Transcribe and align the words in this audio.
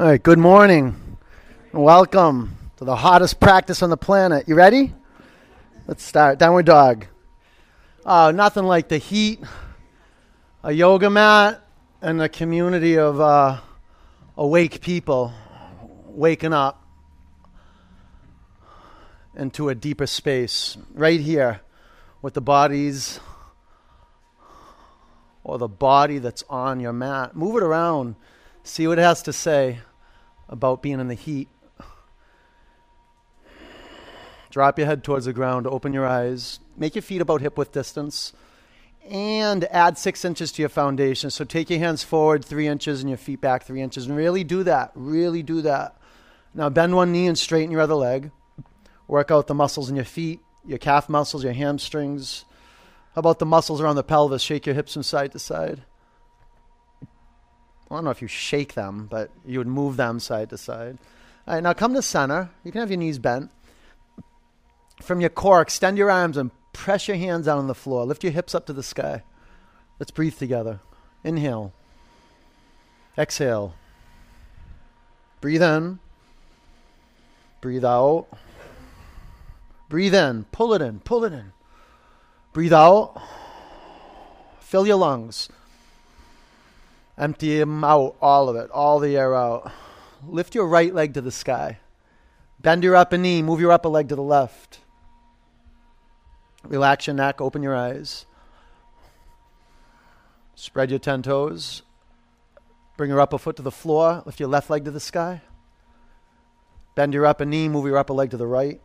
All 0.00 0.06
right, 0.06 0.22
good 0.22 0.38
morning. 0.38 1.18
Welcome 1.72 2.56
to 2.76 2.84
the 2.84 2.94
hottest 2.94 3.40
practice 3.40 3.82
on 3.82 3.90
the 3.90 3.96
planet. 3.96 4.46
You 4.46 4.54
ready? 4.54 4.94
Let's 5.88 6.04
start. 6.04 6.38
Downward 6.38 6.66
dog. 6.66 7.06
Uh, 8.06 8.30
nothing 8.32 8.62
like 8.62 8.86
the 8.86 8.98
heat, 8.98 9.40
a 10.62 10.70
yoga 10.70 11.10
mat, 11.10 11.64
and 12.00 12.22
a 12.22 12.28
community 12.28 12.96
of 12.96 13.20
uh, 13.20 13.58
awake 14.36 14.80
people 14.82 15.32
waking 16.04 16.52
up 16.52 16.80
into 19.34 19.70
a 19.70 19.74
deeper 19.74 20.06
space. 20.06 20.76
Right 20.94 21.18
here 21.18 21.60
with 22.22 22.34
the 22.34 22.40
bodies 22.40 23.18
or 25.42 25.58
the 25.58 25.66
body 25.66 26.18
that's 26.20 26.44
on 26.48 26.78
your 26.78 26.92
mat. 26.92 27.34
Move 27.34 27.56
it 27.56 27.64
around. 27.64 28.14
See 28.62 28.86
what 28.86 29.00
it 29.00 29.02
has 29.02 29.22
to 29.22 29.32
say 29.32 29.80
about 30.48 30.82
being 30.82 31.00
in 31.00 31.08
the 31.08 31.14
heat. 31.14 31.48
Drop 34.50 34.78
your 34.78 34.86
head 34.86 35.04
towards 35.04 35.26
the 35.26 35.32
ground, 35.32 35.66
open 35.66 35.92
your 35.92 36.06
eyes, 36.06 36.58
make 36.76 36.94
your 36.94 37.02
feet 37.02 37.20
about 37.20 37.42
hip 37.42 37.58
width 37.58 37.72
distance, 37.72 38.32
and 39.08 39.64
add 39.64 39.98
six 39.98 40.24
inches 40.24 40.50
to 40.52 40.62
your 40.62 40.70
foundation. 40.70 41.30
So 41.30 41.44
take 41.44 41.68
your 41.68 41.78
hands 41.78 42.02
forward 42.02 42.44
three 42.44 42.66
inches 42.66 43.00
and 43.00 43.10
your 43.10 43.18
feet 43.18 43.40
back 43.40 43.64
three 43.64 43.82
inches, 43.82 44.06
and 44.06 44.16
really 44.16 44.44
do 44.44 44.62
that. 44.64 44.92
Really 44.94 45.42
do 45.42 45.60
that. 45.62 45.96
Now 46.54 46.70
bend 46.70 46.96
one 46.96 47.12
knee 47.12 47.26
and 47.26 47.38
straighten 47.38 47.70
your 47.70 47.82
other 47.82 47.94
leg. 47.94 48.30
Work 49.06 49.30
out 49.30 49.46
the 49.46 49.54
muscles 49.54 49.90
in 49.90 49.96
your 49.96 50.04
feet, 50.04 50.40
your 50.66 50.78
calf 50.78 51.08
muscles, 51.08 51.44
your 51.44 51.52
hamstrings. 51.52 52.44
How 53.14 53.20
about 53.20 53.38
the 53.38 53.46
muscles 53.46 53.80
around 53.80 53.96
the 53.96 54.02
pelvis? 54.02 54.42
Shake 54.42 54.66
your 54.66 54.74
hips 54.74 54.94
from 54.94 55.02
side 55.02 55.32
to 55.32 55.38
side. 55.38 55.82
I 57.90 57.94
don't 57.94 58.04
know 58.04 58.10
if 58.10 58.20
you 58.20 58.28
shake 58.28 58.74
them, 58.74 59.06
but 59.10 59.30
you 59.46 59.58
would 59.58 59.66
move 59.66 59.96
them 59.96 60.20
side 60.20 60.50
to 60.50 60.58
side. 60.58 60.98
All 61.46 61.54
right, 61.54 61.62
now 61.62 61.72
come 61.72 61.94
to 61.94 62.02
center. 62.02 62.50
You 62.62 62.70
can 62.70 62.80
have 62.80 62.90
your 62.90 62.98
knees 62.98 63.18
bent. 63.18 63.50
From 65.00 65.20
your 65.20 65.30
core, 65.30 65.62
extend 65.62 65.96
your 65.96 66.10
arms 66.10 66.36
and 66.36 66.50
press 66.74 67.08
your 67.08 67.16
hands 67.16 67.48
out 67.48 67.58
on 67.58 67.66
the 67.66 67.74
floor. 67.74 68.04
Lift 68.04 68.22
your 68.22 68.32
hips 68.32 68.54
up 68.54 68.66
to 68.66 68.72
the 68.72 68.82
sky. 68.82 69.22
Let's 69.98 70.10
breathe 70.10 70.36
together. 70.36 70.80
Inhale. 71.24 71.72
Exhale. 73.16 73.74
Breathe 75.40 75.62
in. 75.62 75.98
Breathe 77.60 77.84
out. 77.84 78.26
Breathe 79.88 80.14
in. 80.14 80.44
Pull 80.52 80.74
it 80.74 80.82
in. 80.82 81.00
Pull 81.00 81.24
it 81.24 81.32
in. 81.32 81.52
Breathe 82.52 82.72
out. 82.72 83.20
Fill 84.60 84.86
your 84.86 84.96
lungs. 84.96 85.48
Empty 87.18 87.58
them 87.58 87.82
out, 87.82 88.16
all 88.20 88.48
of 88.48 88.54
it, 88.54 88.70
all 88.70 89.00
the 89.00 89.16
air 89.16 89.34
out. 89.34 89.72
Lift 90.24 90.54
your 90.54 90.68
right 90.68 90.94
leg 90.94 91.14
to 91.14 91.20
the 91.20 91.32
sky. 91.32 91.78
Bend 92.60 92.84
your 92.84 92.94
upper 92.94 93.18
knee, 93.18 93.42
move 93.42 93.60
your 93.60 93.72
upper 93.72 93.88
leg 93.88 94.08
to 94.08 94.16
the 94.16 94.22
left. 94.22 94.78
Relax 96.62 97.08
your 97.08 97.14
neck, 97.14 97.40
open 97.40 97.62
your 97.62 97.74
eyes. 97.74 98.26
Spread 100.54 100.90
your 100.90 100.98
10 101.00 101.22
toes. 101.22 101.82
Bring 102.96 103.10
your 103.10 103.20
upper 103.20 103.38
foot 103.38 103.56
to 103.56 103.62
the 103.62 103.70
floor, 103.70 104.22
lift 104.24 104.38
your 104.38 104.48
left 104.48 104.70
leg 104.70 104.84
to 104.84 104.90
the 104.90 105.00
sky. 105.00 105.42
Bend 106.94 107.14
your 107.14 107.26
upper 107.26 107.44
knee, 107.44 107.68
move 107.68 107.86
your 107.86 107.96
upper 107.96 108.12
leg 108.12 108.30
to 108.30 108.36
the 108.36 108.46
right. 108.46 108.80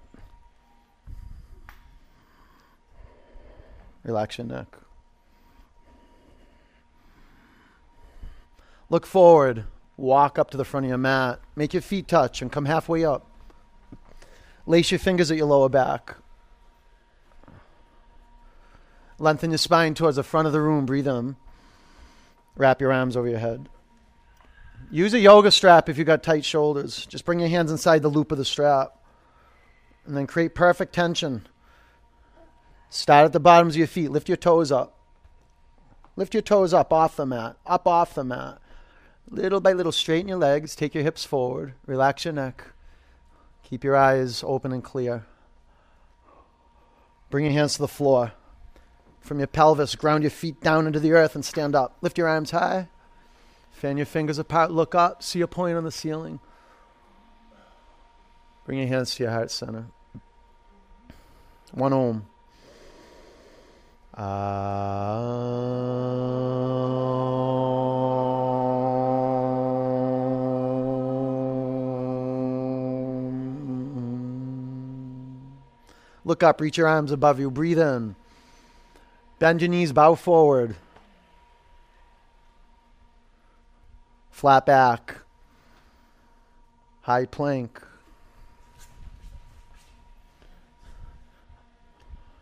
Relax 4.04 4.38
your 4.38 4.48
neck. 4.48 4.83
Look 8.94 9.08
forward. 9.08 9.66
Walk 9.98 10.38
up 10.38 10.52
to 10.52 10.58
the 10.58 10.64
front 10.64 10.86
of 10.86 10.90
your 10.90 11.00
mat. 11.00 11.40
Make 11.56 11.74
your 11.74 11.82
feet 11.82 12.08
touch 12.08 12.44
and 12.44 12.52
come 12.52 12.66
halfway 12.66 13.04
up. 13.04 13.28
Lace 14.68 14.92
your 14.92 15.00
fingers 15.00 15.32
at 15.32 15.38
your 15.38 15.48
lower 15.48 15.68
back. 15.68 16.16
Lengthen 19.18 19.50
your 19.50 19.58
spine 19.58 19.96
towards 19.96 20.18
the 20.18 20.22
front 20.22 20.46
of 20.46 20.54
the 20.54 20.62
room. 20.62 20.86
Breathe 20.86 21.08
in. 21.08 21.38
Wrap 22.56 22.82
your 22.82 22.94
arms 22.94 23.18
over 23.18 23.28
your 23.28 23.40
head. 23.40 23.68
Use 24.92 25.16
a 25.16 25.20
yoga 25.20 25.50
strap 25.50 25.90
if 25.90 25.98
you've 25.98 26.06
got 26.06 26.22
tight 26.22 26.46
shoulders. 26.46 27.08
Just 27.08 27.26
bring 27.26 27.40
your 27.40 27.50
hands 27.50 27.72
inside 27.72 28.04
the 28.04 28.10
loop 28.10 28.32
of 28.32 28.38
the 28.38 28.46
strap. 28.46 28.96
And 30.06 30.16
then 30.16 30.28
create 30.28 30.54
perfect 30.54 30.94
tension. 30.94 31.48
Start 32.92 33.26
at 33.26 33.34
the 33.34 33.40
bottoms 33.40 33.74
of 33.74 33.80
your 33.80 33.88
feet. 33.88 34.12
Lift 34.12 34.30
your 34.30 34.38
toes 34.38 34.72
up. 34.72 35.00
Lift 36.16 36.36
your 36.36 36.44
toes 36.44 36.76
up 36.76 36.94
off 36.94 37.16
the 37.16 37.26
mat. 37.26 37.58
Up 37.66 37.88
off 37.88 38.14
the 38.14 38.24
mat. 38.24 38.60
Little 39.30 39.60
by 39.60 39.74
little, 39.74 39.92
straighten 39.92 40.28
your 40.28 40.38
legs. 40.38 40.76
Take 40.76 40.94
your 40.94 41.04
hips 41.04 41.26
forward. 41.26 41.74
Relax 41.86 42.26
your 42.26 42.34
neck. 42.34 42.66
Keep 43.64 43.84
your 43.84 43.96
eyes 43.96 44.44
open 44.46 44.72
and 44.72 44.84
clear. 44.84 45.26
Bring 47.30 47.46
your 47.46 47.54
hands 47.54 47.76
to 47.76 47.82
the 47.82 47.88
floor. 47.88 48.34
From 49.22 49.40
your 49.40 49.48
pelvis, 49.48 49.96
ground 49.96 50.24
your 50.24 50.30
feet 50.30 50.62
down 50.62 50.86
into 50.86 51.00
the 51.00 51.14
earth 51.14 51.34
and 51.34 51.44
stand 51.44 51.76
up. 51.76 51.98
Lift 52.02 52.18
your 52.18 52.28
arms 52.28 52.52
high. 52.52 52.90
Fan 53.72 53.98
your 53.98 54.06
fingers 54.06 54.38
apart. 54.38 54.70
Look 54.70 54.94
up. 54.94 55.24
See 55.24 55.42
a 55.42 55.48
point 55.48 55.76
on 55.78 55.84
the 55.84 55.92
ceiling. 55.92 56.40
Bring 58.66 58.80
your 58.80 58.88
hands 58.88 59.16
to 59.16 59.24
your 59.24 59.32
heart 59.32 59.50
center. 59.50 59.88
One 61.72 61.94
om. 61.94 62.26
Ah. 64.16 65.54
Look 76.26 76.44
up, 76.44 76.62
reach 76.62 76.78
your 76.78 76.88
arms 76.88 77.12
above 77.12 77.40
you, 77.40 77.52
breathe 77.52 77.80
in. 77.80 78.16
Bend 79.40 79.62
your 79.62 79.70
knees, 79.70 79.92
bow 79.92 80.16
forward. 80.16 80.76
Flat 84.32 84.66
back. 84.66 85.18
High 87.02 87.26
plank. 87.26 87.82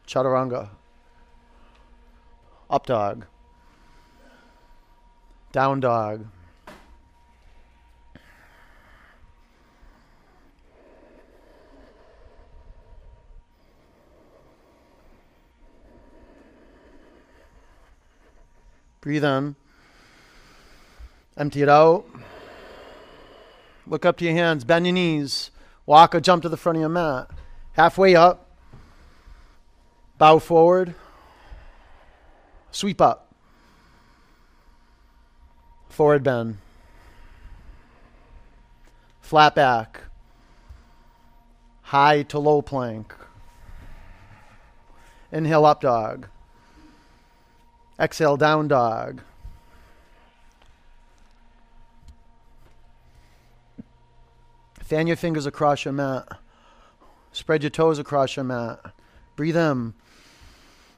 Chaturanga. 0.08 0.70
Up 2.70 2.86
dog. 2.86 3.26
Down 5.52 5.80
dog. 5.80 6.28
Breathe 19.02 19.26
in. 19.26 19.56
Empty 21.36 21.64
it 21.64 21.70
out. 21.70 22.06
Look 23.88 24.06
up 24.06 24.18
to 24.18 24.26
your 24.26 24.36
hands. 24.36 24.64
Bend 24.64 24.86
your 24.86 24.94
knees. 24.94 25.50
Walk 25.88 26.14
or 26.14 26.20
jump 26.20 26.44
to 26.44 26.50
the 26.50 26.58
front 26.58 26.78
of 26.78 26.82
your 26.82 26.90
mat. 26.90 27.30
Halfway 27.74 28.16
up. 28.16 28.48
Bow 30.20 30.38
forward. 30.38 30.94
Sweep 32.70 33.02
up. 33.02 33.34
Forward 35.90 36.24
bend. 36.24 36.60
Flat 39.20 39.56
back. 39.56 40.02
High 41.82 42.22
to 42.24 42.38
low 42.38 42.62
plank. 42.62 43.16
Inhale 45.32 45.66
up 45.66 45.82
dog. 45.82 46.28
Exhale 48.02 48.36
down 48.36 48.68
dog. 48.68 49.22
Fan 54.82 55.06
your 55.06 55.16
fingers 55.16 55.46
across 55.46 55.86
your 55.86 55.94
mat. 55.94 56.28
Spread 57.32 57.62
your 57.64 57.70
toes 57.70 58.00
across 58.00 58.36
your 58.36 58.44
mat. 58.44 58.80
Breathe 59.36 59.56
in. 59.56 59.94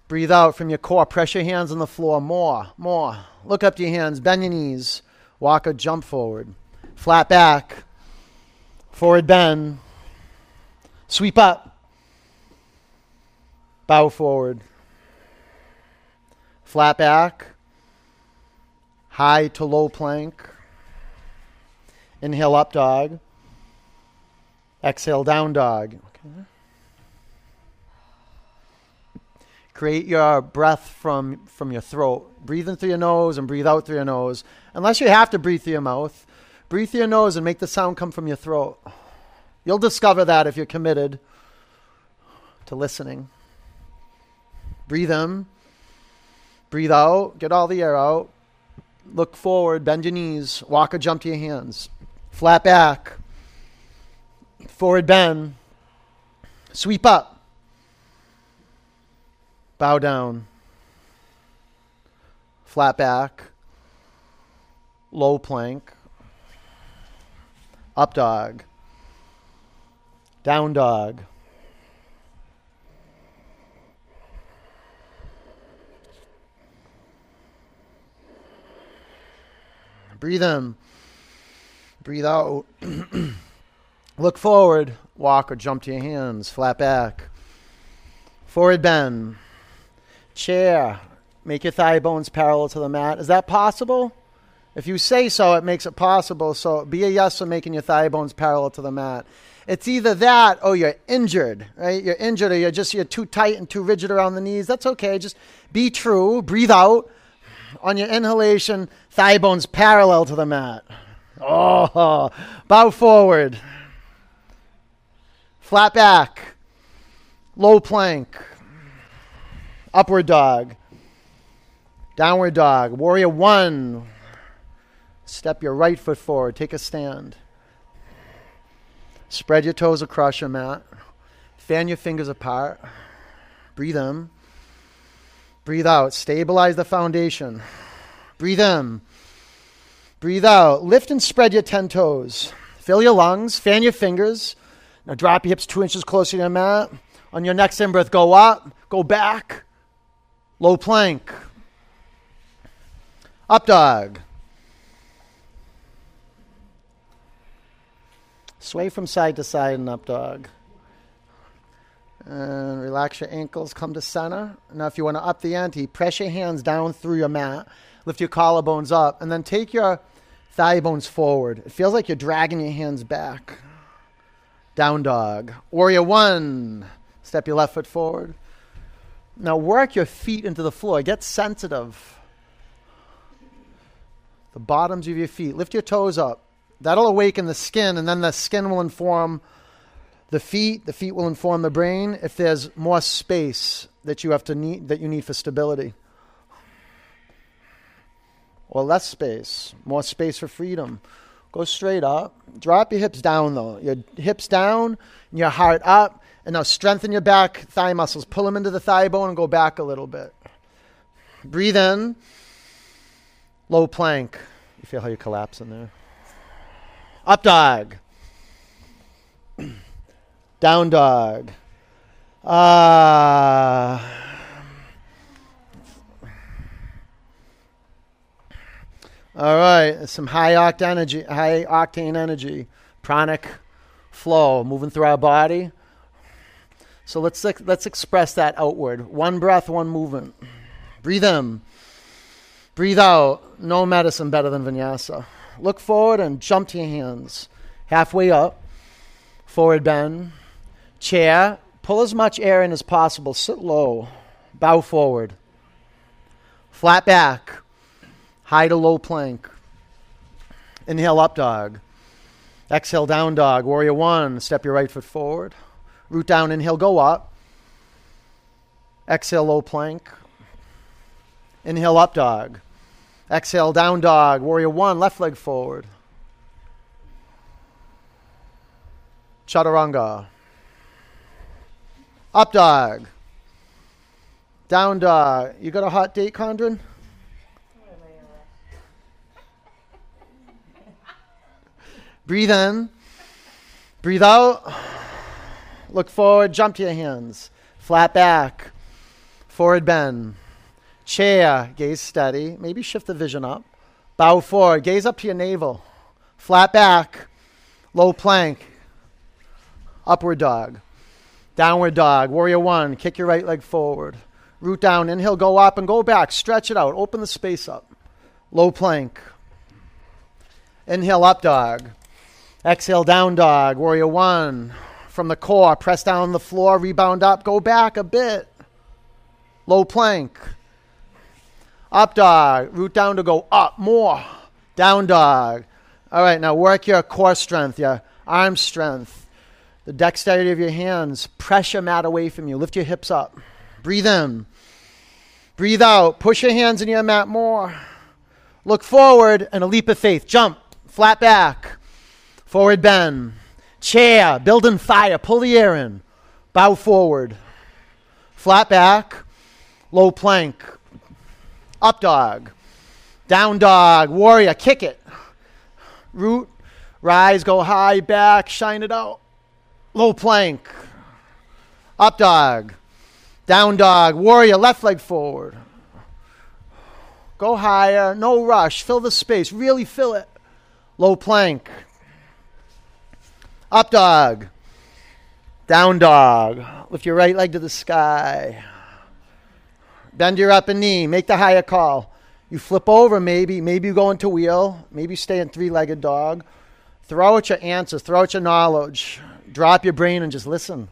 Breathe 0.07 0.31
out 0.31 0.55
from 0.55 0.69
your 0.69 0.77
core. 0.77 1.05
Press 1.05 1.35
your 1.35 1.43
hands 1.43 1.71
on 1.71 1.79
the 1.79 1.85
floor. 1.85 2.21
More, 2.21 2.67
more. 2.77 3.17
Look 3.43 3.63
up 3.63 3.75
to 3.75 3.83
your 3.83 3.91
hands. 3.91 4.21
Bend 4.21 4.41
your 4.41 4.51
knees. 4.51 5.01
Walk 5.39 5.67
or 5.67 5.73
jump 5.73 6.05
forward. 6.05 6.55
Flat 6.95 7.27
back. 7.27 7.83
Forward 8.91 9.27
bend. 9.27 9.79
Sweep 11.07 11.37
up. 11.37 11.77
Bow 13.87 14.07
forward. 14.07 14.61
Flat 16.73 16.97
back. 16.97 17.49
High 19.09 19.49
to 19.49 19.63
low 19.63 19.89
plank. 19.89 20.43
Inhale 22.19 22.55
up 22.55 22.73
dog. 22.73 23.19
Exhale 24.83 25.23
down 25.23 25.53
dog. 25.53 25.97
Create 29.75 30.07
your 30.07 30.41
breath 30.41 30.89
from, 30.89 31.45
from 31.45 31.71
your 31.71 31.81
throat. 31.81 32.43
Breathe 32.43 32.67
in 32.67 32.75
through 32.75 32.89
your 32.89 32.97
nose 32.97 33.37
and 33.37 33.47
breathe 33.47 33.67
out 33.67 33.85
through 33.85 33.97
your 33.97 34.05
nose. 34.05 34.43
Unless 34.73 34.99
you 34.99 35.09
have 35.09 35.29
to 35.29 35.37
breathe 35.37 35.61
through 35.61 35.73
your 35.73 35.81
mouth, 35.81 36.25
Breathe 36.69 36.89
through 36.89 37.01
your 37.01 37.07
nose 37.07 37.35
and 37.35 37.45
make 37.45 37.59
the 37.59 37.67
sound 37.67 37.97
come 37.97 38.11
from 38.11 38.25
your 38.25 38.35
throat. 38.35 38.79
You'll 39.63 39.77
discover 39.77 40.25
that 40.25 40.47
if 40.47 40.57
you're 40.57 40.65
committed 40.65 41.19
to 42.65 42.73
listening. 42.73 43.29
Breathe 44.87 45.11
in, 45.11 45.45
breathe 46.73 46.91
out, 46.91 47.37
get 47.37 47.51
all 47.51 47.67
the 47.67 47.83
air 47.83 47.95
out. 47.95 48.31
Look 49.13 49.35
forward, 49.35 49.85
bend 49.85 50.05
your 50.05 50.11
knees, 50.11 50.63
walk 50.67 50.95
or 50.95 50.97
jump 50.97 51.21
to 51.21 51.27
your 51.27 51.37
hands. 51.37 51.87
Flat 52.31 52.63
back, 52.63 53.13
forward 54.69 55.05
bend, 55.05 55.53
sweep 56.71 57.05
up, 57.05 57.39
bow 59.77 59.99
down, 59.99 60.47
flat 62.65 62.97
back, 62.97 63.43
low 65.11 65.37
plank, 65.37 65.93
up 67.95 68.15
dog, 68.15 68.63
down 70.41 70.73
dog. 70.73 71.21
Breathe 80.23 80.41
in. 80.41 80.75
Breathe 82.01 82.23
out. 82.23 82.63
Look 84.17 84.37
forward. 84.37 84.93
Walk 85.17 85.51
or 85.51 85.57
jump 85.57 85.83
to 85.83 85.91
your 85.91 86.01
hands. 86.01 86.49
Flat 86.49 86.77
back. 86.77 87.23
Forward 88.45 88.81
bend. 88.81 89.35
Chair. 90.33 91.01
Make 91.43 91.65
your 91.65 91.71
thigh 91.71 91.99
bones 91.99 92.29
parallel 92.29 92.69
to 92.69 92.79
the 92.79 92.87
mat. 92.87 93.19
Is 93.19 93.27
that 93.27 93.47
possible? 93.47 94.13
If 94.75 94.87
you 94.87 94.97
say 94.97 95.27
so, 95.27 95.55
it 95.55 95.65
makes 95.65 95.85
it 95.85 95.97
possible. 95.97 96.53
So 96.53 96.85
be 96.85 97.03
a 97.03 97.09
yes 97.09 97.39
for 97.39 97.45
making 97.45 97.73
your 97.73 97.81
thigh 97.81 98.07
bones 98.07 98.31
parallel 98.31 98.69
to 98.69 98.81
the 98.81 98.93
mat. 98.93 99.25
It's 99.67 99.89
either 99.89 100.15
that 100.15 100.63
or 100.63 100.77
you're 100.77 100.95
injured, 101.09 101.65
right? 101.75 102.01
You're 102.01 102.15
injured 102.15 102.53
or 102.53 102.57
you're 102.57 102.71
just 102.71 102.93
you're 102.93 103.03
too 103.03 103.25
tight 103.25 103.57
and 103.57 103.69
too 103.69 103.83
rigid 103.83 104.09
around 104.09 104.35
the 104.35 104.41
knees. 104.41 104.67
That's 104.67 104.85
okay. 104.85 105.19
Just 105.19 105.35
be 105.73 105.89
true. 105.89 106.41
Breathe 106.41 106.71
out. 106.71 107.11
On 107.81 107.97
your 107.97 108.07
inhalation, 108.07 108.89
thigh 109.11 109.37
bones 109.37 109.65
parallel 109.65 110.25
to 110.25 110.35
the 110.35 110.45
mat. 110.45 110.83
Oh, 111.41 112.31
bow 112.67 112.89
forward. 112.89 113.59
Flat 115.59 115.93
back. 115.93 116.55
Low 117.55 117.79
plank. 117.79 118.37
Upward 119.93 120.25
dog. 120.25 120.75
Downward 122.15 122.53
dog. 122.53 122.91
Warrior 122.93 123.29
one. 123.29 124.07
Step 125.25 125.63
your 125.63 125.73
right 125.73 125.99
foot 125.99 126.17
forward. 126.17 126.55
Take 126.55 126.73
a 126.73 126.79
stand. 126.79 127.37
Spread 129.29 129.65
your 129.65 129.73
toes 129.73 130.01
across 130.01 130.41
your 130.41 130.49
mat. 130.49 130.83
Fan 131.57 131.87
your 131.87 131.97
fingers 131.97 132.27
apart. 132.27 132.79
Breathe 133.75 133.97
in. 133.97 134.29
Breathe 135.65 135.87
out. 135.87 136.13
Stabilize 136.13 136.75
the 136.75 136.85
foundation. 136.85 137.61
Breathe 138.37 138.59
in. 138.59 139.01
Breathe 140.19 140.45
out. 140.45 140.83
Lift 140.83 141.11
and 141.11 141.21
spread 141.21 141.53
your 141.53 141.61
10 141.61 141.89
toes. 141.89 142.51
Fill 142.77 143.01
your 143.01 143.13
lungs. 143.13 143.59
Fan 143.59 143.83
your 143.83 143.91
fingers. 143.91 144.55
Now 145.05 145.15
drop 145.15 145.45
your 145.45 145.51
hips 145.51 145.65
two 145.65 145.81
inches 145.81 146.03
closer 146.03 146.31
to 146.31 146.37
your 146.37 146.49
mat. 146.49 146.89
On 147.31 147.43
your 147.43 147.53
next 147.53 147.81
in 147.81 147.91
breath, 147.91 148.11
go 148.11 148.33
up, 148.33 148.71
go 148.89 149.03
back. 149.03 149.63
Low 150.59 150.77
plank. 150.77 151.33
Up 153.49 153.65
dog. 153.65 154.19
Sway 158.59 158.89
from 158.89 159.07
side 159.07 159.35
to 159.35 159.43
side 159.43 159.75
in 159.75 159.89
up 159.89 160.05
dog. 160.05 160.47
And 162.25 162.81
relax 162.81 163.19
your 163.19 163.29
ankles, 163.31 163.73
come 163.73 163.93
to 163.93 164.01
center. 164.01 164.55
Now, 164.73 164.87
if 164.87 164.97
you 164.97 165.03
want 165.03 165.17
to 165.17 165.23
up 165.23 165.41
the 165.41 165.55
ante, 165.55 165.87
press 165.87 166.19
your 166.19 166.29
hands 166.29 166.63
down 166.63 166.93
through 166.93 167.17
your 167.17 167.27
mat, 167.27 167.67
lift 168.05 168.21
your 168.21 168.29
collarbones 168.29 168.91
up, 168.91 169.21
and 169.21 169.29
then 169.31 169.43
take 169.43 169.73
your 169.73 169.99
thigh 170.51 170.79
bones 170.79 171.05
forward. 171.05 171.63
It 171.65 171.71
feels 171.71 171.93
like 171.93 172.07
you're 172.07 172.15
dragging 172.15 172.61
your 172.61 172.71
hands 172.71 173.03
back. 173.03 173.59
Down 174.75 175.03
dog. 175.03 175.51
Warrior 175.69 176.03
one. 176.03 176.85
Step 177.23 177.45
your 177.45 177.57
left 177.57 177.73
foot 177.73 177.87
forward. 177.87 178.35
Now, 179.35 179.57
work 179.57 179.95
your 179.95 180.05
feet 180.05 180.45
into 180.45 180.63
the 180.63 180.71
floor. 180.71 181.01
Get 181.01 181.23
sensitive. 181.23 182.19
The 184.53 184.59
bottoms 184.59 185.07
of 185.07 185.17
your 185.17 185.27
feet. 185.27 185.57
Lift 185.57 185.73
your 185.73 185.81
toes 185.81 186.17
up. 186.17 186.43
That'll 186.79 187.07
awaken 187.07 187.45
the 187.47 187.53
skin, 187.53 187.97
and 187.97 188.07
then 188.07 188.21
the 188.21 188.31
skin 188.31 188.69
will 188.69 188.81
inform 188.81 189.41
the 190.33 190.39
feet. 190.39 190.85
The 190.87 190.93
feet 190.93 191.13
will 191.13 191.27
inform 191.27 191.61
the 191.61 191.69
brain 191.69 192.17
if 192.21 192.35
there's 192.35 192.75
more 192.75 193.01
space 193.01 193.87
that 194.03 194.23
you 194.23 194.31
have 194.31 194.43
to 194.45 194.55
need 194.55 194.87
that 194.87 194.99
you 194.99 195.07
need 195.07 195.23
for 195.23 195.33
stability. 195.33 195.93
Or 198.67 198.83
less 198.83 199.05
space, 199.05 199.75
more 199.85 200.01
space 200.01 200.39
for 200.39 200.47
freedom. 200.47 201.01
Go 201.51 201.63
straight 201.65 202.03
up. 202.03 202.35
Drop 202.59 202.91
your 202.91 202.99
hips 202.99 203.21
down 203.21 203.53
though. 203.53 203.77
Your 203.77 203.97
hips 204.17 204.47
down 204.47 204.97
your 205.31 205.51
heart 205.51 205.83
up. 205.85 206.23
And 206.45 206.53
now 206.53 206.63
strengthen 206.63 207.11
your 207.11 207.21
back 207.21 207.59
thigh 207.69 207.93
muscles. 207.93 208.25
Pull 208.25 208.43
them 208.43 208.57
into 208.57 208.71
the 208.71 208.79
thigh 208.79 209.07
bone 209.09 209.29
and 209.29 209.37
go 209.37 209.45
back 209.45 209.77
a 209.77 209.83
little 209.83 210.07
bit. 210.07 210.33
Breathe 211.45 211.77
in. 211.77 212.15
Low 213.69 213.85
plank. 213.85 214.39
You 214.81 214.87
feel 214.87 214.99
how 214.99 215.09
you 215.09 215.15
collapse 215.15 215.61
in 215.61 215.69
there. 215.69 215.91
Up 217.25 217.43
dog. 217.43 217.97
Down 220.63 220.89
dog. 220.89 221.51
Uh, 222.41 223.99
all 229.35 229.57
right, 229.57 230.07
some 230.07 230.27
high 230.27 230.53
octane 230.53 230.91
energy, 230.91 231.23
high 231.23 231.65
octane 231.65 232.15
energy, 232.15 232.67
pranic 233.01 233.45
flow 234.09 234.63
moving 234.63 234.89
through 234.89 235.03
our 235.03 235.17
body. 235.17 235.71
So 237.03 237.19
let's 237.19 237.43
let's 237.43 237.85
express 237.85 238.33
that 238.35 238.55
outward. 238.57 239.09
One 239.09 239.39
breath, 239.39 239.67
one 239.67 239.89
movement. 239.89 240.33
Breathe 241.01 241.25
in. 241.25 241.59
Breathe 242.73 242.99
out. 242.99 243.59
No 243.59 243.85
medicine 243.85 244.29
better 244.29 244.49
than 244.49 244.63
vinyasa. 244.63 245.25
Look 245.59 245.81
forward 245.81 246.21
and 246.21 246.39
jump 246.39 246.69
to 246.69 246.77
your 246.77 246.87
hands. 246.87 247.49
Halfway 247.87 248.31
up. 248.31 248.63
Forward 249.45 249.83
bend. 249.83 250.31
Chair. 251.03 251.59
Pull 251.81 252.01
as 252.01 252.15
much 252.15 252.39
air 252.39 252.63
in 252.63 252.71
as 252.71 252.81
possible. 252.81 253.33
Sit 253.33 253.57
low. 253.57 254.07
Bow 254.53 254.79
forward. 254.79 255.33
Flat 256.71 257.05
back. 257.05 257.57
High 258.43 258.69
to 258.69 258.75
low 258.75 258.97
plank. 258.97 259.49
Inhale 260.87 261.19
up 261.19 261.35
dog. 261.35 261.79
Exhale 262.71 263.05
down 263.05 263.35
dog. 263.35 263.65
Warrior 263.65 263.93
one. 263.93 264.39
Step 264.39 264.63
your 264.63 264.73
right 264.73 264.89
foot 264.89 265.03
forward. 265.03 265.53
Root 266.09 266.25
down. 266.25 266.51
Inhale. 266.51 266.77
Go 266.77 266.97
up. 266.97 267.33
Exhale 269.09 269.43
low 269.43 269.61
plank. 269.61 270.09
Inhale 271.65 271.97
up 271.97 272.13
dog. 272.13 272.59
Exhale, 273.29 273.73
down 273.73 274.01
dog. 274.01 274.41
Warrior 274.41 274.69
one, 274.69 274.99
left 274.99 275.19
leg 275.19 275.35
forward. 275.35 275.87
Chaturanga. 279.47 280.27
Up 282.33 282.51
dog. 282.51 283.07
Down 284.67 284.99
dog. 284.99 285.55
You 285.61 285.71
got 285.71 285.83
a 285.83 285.89
hot 285.89 286.13
date, 286.13 286.33
Condren? 286.33 286.79
Breathe 292.25 292.51
in. 292.51 292.89
Breathe 294.01 294.23
out. 294.23 294.73
Look 295.89 296.09
forward. 296.09 296.53
Jump 296.53 296.75
to 296.75 296.83
your 296.83 296.93
hands. 296.93 297.51
Flat 297.77 298.13
back. 298.13 298.71
Forward 299.47 299.85
bend. 299.85 300.35
Chair, 301.05 301.73
gaze 301.75 302.01
steady. 302.01 302.57
Maybe 302.59 302.81
shift 302.81 303.07
the 303.07 303.13
vision 303.13 303.43
up. 303.45 303.63
Bow 304.15 304.39
forward, 304.39 304.83
gaze 304.83 305.05
up 305.05 305.17
to 305.17 305.27
your 305.27 305.35
navel. 305.35 305.83
Flat 306.37 306.71
back, 306.71 307.27
low 307.93 308.13
plank. 308.13 308.65
Upward 310.05 310.39
dog. 310.39 310.79
Downward 311.55 311.93
dog. 311.93 312.31
Warrior 312.31 312.59
one, 312.59 312.95
kick 312.95 313.17
your 313.17 313.27
right 313.27 313.45
leg 313.45 313.61
forward. 313.61 314.17
Root 314.59 314.81
down, 314.81 315.09
inhale, 315.09 315.35
go 315.35 315.57
up 315.57 315.77
and 315.77 315.87
go 315.87 316.03
back. 316.03 316.31
Stretch 316.31 316.71
it 316.71 316.77
out, 316.77 316.95
open 316.95 317.21
the 317.21 317.27
space 317.27 317.67
up. 317.67 317.93
Low 318.51 318.71
plank. 318.71 319.19
Inhale, 320.87 321.23
up 321.23 321.41
dog. 321.41 321.89
Exhale, 322.65 323.03
down 323.03 323.35
dog. 323.35 323.77
Warrior 323.77 324.07
one. 324.07 324.73
From 325.09 325.27
the 325.27 325.35
core, 325.35 325.75
press 325.75 326.03
down 326.03 326.31
the 326.31 326.39
floor, 326.39 326.79
rebound 326.79 327.21
up, 327.21 327.43
go 327.43 327.59
back 327.59 327.97
a 327.97 328.03
bit. 328.03 328.47
Low 329.67 329.85
plank. 329.85 330.39
Up 331.91 332.15
dog. 332.15 332.75
Root 332.75 332.93
down 332.93 333.17
to 333.17 333.23
go 333.23 333.45
up 333.51 333.77
more. 333.77 334.23
Down 334.75 335.05
dog. 335.05 335.65
All 336.11 336.23
right, 336.23 336.41
now 336.41 336.55
work 336.55 336.87
your 336.87 337.03
core 337.03 337.35
strength, 337.35 337.77
your 337.77 338.01
arm 338.25 338.57
strength, 338.57 339.22
the 339.85 339.93
dexterity 339.93 340.51
of 340.51 340.59
your 340.59 340.69
hands. 340.69 341.27
Press 341.37 341.73
your 341.73 341.81
mat 341.81 342.05
away 342.05 342.29
from 342.29 342.47
you. 342.47 342.57
Lift 342.57 342.75
your 342.75 342.85
hips 342.85 343.11
up. 343.11 343.37
Breathe 343.81 344.07
in. 344.07 344.45
Breathe 345.55 345.81
out. 345.81 346.19
Push 346.19 346.43
your 346.43 346.53
hands 346.53 346.81
in 346.81 346.87
your 346.87 347.03
mat 347.03 347.27
more. 347.27 347.75
Look 348.65 348.83
forward 348.83 349.47
and 349.51 349.63
a 349.63 349.67
leap 349.67 349.89
of 349.89 349.99
faith. 349.99 350.25
Jump. 350.25 350.57
Flat 350.87 351.19
back. 351.19 351.77
Forward 352.45 352.81
bend. 352.81 353.33
Chair. 353.81 354.39
Building 354.39 354.77
fire. 354.77 355.17
Pull 355.17 355.41
the 355.41 355.57
air 355.57 355.75
in. 355.75 356.01
Bow 356.53 356.75
forward. 356.75 357.35
Flat 358.35 358.69
back. 358.69 359.15
Low 359.91 360.11
plank. 360.11 360.63
Up 361.81 361.99
dog. 361.99 362.51
Down 363.27 363.57
dog. 363.59 364.09
Warrior. 364.09 364.53
Kick 364.53 364.81
it. 364.81 365.01
Root. 366.13 366.47
Rise. 367.01 367.43
Go 367.43 367.61
high. 367.63 367.99
Back. 367.99 368.47
Shine 368.47 368.81
it 368.81 368.91
out. 368.91 369.19
Low 369.93 370.13
plank. 370.13 370.69
Up 371.99 372.17
dog. 372.17 372.73
Down 373.45 373.77
dog. 373.77 374.15
Warrior. 374.15 374.57
Left 374.57 374.83
leg 374.83 374.99
forward. 374.99 375.55
Go 377.37 377.55
higher. 377.55 378.15
No 378.15 378.43
rush. 378.43 378.83
Fill 378.83 378.99
the 378.99 379.11
space. 379.11 379.51
Really 379.51 379.85
fill 379.85 380.13
it. 380.13 380.27
Low 380.97 381.15
plank. 381.15 381.69
Up 383.71 383.91
dog. 383.91 384.47
Down 385.67 385.99
dog. 385.99 386.63
Lift 386.89 387.05
your 387.05 387.15
right 387.15 387.35
leg 387.35 387.51
to 387.51 387.59
the 387.59 387.69
sky. 387.69 388.63
Bend 390.11 390.37
your 390.37 390.51
upper 390.51 390.73
knee. 390.73 391.07
Make 391.07 391.27
the 391.27 391.37
higher 391.37 391.61
call. 391.61 392.13
You 392.49 392.59
flip 392.59 392.87
over, 392.87 393.19
maybe. 393.19 393.61
Maybe 393.61 393.87
you 393.87 393.93
go 393.93 394.11
into 394.11 394.29
wheel. 394.29 394.85
Maybe 394.91 395.15
stay 395.15 395.39
in 395.39 395.49
three 395.49 395.69
legged 395.69 396.01
dog. 396.01 396.43
Throw 397.03 397.37
out 397.37 397.49
your 397.49 397.59
answers. 397.61 398.01
Throw 398.01 398.21
out 398.21 398.33
your 398.33 398.41
knowledge. 398.41 399.19
Drop 399.53 399.85
your 399.85 399.93
brain 399.93 400.23
and 400.23 400.31
just 400.31 400.47
listen. 400.47 400.89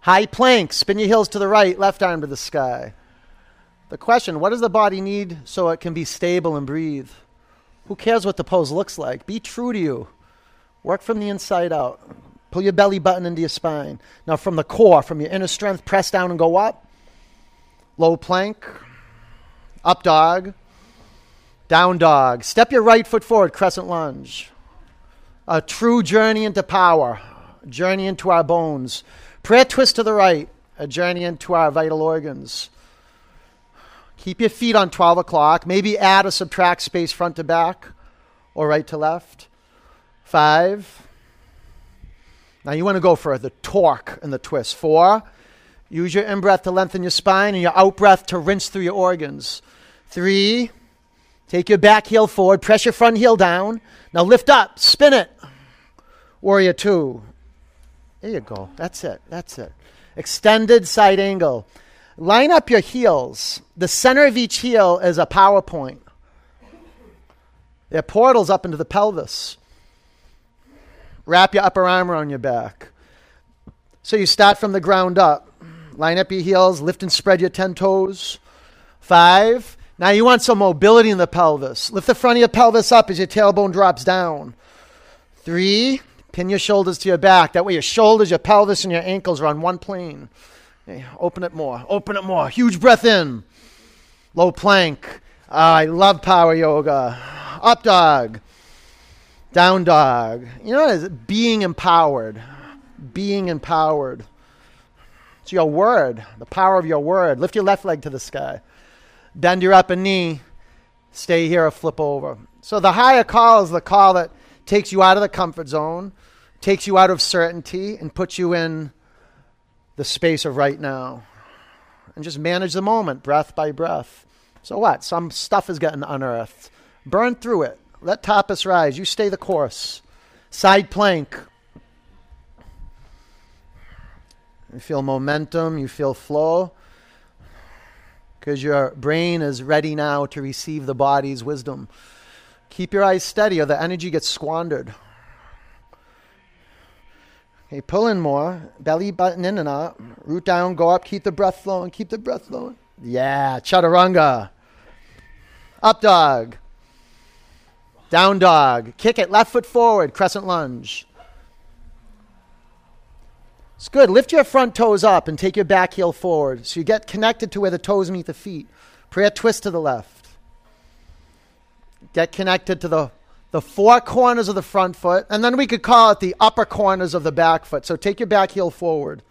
High 0.00 0.26
plank, 0.26 0.72
spin 0.72 0.98
your 0.98 1.08
heels 1.08 1.28
to 1.30 1.38
the 1.38 1.48
right, 1.48 1.78
left 1.78 2.02
arm 2.02 2.20
to 2.20 2.26
the 2.26 2.36
sky. 2.36 2.94
The 3.90 3.98
question 3.98 4.38
what 4.38 4.50
does 4.50 4.60
the 4.60 4.70
body 4.70 5.00
need 5.00 5.38
so 5.44 5.68
it 5.70 5.80
can 5.80 5.92
be 5.92 6.04
stable 6.04 6.56
and 6.56 6.66
breathe? 6.66 7.10
Who 7.88 7.96
cares 7.96 8.24
what 8.24 8.36
the 8.36 8.44
pose 8.44 8.70
looks 8.70 8.96
like? 8.96 9.26
Be 9.26 9.40
true 9.40 9.72
to 9.72 9.78
you. 9.78 10.08
Work 10.84 11.02
from 11.02 11.18
the 11.18 11.28
inside 11.28 11.72
out. 11.72 12.00
Pull 12.50 12.62
your 12.62 12.72
belly 12.72 12.98
button 12.98 13.26
into 13.26 13.40
your 13.40 13.48
spine. 13.48 13.98
Now, 14.26 14.36
from 14.36 14.56
the 14.56 14.64
core, 14.64 15.02
from 15.02 15.20
your 15.20 15.30
inner 15.30 15.48
strength, 15.48 15.84
press 15.84 16.10
down 16.10 16.30
and 16.30 16.38
go 16.38 16.56
up. 16.56 16.86
Low 17.98 18.16
plank, 18.16 18.64
up 19.88 20.02
dog, 20.02 20.52
down 21.68 21.96
dog. 21.96 22.44
Step 22.44 22.70
your 22.70 22.82
right 22.82 23.06
foot 23.06 23.24
forward, 23.24 23.54
crescent 23.54 23.86
lunge. 23.86 24.50
A 25.48 25.62
true 25.62 26.02
journey 26.02 26.44
into 26.44 26.62
power, 26.62 27.18
journey 27.66 28.06
into 28.06 28.28
our 28.28 28.44
bones. 28.44 29.02
Prayer 29.42 29.64
twist 29.64 29.96
to 29.96 30.02
the 30.02 30.12
right, 30.12 30.50
a 30.78 30.86
journey 30.86 31.24
into 31.24 31.54
our 31.54 31.70
vital 31.70 32.02
organs. 32.02 32.68
Keep 34.18 34.40
your 34.40 34.50
feet 34.50 34.76
on 34.76 34.90
12 34.90 35.18
o'clock. 35.18 35.66
Maybe 35.66 35.96
add 35.96 36.26
or 36.26 36.32
subtract 36.32 36.82
space 36.82 37.12
front 37.12 37.36
to 37.36 37.44
back 37.44 37.88
or 38.54 38.68
right 38.68 38.86
to 38.88 38.98
left. 38.98 39.48
Five. 40.22 41.06
Now 42.62 42.72
you 42.72 42.84
want 42.84 42.96
to 42.96 43.00
go 43.00 43.16
for 43.16 43.38
the 43.38 43.50
torque 43.62 44.18
and 44.22 44.34
the 44.34 44.38
twist. 44.38 44.74
Four. 44.74 45.22
Use 45.88 46.14
your 46.14 46.24
in 46.24 46.40
breath 46.40 46.64
to 46.64 46.70
lengthen 46.70 47.02
your 47.02 47.10
spine 47.10 47.54
and 47.54 47.62
your 47.62 47.76
out 47.76 47.96
breath 47.96 48.26
to 48.26 48.38
rinse 48.38 48.68
through 48.68 48.82
your 48.82 48.94
organs. 48.94 49.62
Three. 50.08 50.70
Take 51.48 51.68
your 51.68 51.78
back 51.78 52.06
heel 52.06 52.26
forward. 52.26 52.60
Press 52.60 52.84
your 52.84 52.92
front 52.92 53.18
heel 53.18 53.36
down. 53.36 53.80
Now 54.12 54.22
lift 54.22 54.50
up. 54.50 54.78
Spin 54.78 55.12
it. 55.12 55.30
Warrior 56.40 56.72
two. 56.72 57.22
There 58.20 58.30
you 58.30 58.40
go. 58.40 58.68
That's 58.76 59.04
it. 59.04 59.20
That's 59.28 59.58
it. 59.58 59.72
Extended 60.16 60.88
side 60.88 61.20
angle. 61.20 61.66
Line 62.16 62.50
up 62.50 62.68
your 62.68 62.80
heels. 62.80 63.62
The 63.76 63.88
center 63.88 64.26
of 64.26 64.36
each 64.36 64.58
heel 64.58 64.98
is 64.98 65.18
a 65.18 65.26
power 65.26 65.62
point. 65.62 66.02
They're 67.90 68.02
portals 68.02 68.50
up 68.50 68.64
into 68.64 68.76
the 68.76 68.84
pelvis. 68.84 69.56
Wrap 71.24 71.54
your 71.54 71.62
upper 71.62 71.86
arm 71.86 72.10
around 72.10 72.30
your 72.30 72.38
back. 72.38 72.88
So 74.02 74.16
you 74.16 74.26
start 74.26 74.58
from 74.58 74.72
the 74.72 74.80
ground 74.80 75.18
up. 75.18 75.52
Line 75.92 76.18
up 76.18 76.32
your 76.32 76.42
heels, 76.42 76.80
lift 76.80 77.02
and 77.02 77.12
spread 77.12 77.40
your 77.40 77.50
10 77.50 77.74
toes. 77.74 78.38
Five. 79.00 79.76
Now 79.98 80.10
you 80.10 80.24
want 80.24 80.42
some 80.42 80.58
mobility 80.58 81.10
in 81.10 81.18
the 81.18 81.26
pelvis. 81.26 81.90
Lift 81.90 82.06
the 82.06 82.14
front 82.14 82.36
of 82.36 82.40
your 82.40 82.48
pelvis 82.48 82.92
up 82.92 83.10
as 83.10 83.18
your 83.18 83.26
tailbone 83.26 83.72
drops 83.72 84.04
down. 84.04 84.54
Three. 85.36 86.00
Pin 86.30 86.50
your 86.50 86.58
shoulders 86.58 86.98
to 86.98 87.08
your 87.08 87.18
back. 87.18 87.54
That 87.54 87.64
way, 87.64 87.72
your 87.72 87.82
shoulders, 87.82 88.30
your 88.30 88.38
pelvis, 88.38 88.84
and 88.84 88.92
your 88.92 89.02
ankles 89.02 89.40
are 89.40 89.46
on 89.46 89.60
one 89.60 89.78
plane. 89.78 90.28
Okay, 90.86 91.04
open 91.18 91.42
it 91.42 91.52
more. 91.52 91.84
Open 91.88 92.16
it 92.16 92.22
more. 92.22 92.48
Huge 92.48 92.78
breath 92.78 93.04
in. 93.04 93.42
Low 94.34 94.52
plank. 94.52 95.20
I 95.48 95.86
love 95.86 96.22
power 96.22 96.54
yoga. 96.54 97.18
Up 97.60 97.82
dog. 97.82 98.40
Down 99.52 99.84
dog. 99.84 100.46
You 100.62 100.74
know 100.74 100.86
what 100.86 100.94
is? 100.94 101.08
Being 101.08 101.62
empowered. 101.62 102.40
Being 103.14 103.48
empowered. 103.48 104.24
It's 105.42 105.52
your 105.52 105.70
word, 105.70 106.24
the 106.38 106.46
power 106.46 106.78
of 106.78 106.86
your 106.86 107.00
word. 107.00 107.40
Lift 107.40 107.54
your 107.54 107.64
left 107.64 107.84
leg 107.84 108.02
to 108.02 108.10
the 108.10 108.20
sky. 108.20 108.60
Bend 109.38 109.62
your 109.62 109.72
upper 109.72 109.94
knee. 109.94 110.40
Stay 111.12 111.48
here 111.48 111.64
or 111.64 111.70
flip 111.70 112.00
over. 112.00 112.36
So 112.60 112.80
the 112.80 112.92
higher 112.92 113.22
call 113.22 113.62
is 113.62 113.70
the 113.70 113.80
call 113.80 114.14
that 114.14 114.32
takes 114.66 114.90
you 114.90 115.00
out 115.00 115.16
of 115.16 115.20
the 115.20 115.28
comfort 115.28 115.68
zone, 115.68 116.12
takes 116.60 116.88
you 116.88 116.98
out 116.98 117.10
of 117.10 117.22
certainty, 117.22 117.96
and 117.96 118.12
puts 118.12 118.36
you 118.36 118.52
in 118.52 118.92
the 119.94 120.04
space 120.04 120.44
of 120.44 120.56
right 120.56 120.78
now. 120.78 121.22
And 122.16 122.24
just 122.24 122.38
manage 122.38 122.72
the 122.72 122.82
moment, 122.82 123.22
breath 123.22 123.54
by 123.54 123.70
breath. 123.70 124.26
So 124.62 124.76
what? 124.76 125.04
Some 125.04 125.30
stuff 125.30 125.70
is 125.70 125.78
getting 125.78 126.02
unearthed. 126.02 126.70
Burn 127.06 127.36
through 127.36 127.62
it. 127.62 127.80
Let 128.02 128.24
tapas 128.24 128.66
rise. 128.66 128.98
You 128.98 129.04
stay 129.04 129.28
the 129.28 129.36
course. 129.36 130.02
Side 130.50 130.90
plank. 130.90 131.38
You 134.72 134.80
feel 134.80 135.02
momentum, 135.02 135.78
you 135.78 135.86
feel 135.86 136.12
flow. 136.12 136.72
Because 138.48 138.62
your 138.62 138.94
brain 138.96 139.42
is 139.42 139.62
ready 139.62 139.94
now 139.94 140.24
to 140.24 140.40
receive 140.40 140.86
the 140.86 140.94
body's 140.94 141.44
wisdom. 141.44 141.86
Keep 142.70 142.94
your 142.94 143.04
eyes 143.04 143.22
steady 143.22 143.60
or 143.60 143.66
the 143.66 143.78
energy 143.78 144.08
gets 144.08 144.26
squandered. 144.26 144.94
Okay, 147.66 147.82
pull 147.82 148.06
in 148.06 148.20
more. 148.20 148.72
Belly 148.80 149.10
button 149.10 149.44
in 149.44 149.58
and 149.58 149.68
out. 149.68 150.00
Root 150.24 150.46
down, 150.46 150.76
go 150.76 150.88
up, 150.88 151.04
keep 151.04 151.24
the 151.24 151.30
breath 151.30 151.62
flowing, 151.62 151.90
keep 151.90 152.08
the 152.08 152.16
breath 152.16 152.46
flowing. 152.46 152.78
Yeah, 153.02 153.60
chaturanga. 153.60 154.48
Up 155.82 156.00
dog. 156.00 156.56
Down 158.08 158.38
dog. 158.38 158.96
Kick 158.96 159.18
it, 159.18 159.30
left 159.30 159.52
foot 159.52 159.66
forward, 159.66 160.14
crescent 160.14 160.46
lunge. 160.46 161.06
It's 163.78 163.88
good. 163.88 164.10
Lift 164.10 164.32
your 164.32 164.42
front 164.42 164.74
toes 164.74 165.04
up 165.04 165.28
and 165.28 165.38
take 165.38 165.54
your 165.54 165.64
back 165.64 165.94
heel 165.94 166.12
forward 166.12 166.66
so 166.66 166.80
you 166.80 166.84
get 166.84 167.06
connected 167.06 167.52
to 167.52 167.60
where 167.60 167.70
the 167.70 167.78
toes 167.78 168.10
meet 168.10 168.26
the 168.26 168.34
feet. 168.34 168.66
Prayer 169.08 169.30
twist 169.30 169.62
to 169.62 169.70
the 169.70 169.80
left. 169.80 170.26
Get 172.12 172.32
connected 172.32 172.80
to 172.80 172.88
the, 172.88 173.12
the 173.52 173.60
four 173.60 174.00
corners 174.00 174.48
of 174.48 174.56
the 174.56 174.62
front 174.62 174.96
foot, 174.96 175.26
and 175.30 175.44
then 175.44 175.56
we 175.56 175.68
could 175.68 175.82
call 175.82 176.10
it 176.10 176.18
the 176.18 176.34
upper 176.40 176.64
corners 176.64 177.14
of 177.14 177.22
the 177.22 177.30
back 177.30 177.64
foot. 177.64 177.86
So 177.86 177.94
take 177.94 178.18
your 178.18 178.26
back 178.26 178.50
heel 178.50 178.72
forward. 178.72 179.22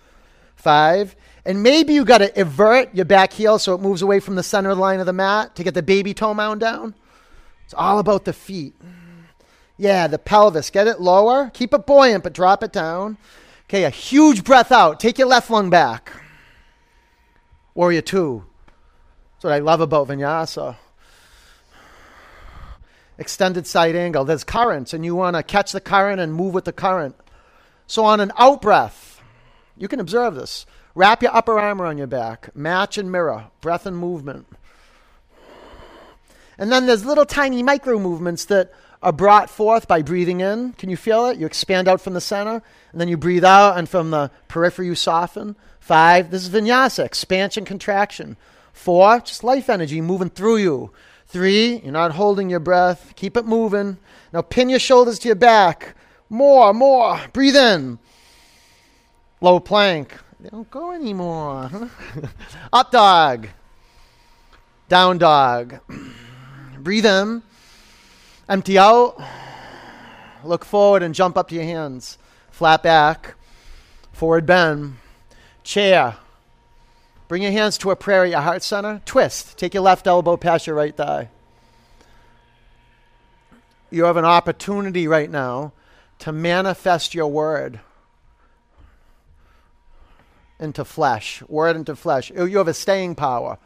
Five. 0.56 1.18
And 1.46 1.62
maybe 1.62 1.94
you 1.94 2.06
got 2.06 2.20
to 2.20 2.40
invert 2.40 2.96
your 2.96 3.06
back 3.06 3.34
heel 3.34 3.60
so 3.60 3.76
it 3.76 3.82
moves 3.82 4.02
away 4.02 4.22
from 4.22 4.36
the 4.36 4.44
center 4.44 4.74
line 4.74 5.02
of 5.02 5.06
the 5.06 5.14
mat 5.14 5.56
to 5.56 5.64
get 5.64 5.74
the 5.74 5.84
baby 5.84 6.14
toe 6.14 6.34
mound 6.34 6.62
down. 6.62 6.96
It's 7.66 7.74
all 7.74 8.00
about 8.00 8.24
the 8.24 8.34
feet. 8.34 8.76
Yeah, 9.76 10.08
the 10.08 10.18
pelvis. 10.18 10.70
Get 10.70 10.88
it 10.88 11.02
lower. 11.02 11.52
Keep 11.54 11.74
it 11.74 11.86
buoyant, 11.86 12.24
but 12.24 12.34
drop 12.34 12.64
it 12.64 12.72
down. 12.72 13.18
Okay, 13.70 13.84
a 13.84 13.90
huge 13.90 14.44
breath 14.44 14.72
out. 14.72 15.00
Take 15.00 15.18
your 15.18 15.28
left 15.28 15.50
lung 15.50 15.70
back. 15.70 16.12
Warrior 17.76 18.02
two. 18.02 18.46
That's 19.34 19.44
what 19.44 19.54
I 19.54 19.60
love 19.60 19.82
about 19.82 20.08
vinyasa 20.08 20.78
extended 23.18 23.66
side 23.66 23.96
angle. 23.96 24.26
There's 24.26 24.44
currents, 24.44 24.94
and 24.94 25.04
you 25.04 25.16
want 25.16 25.36
to 25.36 25.44
catch 25.44 25.72
the 25.72 25.82
current 25.82 26.20
and 26.20 26.34
move 26.34 26.54
with 26.54 26.66
the 26.66 26.74
current. 26.74 27.16
So 27.88 28.06
on 28.06 28.20
an 28.20 28.32
out 28.38 28.62
breath, 28.62 29.22
you 29.78 29.88
can 29.88 30.00
observe 30.00 30.36
this. 30.36 30.66
Wrap 30.96 31.22
your 31.22 31.36
upper 31.36 31.60
arm 31.60 31.82
around 31.82 31.98
your 31.98 32.08
back. 32.08 32.56
Match 32.56 32.98
and 32.98 33.12
mirror. 33.12 33.48
Breath 33.62 33.86
and 33.86 33.98
movement. 33.98 34.48
And 36.58 36.72
then 36.72 36.88
there's 36.88 37.06
little 37.06 37.26
tiny 37.26 37.62
micro 37.62 38.00
movements 38.00 38.46
that 38.46 38.72
are 39.02 39.14
brought 39.14 39.50
forth 39.50 39.88
by 39.88 40.02
breathing 40.02 40.42
in. 40.42 40.74
Can 40.74 40.90
you 40.90 40.98
feel 40.98 41.28
it? 41.28 41.38
You 41.38 41.46
expand 41.46 41.88
out 41.88 42.02
from 42.02 42.14
the 42.14 42.22
center, 42.22 42.62
and 42.92 43.02
then 43.02 43.08
you 43.08 43.18
breathe 43.18 43.46
out, 43.46 43.78
and 43.78 43.88
from 43.88 44.12
the 44.12 44.32
periphery, 44.48 44.88
you 44.88 44.96
soften. 44.96 45.56
Five, 45.80 46.32
this 46.32 46.44
is 46.44 46.50
vinyasa, 46.50 47.06
expansion, 47.06 47.64
contraction. 47.64 48.38
Four, 48.74 49.20
just 49.22 49.44
life 49.44 49.70
energy 49.70 50.02
moving 50.02 50.30
through 50.30 50.58
you. 50.58 50.92
Three, 51.28 51.78
you're 51.78 51.92
not 51.92 52.14
holding 52.14 52.50
your 52.50 52.60
breath. 52.60 53.14
Keep 53.16 53.38
it 53.38 53.46
moving. 53.46 53.98
Now 54.32 54.42
pin 54.42 54.70
your 54.70 54.80
shoulders 54.80 55.20
to 55.20 55.28
your 55.28 55.36
back. 55.36 55.96
More, 56.30 56.74
more. 56.74 57.20
Breathe 57.34 57.56
in. 57.56 58.00
Low 59.42 59.60
plank. 59.60 60.18
They 60.40 60.50
don't 60.50 60.70
go 60.70 60.92
anymore. 60.92 61.90
Up 62.74 62.92
dog. 62.92 63.48
Down 64.90 65.18
dog. 65.18 65.80
Breathe 66.80 67.06
in. 67.06 67.44
Empty 68.50 68.78
out. 68.78 69.22
Look 70.44 70.64
forward 70.64 71.04
and 71.04 71.14
jump 71.14 71.38
up 71.38 71.50
to 71.50 71.56
your 71.56 71.66
hands. 71.66 72.18
Flat 72.50 72.82
back. 72.82 73.36
Forward 74.14 74.46
bend. 74.46 74.98
Chair. 75.64 76.16
Bring 77.28 77.44
your 77.44 77.52
hands 77.52 77.78
to 77.80 77.92
a 77.92 77.96
prayer 77.96 78.24
at 78.24 78.32
your 78.32 78.42
heart 78.42 78.64
center. 78.64 79.02
Twist. 79.06 79.58
Take 79.58 79.74
your 79.74 79.84
left 79.84 80.08
elbow 80.08 80.38
past 80.38 80.66
your 80.66 80.78
right 80.78 80.96
thigh. 80.96 81.30
You 83.90 84.06
have 84.06 84.18
an 84.18 84.26
opportunity 84.26 85.08
right 85.08 85.30
now 85.30 85.74
to 86.20 86.32
manifest 86.32 87.14
your 87.14 87.28
word 87.28 87.80
into 90.60 90.86
flesh. 90.86 91.44
Word 91.48 91.76
into 91.76 91.96
flesh. 91.96 92.32
You 92.32 92.58
have 92.58 92.68
a 92.68 92.74
staying 92.74 93.16
power, 93.16 93.58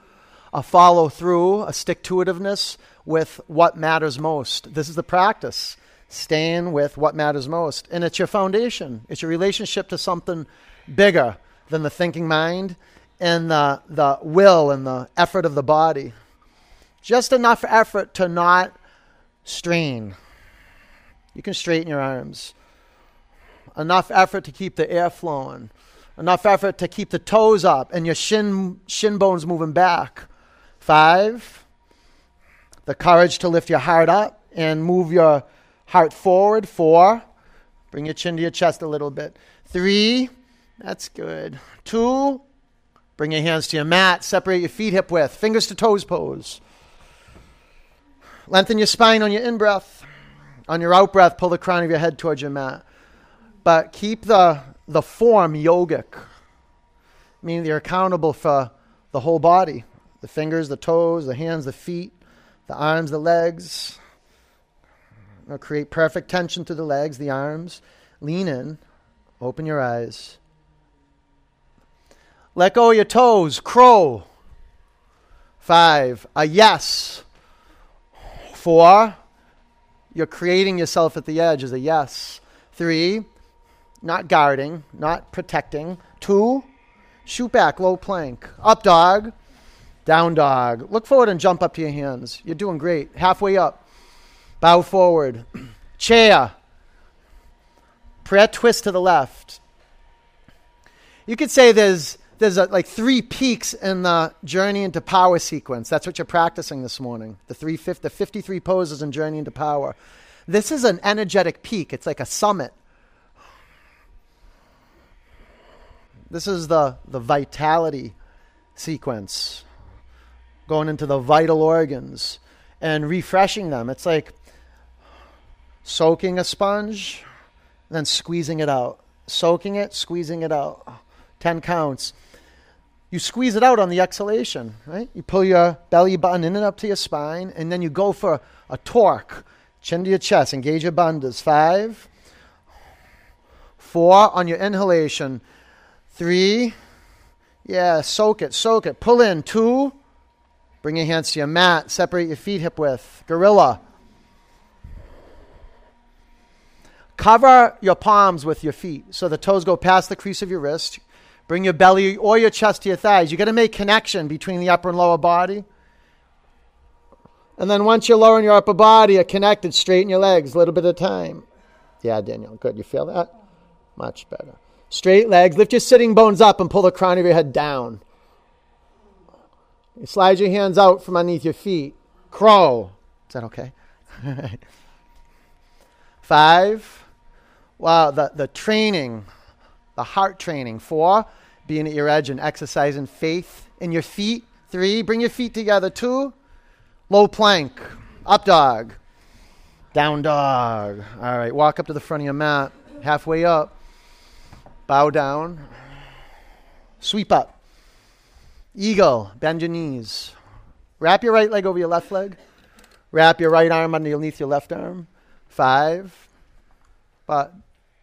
a 0.54 0.62
follow 0.64 1.10
through, 1.10 1.64
a 1.64 1.74
stick 1.74 2.04
to 2.04 2.16
itiveness 2.16 2.78
with 3.06 3.40
what 3.48 3.78
matters 3.78 4.20
most. 4.20 4.74
This 4.74 4.90
is 4.90 4.96
the 4.96 5.04
practice. 5.04 5.78
Staying 6.10 6.74
with 6.74 6.98
what 6.98 7.16
matters 7.16 7.48
most. 7.48 7.88
And 7.90 8.04
it's 8.04 8.20
your 8.20 8.28
foundation. 8.28 9.02
It's 9.08 9.22
your 9.22 9.30
relationship 9.30 9.88
to 9.90 9.98
something 9.98 10.46
bigger 10.94 11.38
than 11.70 11.84
the 11.84 11.90
thinking 11.90 12.28
mind 12.28 12.76
and 13.20 13.50
the, 13.50 13.82
the 13.88 14.20
will 14.22 14.72
and 14.72 14.86
the 14.86 15.08
effort 15.16 15.46
of 15.46 15.56
the 15.56 15.64
body. 15.64 16.12
Just 17.02 17.32
enough 17.32 17.64
effort 17.66 18.14
to 18.16 18.28
not 18.28 18.76
strain. 19.46 20.16
You 21.34 21.42
can 21.42 21.54
straighten 21.54 21.88
your 21.88 22.02
arms. 22.02 22.54
Enough 23.78 24.12
effort 24.12 24.44
to 24.44 24.52
keep 24.52 24.76
the 24.76 24.92
air 24.92 25.10
flowing. 25.10 25.70
Enough 26.18 26.46
effort 26.46 26.78
to 26.80 26.88
keep 26.90 27.10
the 27.12 27.20
toes 27.20 27.64
up 27.64 27.94
and 27.94 28.06
your 28.06 28.16
shin, 28.16 28.82
shin 28.86 29.18
bones 29.18 29.46
moving 29.46 29.72
back. 29.72 30.26
Five. 30.82 31.64
The 32.86 32.96
courage 32.96 33.38
to 33.40 33.50
lift 33.50 33.70
your 33.70 33.80
heart 33.80 34.10
up 34.10 34.44
and 34.52 34.84
move 34.84 35.12
your 35.14 35.44
heart 35.86 36.12
forward. 36.12 36.68
Four. 36.68 37.22
Bring 37.92 38.06
your 38.06 38.16
chin 38.16 38.36
to 38.36 38.42
your 38.42 38.52
chest 38.52 38.82
a 38.82 38.88
little 38.88 39.12
bit. 39.12 39.38
Three. 39.66 40.30
That's 40.80 41.08
good. 41.08 41.60
Two. 41.86 42.42
Bring 43.16 43.32
your 43.32 43.44
hands 43.44 43.68
to 43.68 43.78
your 43.78 43.86
mat. 43.86 44.24
Separate 44.24 44.58
your 44.58 44.70
feet 44.70 44.92
hip 44.92 45.12
width. 45.12 45.36
Fingers 45.36 45.68
to 45.68 45.76
toes 45.76 46.04
pose. 46.04 46.62
Lengthen 48.48 48.80
your 48.80 48.88
spine 48.88 49.22
on 49.22 49.32
your 49.32 49.44
in 49.44 49.60
breath. 49.60 50.04
On 50.68 50.82
your 50.82 50.96
out 50.96 51.14
breath, 51.14 51.38
pull 51.38 51.50
the 51.50 51.60
crown 51.60 51.84
of 51.84 51.92
your 51.92 52.00
head 52.00 52.18
towards 52.18 52.42
your 52.42 52.50
mat. 52.50 52.84
But 53.64 53.92
keep 53.92 54.24
the, 54.24 54.60
the 54.88 55.04
form 55.04 55.54
yogic, 55.54 56.18
meaning 57.44 57.68
you're 57.68 57.78
accountable 57.78 58.34
for 58.34 58.72
the 59.12 59.20
whole 59.20 59.38
body 59.38 59.84
the 60.22 60.28
fingers, 60.28 60.70
the 60.70 60.78
toes, 60.78 61.26
the 61.26 61.36
hands, 61.36 61.66
the 61.66 61.74
feet, 61.74 62.14
the 62.68 62.76
arms, 62.76 63.12
the 63.12 63.20
legs. 63.20 64.00
Know, 65.48 65.58
create 65.58 65.90
perfect 65.90 66.30
tension 66.30 66.64
through 66.64 66.78
the 66.78 66.84
legs, 66.84 67.18
the 67.18 67.30
arms. 67.30 67.82
Lean 68.22 68.48
in, 68.48 68.78
open 69.42 69.66
your 69.66 69.82
eyes. 69.82 70.38
Let 72.56 72.74
go 72.74 72.92
your 72.92 73.06
toes, 73.06 73.60
crow. 73.60 74.24
Five, 75.60 76.26
a 76.36 76.46
yes. 76.46 77.24
Four, 78.54 79.16
you're 80.14 80.28
creating 80.28 80.78
yourself 80.78 81.18
at 81.18 81.26
the 81.26 81.40
edge 81.40 81.64
is 81.64 81.74
a 81.74 81.80
yes. 81.80 82.42
Three, 82.74 83.26
not 84.02 84.28
guarding, 84.28 84.84
not 84.94 85.32
protecting. 85.32 85.98
Two, 86.20 86.64
shoot 87.26 87.52
back, 87.52 87.80
low 87.80 87.98
plank. 87.98 88.48
Up 88.62 88.84
dog, 88.84 89.34
down 90.06 90.34
dog. 90.34 90.92
Look 90.92 91.06
forward 91.06 91.30
and 91.30 91.40
jump 91.40 91.62
up 91.62 91.74
to 91.76 91.82
your 91.82 91.92
hands. 91.92 92.42
You're 92.44 92.56
doing 92.56 92.78
great. 92.78 93.16
Halfway 93.16 93.58
up. 93.58 93.88
Bow 94.60 94.82
forward. 94.82 95.46
Chair. 95.98 96.52
Prayer 98.24 98.48
twist 98.48 98.86
to 98.86 98.92
the 98.92 99.02
left. 99.02 99.60
You 101.26 101.36
could 101.36 101.52
say 101.52 101.72
there's 101.72 102.18
there's 102.40 102.58
a, 102.58 102.66
like 102.66 102.88
three 102.88 103.22
peaks 103.22 103.76
in 103.76 104.02
the 104.02 104.34
journey 104.44 104.84
into 104.84 105.00
power 105.00 105.38
sequence. 105.38 105.90
That's 105.90 106.08
what 106.08 106.18
you're 106.18 106.26
practicing 106.26 106.82
this 106.82 107.00
morning. 107.00 107.38
The 107.48 107.54
three 107.54 107.76
the 107.76 108.10
53 108.10 108.60
poses 108.60 109.04
in 109.04 109.12
journey 109.12 109.38
into 109.38 109.52
power. 109.52 109.96
This 110.48 110.72
is 110.72 110.84
an 110.84 111.00
energetic 111.04 111.62
peak. 111.62 111.94
It's 111.94 112.08
like 112.08 112.20
a 112.20 112.26
summit. 112.26 112.74
This 116.32 116.48
is 116.48 116.68
the 116.68 116.98
the 117.08 117.20
vitality 117.20 118.14
sequence. 118.76 119.64
Going 120.72 120.88
into 120.88 121.06
the 121.06 121.20
vital 121.20 121.62
organs 121.62 122.40
and 122.80 123.10
refreshing 123.10 123.72
them. 123.72 123.90
It's 123.90 124.06
like 124.06 124.32
soaking 125.84 126.40
a 126.40 126.46
sponge, 126.46 127.26
then 127.90 128.06
squeezing 128.06 128.62
it 128.62 128.70
out. 128.70 129.04
Soaking 129.28 129.76
it, 129.76 129.94
squeezing 129.94 130.44
it 130.44 130.52
out. 130.54 130.88
10 131.42 131.60
counts 131.60 132.14
you 133.12 133.20
squeeze 133.20 133.56
it 133.58 133.64
out 133.64 133.78
on 133.78 133.90
the 133.90 134.00
exhalation, 134.00 134.76
right? 134.86 135.10
You 135.14 135.22
pull 135.22 135.44
your 135.44 135.78
belly 135.90 136.16
button 136.16 136.46
in 136.46 136.56
and 136.56 136.64
up 136.64 136.78
to 136.78 136.88
your 136.88 136.96
spine, 136.96 137.52
and 137.58 137.70
then 137.70 137.82
you 137.82 137.90
go 137.90 138.14
for 138.14 138.40
a 138.70 138.78
torque. 138.78 139.46
Chin 139.82 140.06
to 140.06 140.10
your 140.10 140.20
chest, 140.20 140.54
engage 140.54 140.84
your 140.84 140.94
bandhas. 140.94 141.42
Five, 141.42 142.08
four 143.78 144.34
on 144.34 144.48
your 144.48 144.60
inhalation. 144.60 145.42
Three, 146.12 146.74
yeah, 147.66 148.00
soak 148.00 148.42
it, 148.42 148.54
soak 148.54 148.86
it. 148.86 149.02
Pull 149.02 149.20
in. 149.20 149.44
Two, 149.44 149.92
bring 150.82 150.98
your 150.98 151.06
hands 151.06 151.32
to 151.32 151.40
your 151.40 151.48
mat, 151.48 151.92
separate 151.92 152.28
your 152.28 152.38
feet 152.38 152.62
hip 152.62 152.80
width. 152.80 153.24
Gorilla. 153.28 153.82
Cover 157.18 157.78
your 157.82 157.96
palms 157.96 158.46
with 158.46 158.64
your 158.64 158.74
feet 158.74 159.06
so 159.12 159.28
the 159.30 159.38
toes 159.38 159.64
go 159.64 159.78
past 159.78 160.10
the 160.10 160.16
crease 160.16 160.42
of 160.42 160.50
your 160.50 160.60
wrist. 160.60 161.00
Bring 161.48 161.64
your 161.64 161.74
belly 161.74 162.18
or 162.18 162.38
your 162.38 162.50
chest 162.50 162.84
to 162.84 162.90
your 162.90 162.96
thighs. 162.96 163.32
You 163.32 163.38
got 163.38 163.46
to 163.46 163.54
make 163.54 163.74
connection 163.74 164.28
between 164.28 164.60
the 164.60 164.70
upper 164.70 164.90
and 164.90 164.98
lower 164.98 165.18
body. 165.18 165.64
And 167.58 167.70
then 167.70 167.86
once 167.86 168.10
your 168.10 168.18
lower 168.18 168.38
and 168.38 168.44
your 168.44 168.56
upper 168.56 168.74
body 168.74 169.16
you're 169.16 169.24
connected, 169.24 169.76
straighten 169.76 170.10
your 170.10 170.20
legs 170.20 170.56
a 170.56 170.58
little 170.58 170.74
bit 170.74 170.86
at 170.86 170.90
a 170.90 170.94
time. 170.94 171.44
Yeah, 172.02 172.22
Daniel, 172.22 172.56
good. 172.56 172.78
You 172.78 172.84
feel 172.84 173.06
that? 173.06 173.32
Much 173.96 174.28
better. 174.30 174.56
Straight 174.90 175.30
legs. 175.30 175.58
Lift 175.58 175.74
your 175.74 175.80
sitting 175.80 176.16
bones 176.16 176.42
up 176.42 176.60
and 176.60 176.72
pull 176.72 176.82
the 176.82 176.92
crown 176.92 177.18
of 177.20 177.26
your 177.26 177.36
head 177.36 177.54
down. 177.54 178.02
You 180.00 180.06
slide 180.06 180.40
your 180.40 180.50
hands 180.50 180.78
out 180.78 181.04
from 181.04 181.18
underneath 181.18 181.44
your 181.44 181.54
feet. 181.54 181.96
Crow. 182.30 182.92
Is 183.28 183.34
that 183.34 183.44
okay? 183.46 183.74
Five. 186.22 187.04
Wow, 187.78 188.12
the, 188.12 188.32
the 188.36 188.48
training, 188.48 189.26
the 189.96 190.04
heart 190.04 190.40
training. 190.40 190.80
Four 190.80 191.26
being 191.68 191.88
at 191.88 191.94
your 191.94 192.10
edge 192.10 192.30
and 192.30 192.40
exercising 192.40 193.08
faith 193.08 193.70
in 193.80 193.92
your 193.92 194.02
feet. 194.02 194.44
Three, 194.70 195.02
bring 195.02 195.22
your 195.22 195.30
feet 195.30 195.54
together. 195.54 195.90
Two, 195.90 196.34
low 197.10 197.28
plank, 197.28 197.82
up 198.26 198.46
dog, 198.46 198.94
down 199.94 200.22
dog. 200.22 201.02
All 201.22 201.38
right, 201.38 201.54
walk 201.54 201.80
up 201.80 201.88
to 201.88 201.94
the 201.94 202.00
front 202.00 202.22
of 202.22 202.26
your 202.26 202.34
mat, 202.34 202.72
halfway 203.02 203.46
up, 203.46 203.76
bow 204.88 205.10
down, 205.10 205.66
sweep 207.00 207.32
up, 207.32 207.61
eagle, 208.76 209.32
bend 209.40 209.62
your 209.62 209.70
knees, 209.70 210.32
wrap 211.00 211.24
your 211.24 211.34
right 211.34 211.52
leg 211.52 211.66
over 211.66 211.80
your 211.80 211.88
left 211.88 212.12
leg, 212.12 212.38
wrap 213.12 213.40
your 213.40 213.50
right 213.50 213.72
arm 213.72 213.96
underneath 213.96 214.40
your 214.40 214.50
left 214.50 214.72
arm. 214.72 215.08
Five, 215.48 216.30
but 217.26 217.54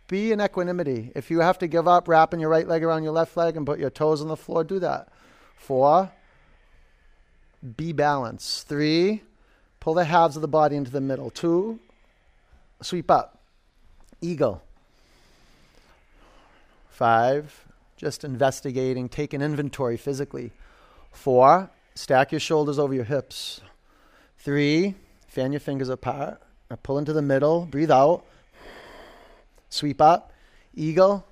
be 0.09 0.33
in 0.33 0.41
equanimity. 0.41 1.13
If 1.15 1.31
you 1.31 1.41
have 1.41 1.59
to 1.59 1.67
give 1.67 1.87
up 1.87 2.09
wrapping 2.09 2.41
your 2.41 2.51
right 2.51 2.67
leg 2.67 2.83
around 2.83 3.03
your 3.03 3.13
left 3.13 3.37
leg 3.37 3.57
and 3.57 3.67
put 3.67 3.79
your 3.79 3.91
toes 3.91 4.21
on 4.21 4.29
the 4.29 4.37
floor, 4.37 4.65
do 4.65 4.79
that. 4.81 5.09
Four, 5.57 6.11
be 7.77 7.93
balanced. 7.93 8.69
Three, 8.69 9.23
pull 9.81 9.95
the 9.95 10.05
halves 10.05 10.37
of 10.37 10.43
the 10.43 10.49
body 10.49 10.77
into 10.77 10.91
the 10.91 11.01
middle. 11.01 11.31
Two, 11.31 11.79
sweep 12.81 13.11
up. 13.11 13.41
Eagle. 14.21 14.63
Five, 16.91 17.65
just 17.99 18.25
investigating, 18.25 19.09
take 19.09 19.35
an 19.35 19.43
inventory 19.43 19.97
physically. 19.97 20.53
Four, 21.13 21.69
stack 21.95 22.33
your 22.33 22.41
shoulders 22.41 22.79
over 22.79 22.95
your 22.95 23.05
hips. 23.05 23.61
Three, 24.39 24.95
fan 25.27 25.53
your 25.53 25.61
fingers 25.61 25.89
apart. 25.89 26.41
Now 26.71 26.79
pull 26.83 26.99
into 26.99 27.13
the 27.13 27.23
middle, 27.23 27.67
breathe 27.67 27.91
out. 27.91 28.25
Sweep 29.69 30.01
up, 30.01 30.33
eagle. 30.75 31.27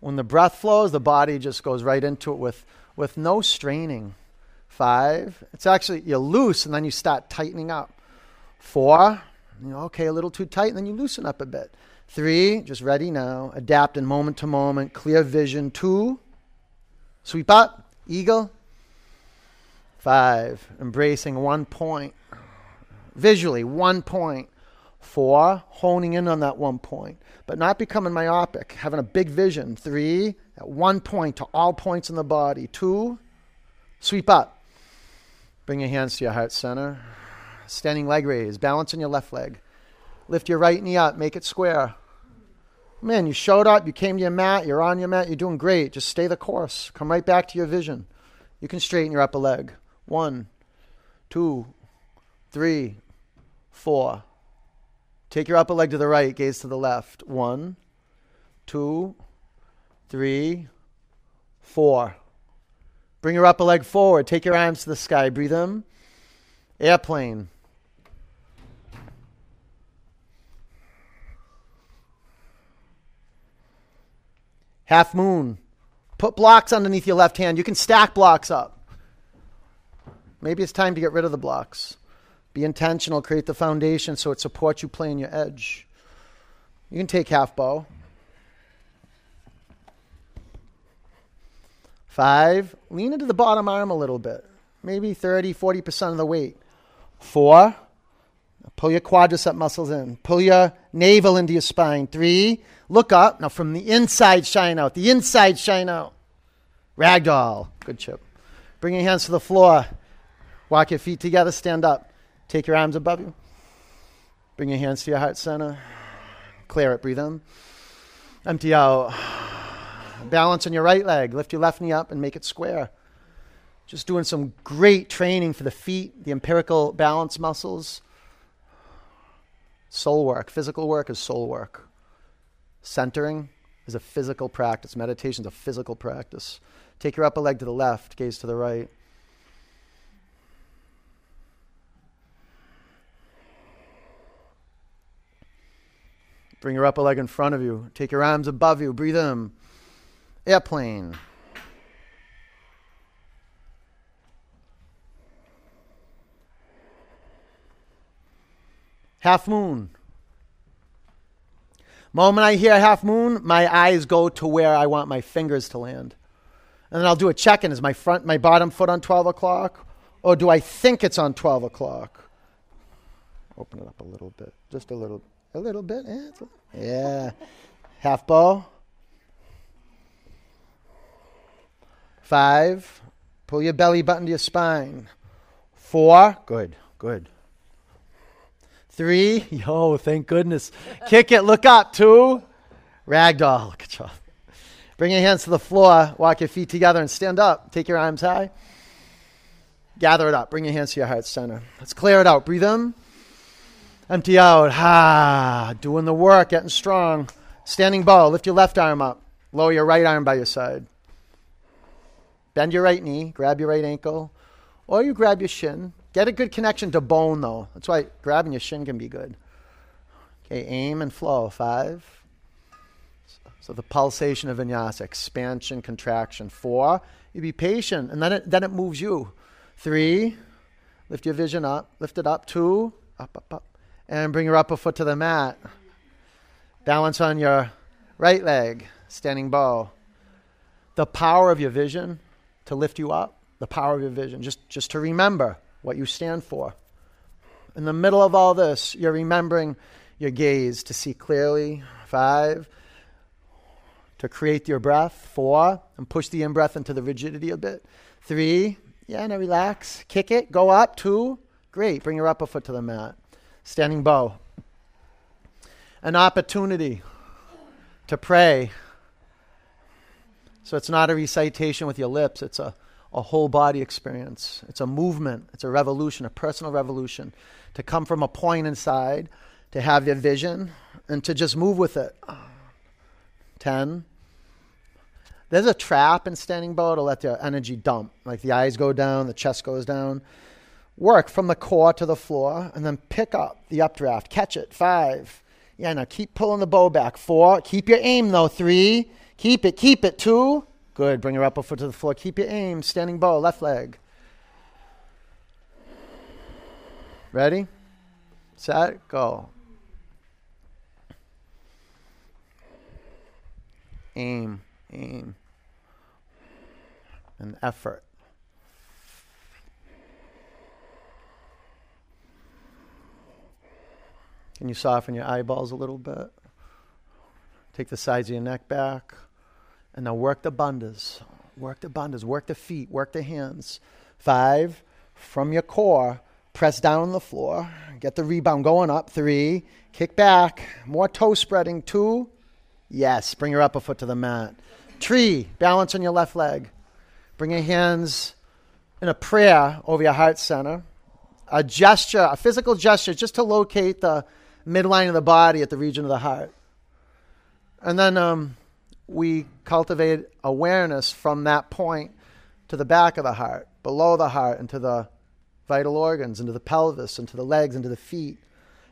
When 0.00 0.16
the 0.16 0.24
breath 0.24 0.56
flows, 0.56 0.92
the 0.92 1.00
body 1.00 1.38
just 1.38 1.62
goes 1.62 1.82
right 1.82 2.02
into 2.02 2.32
it 2.32 2.38
with, 2.38 2.64
with 2.94 3.16
no 3.16 3.40
straining. 3.40 4.14
Five. 4.68 5.42
It's 5.52 5.66
actually, 5.66 6.00
you're 6.02 6.18
loose 6.18 6.64
and 6.64 6.74
then 6.74 6.84
you 6.84 6.90
start 6.90 7.28
tightening 7.28 7.70
up. 7.70 7.92
Four. 8.58 9.20
You 9.62 9.70
know, 9.70 9.78
okay, 9.84 10.06
a 10.06 10.12
little 10.12 10.30
too 10.30 10.44
tight, 10.44 10.68
and 10.68 10.76
then 10.76 10.86
you 10.86 10.92
loosen 10.92 11.24
up 11.24 11.40
a 11.40 11.46
bit. 11.46 11.72
Three, 12.08 12.62
just 12.62 12.82
ready 12.82 13.10
now. 13.10 13.52
Adapt 13.54 13.96
in 13.96 14.06
moment 14.06 14.38
to 14.38 14.46
moment. 14.46 14.92
Clear 14.92 15.22
vision. 15.22 15.70
Two, 15.70 16.18
sweep 17.22 17.50
up. 17.50 17.92
Eagle. 18.06 18.50
Five, 19.98 20.66
embracing 20.80 21.34
one 21.34 21.64
point. 21.66 22.14
Visually, 23.14 23.64
one 23.64 24.02
point. 24.02 24.48
Four, 25.06 25.62
honing 25.68 26.14
in 26.14 26.26
on 26.26 26.40
that 26.40 26.58
one 26.58 26.80
point, 26.80 27.22
but 27.46 27.58
not 27.58 27.78
becoming 27.78 28.12
myopic, 28.12 28.72
having 28.72 28.98
a 28.98 29.04
big 29.04 29.28
vision. 29.28 29.76
Three, 29.76 30.34
at 30.58 30.68
one 30.68 31.00
point 31.00 31.36
to 31.36 31.44
all 31.54 31.72
points 31.72 32.10
in 32.10 32.16
the 32.16 32.24
body. 32.24 32.66
Two, 32.66 33.18
sweep 34.00 34.28
up. 34.28 34.64
Bring 35.64 35.80
your 35.80 35.88
hands 35.88 36.16
to 36.16 36.24
your 36.24 36.32
heart 36.32 36.50
center. 36.50 36.98
Standing 37.68 38.08
leg 38.08 38.26
raise, 38.26 38.58
balance 38.58 38.94
on 38.94 39.00
your 39.00 39.08
left 39.08 39.32
leg. 39.32 39.60
Lift 40.28 40.48
your 40.48 40.58
right 40.58 40.82
knee 40.82 40.96
up, 40.96 41.16
make 41.16 41.36
it 41.36 41.44
square. 41.44 41.94
Man, 43.00 43.26
you 43.26 43.32
showed 43.32 43.66
up, 43.66 43.86
you 43.86 43.92
came 43.92 44.16
to 44.16 44.22
your 44.22 44.30
mat, 44.30 44.66
you're 44.66 44.82
on 44.82 44.98
your 44.98 45.08
mat, 45.08 45.28
you're 45.28 45.36
doing 45.36 45.58
great. 45.58 45.92
Just 45.92 46.08
stay 46.08 46.26
the 46.26 46.36
course. 46.36 46.90
Come 46.94 47.10
right 47.10 47.24
back 47.24 47.46
to 47.48 47.58
your 47.58 47.66
vision. 47.66 48.06
You 48.60 48.68
can 48.68 48.80
straighten 48.80 49.12
your 49.12 49.20
upper 49.20 49.38
leg. 49.38 49.72
One, 50.06 50.48
two, 51.30 51.66
three, 52.50 52.96
four. 53.70 54.24
Take 55.30 55.48
your 55.48 55.58
upper 55.58 55.74
leg 55.74 55.90
to 55.90 55.98
the 55.98 56.08
right, 56.08 56.34
gaze 56.34 56.60
to 56.60 56.66
the 56.66 56.78
left. 56.78 57.22
One, 57.26 57.76
two, 58.66 59.14
three, 60.08 60.68
four. 61.60 62.16
Bring 63.20 63.34
your 63.34 63.46
upper 63.46 63.64
leg 63.64 63.84
forward. 63.84 64.26
Take 64.26 64.44
your 64.44 64.56
arms 64.56 64.84
to 64.84 64.88
the 64.88 64.96
sky. 64.96 65.30
Breathe 65.30 65.52
in. 65.52 65.84
Airplane. 66.80 67.48
Half 74.86 75.14
moon. 75.14 75.58
Put 76.18 76.36
blocks 76.36 76.72
underneath 76.72 77.06
your 77.06 77.16
left 77.16 77.36
hand. 77.36 77.58
You 77.58 77.64
can 77.64 77.74
stack 77.74 78.14
blocks 78.14 78.50
up. 78.50 78.78
Maybe 80.40 80.62
it's 80.62 80.72
time 80.72 80.94
to 80.94 81.00
get 81.00 81.12
rid 81.12 81.24
of 81.24 81.32
the 81.32 81.38
blocks. 81.38 81.96
Be 82.54 82.64
intentional, 82.64 83.20
create 83.20 83.46
the 83.46 83.54
foundation 83.54 84.16
so 84.16 84.30
it 84.30 84.40
supports 84.40 84.82
you 84.82 84.88
playing 84.88 85.18
your 85.18 85.34
edge. 85.34 85.86
You 86.90 86.98
can 86.98 87.06
take 87.06 87.28
half 87.28 87.54
bow. 87.54 87.84
Five, 92.08 92.74
lean 92.88 93.12
into 93.12 93.26
the 93.26 93.34
bottom 93.34 93.68
arm 93.68 93.90
a 93.90 93.94
little 93.94 94.18
bit, 94.18 94.42
maybe 94.82 95.12
30, 95.12 95.52
40% 95.52 96.12
of 96.12 96.16
the 96.16 96.24
weight. 96.24 96.56
Four, 97.20 97.74
pull 98.76 98.90
your 98.90 99.00
quadricep 99.00 99.54
muscles 99.54 99.90
in. 99.90 100.16
Pull 100.22 100.40
your 100.40 100.72
navel 100.94 101.36
into 101.36 101.52
your 101.52 101.60
spine. 101.60 102.06
Three, 102.06 102.62
look 102.88 103.12
up. 103.12 103.40
Now 103.40 103.48
from 103.48 103.72
the 103.72 103.90
inside, 103.90 104.46
shine 104.46 104.78
out. 104.78 104.94
The 104.94 105.10
inside, 105.10 105.58
shine 105.58 105.88
out. 105.88 106.14
Ragdoll. 106.96 107.68
Good 107.84 107.98
chip. 107.98 108.20
Bring 108.80 108.94
your 108.94 109.02
hands 109.02 109.24
to 109.26 109.30
the 109.30 109.40
floor. 109.40 109.86
Walk 110.68 110.90
your 110.90 110.98
feet 110.98 111.20
together, 111.20 111.52
stand 111.52 111.84
up. 111.84 112.12
Take 112.48 112.66
your 112.66 112.76
arms 112.76 112.96
above 112.96 113.20
you. 113.20 113.34
Bring 114.56 114.68
your 114.68 114.78
hands 114.78 115.04
to 115.04 115.10
your 115.10 115.20
heart 115.20 115.36
center. 115.36 115.78
Clear 116.68 116.92
it, 116.92 117.02
breathe 117.02 117.18
in. 117.18 117.40
Empty 118.44 118.74
out. 118.74 119.12
Balance 120.30 120.66
on 120.66 120.72
your 120.72 120.82
right 120.82 121.04
leg. 121.04 121.34
Lift 121.34 121.52
your 121.52 121.60
left 121.60 121.80
knee 121.80 121.92
up 121.92 122.10
and 122.10 122.20
make 122.20 122.36
it 122.36 122.44
square. 122.44 122.90
Just 123.86 124.06
doing 124.06 124.24
some 124.24 124.52
great 124.64 125.08
training 125.08 125.52
for 125.52 125.62
the 125.62 125.70
feet, 125.70 126.24
the 126.24 126.32
empirical 126.32 126.92
balance 126.92 127.38
muscles. 127.38 128.02
Soul 129.88 130.24
work. 130.24 130.50
Physical 130.50 130.88
work 130.88 131.08
is 131.10 131.18
soul 131.18 131.48
work. 131.48 131.85
Centering 132.86 133.48
is 133.88 133.96
a 133.96 134.00
physical 134.00 134.48
practice. 134.48 134.94
Meditation 134.94 135.42
is 135.42 135.46
a 135.48 135.50
physical 135.50 135.96
practice. 135.96 136.60
Take 137.00 137.16
your 137.16 137.26
upper 137.26 137.40
leg 137.40 137.58
to 137.58 137.64
the 137.64 137.72
left, 137.72 138.14
gaze 138.16 138.38
to 138.38 138.46
the 138.46 138.54
right. 138.54 138.88
Bring 146.60 146.76
your 146.76 146.86
upper 146.86 147.02
leg 147.02 147.18
in 147.18 147.26
front 147.26 147.56
of 147.56 147.60
you. 147.60 147.90
Take 147.92 148.12
your 148.12 148.22
arms 148.22 148.46
above 148.46 148.80
you. 148.80 148.92
Breathe 148.92 149.16
in. 149.16 149.50
Airplane. 150.46 151.18
Half 159.18 159.48
moon. 159.48 159.90
Moment 162.16 162.46
I 162.46 162.54
hear 162.54 162.80
half 162.80 163.04
moon, 163.04 163.40
my 163.42 163.70
eyes 163.70 164.06
go 164.06 164.30
to 164.30 164.46
where 164.46 164.74
I 164.74 164.86
want 164.86 165.06
my 165.06 165.20
fingers 165.20 165.68
to 165.68 165.78
land. 165.78 166.14
And 166.90 166.98
then 166.98 167.06
I'll 167.06 167.14
do 167.14 167.28
a 167.28 167.34
check 167.34 167.62
in. 167.62 167.70
Is 167.70 167.82
my 167.82 167.92
front, 167.92 168.24
my 168.24 168.38
bottom 168.38 168.70
foot 168.70 168.88
on 168.88 169.02
12 169.02 169.26
o'clock? 169.26 169.86
Or 170.22 170.34
do 170.34 170.48
I 170.48 170.58
think 170.58 171.04
it's 171.04 171.18
on 171.18 171.34
12 171.34 171.64
o'clock? 171.64 172.30
Open 173.58 173.80
it 173.80 173.86
up 173.86 174.00
a 174.00 174.04
little 174.04 174.30
bit. 174.38 174.54
Just 174.72 174.90
a 174.92 174.94
little 174.94 175.20
a 175.52 175.60
little 175.60 175.82
bit. 175.82 176.06
Yeah. 176.06 176.30
yeah. 176.72 177.30
Half 177.98 178.26
bow. 178.26 178.64
Five. 182.22 183.02
Pull 183.46 183.60
your 183.60 183.74
belly 183.74 184.00
button 184.00 184.24
to 184.24 184.30
your 184.30 184.38
spine. 184.38 185.10
Four. 185.74 186.38
Good. 186.46 186.76
Good. 186.96 187.28
Three. 188.96 189.44
Yo, 189.50 189.98
thank 189.98 190.26
goodness. 190.26 190.72
Kick 191.06 191.30
it. 191.30 191.42
Look 191.42 191.66
up. 191.66 191.92
Two. 191.92 192.42
Ragdoll. 193.06 193.76
Good 193.78 193.90
job. 193.90 194.10
Bring 194.96 195.12
your 195.12 195.20
hands 195.20 195.44
to 195.44 195.50
the 195.50 195.58
floor. 195.58 196.14
Walk 196.16 196.40
your 196.40 196.48
feet 196.48 196.70
together 196.70 197.00
and 197.00 197.10
stand 197.10 197.38
up. 197.38 197.70
Take 197.70 197.88
your 197.88 197.98
arms 197.98 198.22
high. 198.22 198.50
Gather 199.98 200.26
it 200.28 200.32
up. 200.32 200.50
Bring 200.50 200.64
your 200.64 200.72
hands 200.72 200.94
to 200.94 201.00
your 201.00 201.06
heart 201.06 201.26
center. 201.26 201.62
Let's 201.78 201.92
clear 201.92 202.22
it 202.22 202.26
out. 202.26 202.46
Breathe 202.46 202.64
in. 202.64 202.94
Empty 204.08 204.38
out. 204.38 204.72
Ha. 204.72 205.74
Doing 205.82 206.06
the 206.06 206.14
work, 206.14 206.48
getting 206.48 206.70
strong. 206.70 207.28
Standing 207.66 208.02
bow. 208.02 208.28
Lift 208.28 208.46
your 208.46 208.54
left 208.54 208.78
arm 208.78 209.02
up. 209.02 209.20
Lower 209.52 209.72
your 209.72 209.84
right 209.84 210.06
arm 210.06 210.24
by 210.24 210.34
your 210.34 210.46
side. 210.46 210.86
Bend 212.54 212.72
your 212.72 212.82
right 212.82 213.02
knee. 213.02 213.32
Grab 213.34 213.60
your 213.60 213.68
right 213.68 213.84
ankle. 213.84 214.32
Or 214.86 215.02
you 215.02 215.12
grab 215.12 215.42
your 215.42 215.48
shin. 215.48 215.92
Get 216.16 216.28
a 216.28 216.32
good 216.32 216.50
connection 216.50 216.90
to 216.92 217.02
bone, 217.02 217.42
though. 217.42 217.68
That's 217.74 217.88
why 217.88 218.06
grabbing 218.22 218.54
your 218.54 218.60
shin 218.60 218.86
can 218.86 218.96
be 218.96 219.06
good. 219.06 219.36
Okay, 220.46 220.64
aim 220.64 221.02
and 221.02 221.12
flow. 221.12 221.50
Five. 221.50 222.06
So 223.60 223.74
the 223.74 223.82
pulsation 223.82 224.48
of 224.48 224.56
vinyasa, 224.56 225.02
expansion, 225.02 225.82
contraction. 225.82 226.48
Four, 226.48 227.02
you 227.34 227.42
be 227.42 227.52
patient, 227.52 228.10
and 228.10 228.22
then 228.22 228.32
it, 228.32 228.50
then 228.50 228.62
it 228.62 228.70
moves 228.70 228.98
you. 228.98 229.30
Three, 229.76 230.38
lift 231.10 231.26
your 231.26 231.34
vision 231.34 231.66
up, 231.66 231.90
lift 232.00 232.16
it 232.16 232.26
up. 232.26 232.46
Two, 232.46 232.94
up, 233.18 233.36
up, 233.36 233.52
up 233.52 233.78
and 234.08 234.32
bring 234.32 234.46
your 234.46 234.56
upper 234.56 234.78
foot 234.78 234.96
to 234.96 235.04
the 235.04 235.16
mat. 235.16 235.58
Balance 236.86 237.20
on 237.20 237.38
your 237.38 237.70
right 238.16 238.42
leg, 238.42 238.86
standing 239.08 239.50
bow. 239.50 239.90
The 240.94 241.04
power 241.04 241.50
of 241.50 241.60
your 241.60 241.68
vision 241.68 242.20
to 242.64 242.74
lift 242.74 242.98
you 242.98 243.10
up, 243.10 243.36
the 243.58 243.66
power 243.66 243.96
of 243.96 244.00
your 244.00 244.08
vision, 244.08 244.40
just, 244.40 244.66
just 244.70 244.92
to 244.92 244.98
remember 244.98 245.58
what 245.86 245.96
you 245.96 246.04
stand 246.04 246.42
for. 246.42 246.74
In 247.76 247.84
the 247.84 247.92
middle 247.92 248.22
of 248.22 248.34
all 248.34 248.54
this, 248.54 248.94
you're 248.94 249.12
remembering 249.12 249.76
your 250.18 250.30
gaze 250.30 250.82
to 250.84 250.94
see 250.94 251.14
clearly. 251.14 251.84
Five, 252.06 252.68
to 254.18 254.28
create 254.28 254.66
your 254.66 254.78
breath. 254.80 255.30
Four, 255.32 255.80
and 255.96 256.08
push 256.08 256.28
the 256.28 256.42
in 256.42 256.52
breath 256.52 256.76
into 256.76 256.92
the 256.92 257.02
rigidity 257.02 257.50
a 257.50 257.56
bit. 257.56 257.84
Three, 258.22 258.78
yeah, 259.06 259.26
now 259.26 259.36
relax. 259.36 260.04
Kick 260.08 260.30
it, 260.30 260.50
go 260.50 260.70
up. 260.70 260.96
Two, 260.96 261.38
great. 261.70 262.02
Bring 262.02 262.16
your 262.16 262.26
upper 262.26 262.46
foot 262.46 262.64
to 262.64 262.72
the 262.72 262.82
mat 262.82 263.16
standing 263.62 264.04
bow. 264.04 264.34
An 266.02 266.14
opportunity 266.14 267.02
to 268.06 268.16
pray. 268.16 268.70
So 270.62 270.76
it's 270.76 270.88
not 270.88 271.10
a 271.10 271.16
recitation 271.16 271.86
with 271.86 271.98
your 271.98 272.08
lips, 272.08 272.42
it's 272.42 272.58
a, 272.58 272.74
a 273.16 273.22
whole 273.22 273.48
body 273.48 273.82
experience. 273.82 274.62
It's 274.68 274.80
a 274.80 274.86
movement, 274.86 275.48
it's 275.52 275.64
a 275.64 275.68
revolution, 275.68 276.26
a 276.26 276.30
personal 276.30 276.72
revolution. 276.72 277.34
To 277.74 277.82
come 277.82 278.04
from 278.04 278.22
a 278.22 278.28
point 278.28 278.66
inside, 278.66 279.28
to 279.72 279.80
have 279.80 280.06
your 280.06 280.14
vision, 280.14 280.70
and 281.08 281.24
to 281.24 281.34
just 281.34 281.56
move 281.56 281.78
with 281.78 281.96
it. 281.96 282.16
10. 283.58 284.04
There's 285.50 285.66
a 285.66 285.74
trap 285.74 286.26
in 286.26 286.36
standing 286.36 286.74
bow 286.74 286.94
to 286.94 287.02
let 287.02 287.22
the 287.22 287.42
energy 287.44 287.76
dump. 287.76 288.12
Like 288.24 288.42
the 288.42 288.52
eyes 288.52 288.76
go 288.76 288.92
down, 288.92 289.26
the 289.26 289.34
chest 289.34 289.64
goes 289.64 289.84
down 289.84 290.22
work 290.96 291.28
from 291.28 291.46
the 291.46 291.54
core 291.54 291.92
to 291.92 292.06
the 292.06 292.16
floor 292.16 292.70
and 292.74 292.84
then 292.84 292.96
pick 293.08 293.34
up 293.34 293.64
the 293.68 293.82
updraft. 293.82 294.30
Catch 294.30 294.56
it. 294.56 294.72
Five. 294.72 295.42
Yeah, 295.76 295.92
now 295.92 296.04
keep 296.04 296.34
pulling 296.34 296.60
the 296.60 296.66
bow 296.66 296.88
back. 296.90 297.16
Four. 297.16 297.60
Keep 297.60 297.88
your 297.88 297.98
aim 298.00 298.30
though. 298.30 298.48
Three. 298.48 299.10
Keep 299.36 299.64
it, 299.66 299.76
keep 299.76 300.04
it. 300.04 300.18
Two. 300.18 300.66
Good. 300.96 301.20
Bring 301.20 301.34
your 301.34 301.44
upper 301.44 301.62
foot 301.62 301.78
to 301.80 301.86
the 301.86 301.92
floor. 301.92 302.14
Keep 302.14 302.38
your 302.38 302.48
aim. 302.48 302.82
Standing 302.82 303.18
bow, 303.18 303.38
left 303.38 303.60
leg. 303.60 303.98
Ready? 307.32 307.66
Set, 308.56 309.06
go. 309.08 309.50
Aim, 314.14 314.62
aim, 314.90 315.34
and 317.38 317.58
effort. 317.62 318.02
Can 324.56 324.70
you 324.70 324.74
soften 324.74 325.14
your 325.14 325.26
eyeballs 325.26 325.70
a 325.70 325.76
little 325.76 325.98
bit? 325.98 326.32
Take 327.74 327.88
the 327.88 327.98
sides 327.98 328.30
of 328.30 328.32
your 328.32 328.42
neck 328.42 328.66
back. 328.68 329.14
And 329.96 330.04
now 330.04 330.14
work 330.14 330.42
the 330.42 330.52
bandhas. 330.52 331.22
Work 331.56 331.80
the 331.80 331.88
bandhas. 331.88 332.22
Work 332.22 332.46
the 332.46 332.54
feet. 332.54 332.90
Work 332.90 333.12
the 333.12 333.22
hands. 333.22 333.80
Five. 334.18 334.82
From 335.14 335.52
your 335.52 335.62
core, 335.62 336.20
press 336.52 336.80
down 336.80 337.00
on 337.00 337.12
the 337.12 337.20
floor. 337.20 337.70
Get 337.98 338.14
the 338.14 338.24
rebound 338.24 338.64
going 338.64 338.90
up. 338.90 339.08
Three. 339.08 339.64
Kick 339.92 340.14
back. 340.14 340.62
More 340.84 341.08
toe 341.08 341.32
spreading. 341.32 341.80
Two. 341.80 342.28
Yes. 342.90 343.34
Bring 343.34 343.52
your 343.52 343.62
upper 343.62 343.80
foot 343.80 343.98
to 343.98 344.06
the 344.06 344.14
mat. 344.14 344.54
Tree. 345.00 345.48
Balance 345.58 345.94
on 345.94 346.02
your 346.02 346.12
left 346.12 346.36
leg. 346.36 346.68
Bring 347.38 347.50
your 347.50 347.62
hands 347.62 348.34
in 349.00 349.08
a 349.08 349.14
prayer 349.14 349.80
over 349.86 350.02
your 350.02 350.12
heart 350.12 350.38
center. 350.38 350.82
A 351.48 351.62
gesture, 351.62 352.28
a 352.30 352.36
physical 352.36 352.74
gesture, 352.74 353.14
just 353.14 353.36
to 353.36 353.42
locate 353.42 354.00
the 354.00 354.24
midline 354.66 355.08
of 355.08 355.14
the 355.14 355.22
body 355.22 355.62
at 355.62 355.70
the 355.70 355.76
region 355.76 356.04
of 356.04 356.08
the 356.08 356.18
heart. 356.18 356.52
And 357.80 357.98
then 357.98 358.16
um, 358.16 358.56
we 359.08 359.46
cultivate 359.64 360.26
awareness 360.42 361.12
from 361.12 361.44
that 361.44 361.70
point 361.70 362.12
to 362.68 362.76
the 362.76 362.84
back 362.84 363.18
of 363.18 363.24
the 363.24 363.32
heart, 363.32 363.68
below 363.82 364.16
the 364.16 364.28
heart, 364.28 364.58
into 364.58 364.78
the 364.78 365.08
vital 365.68 365.96
organs, 365.96 366.40
into 366.40 366.52
the 366.52 366.60
pelvis, 366.60 367.18
into 367.18 367.36
the 367.36 367.44
legs, 367.44 367.76
into 367.76 367.88
the 367.88 367.96
feet. 367.96 368.38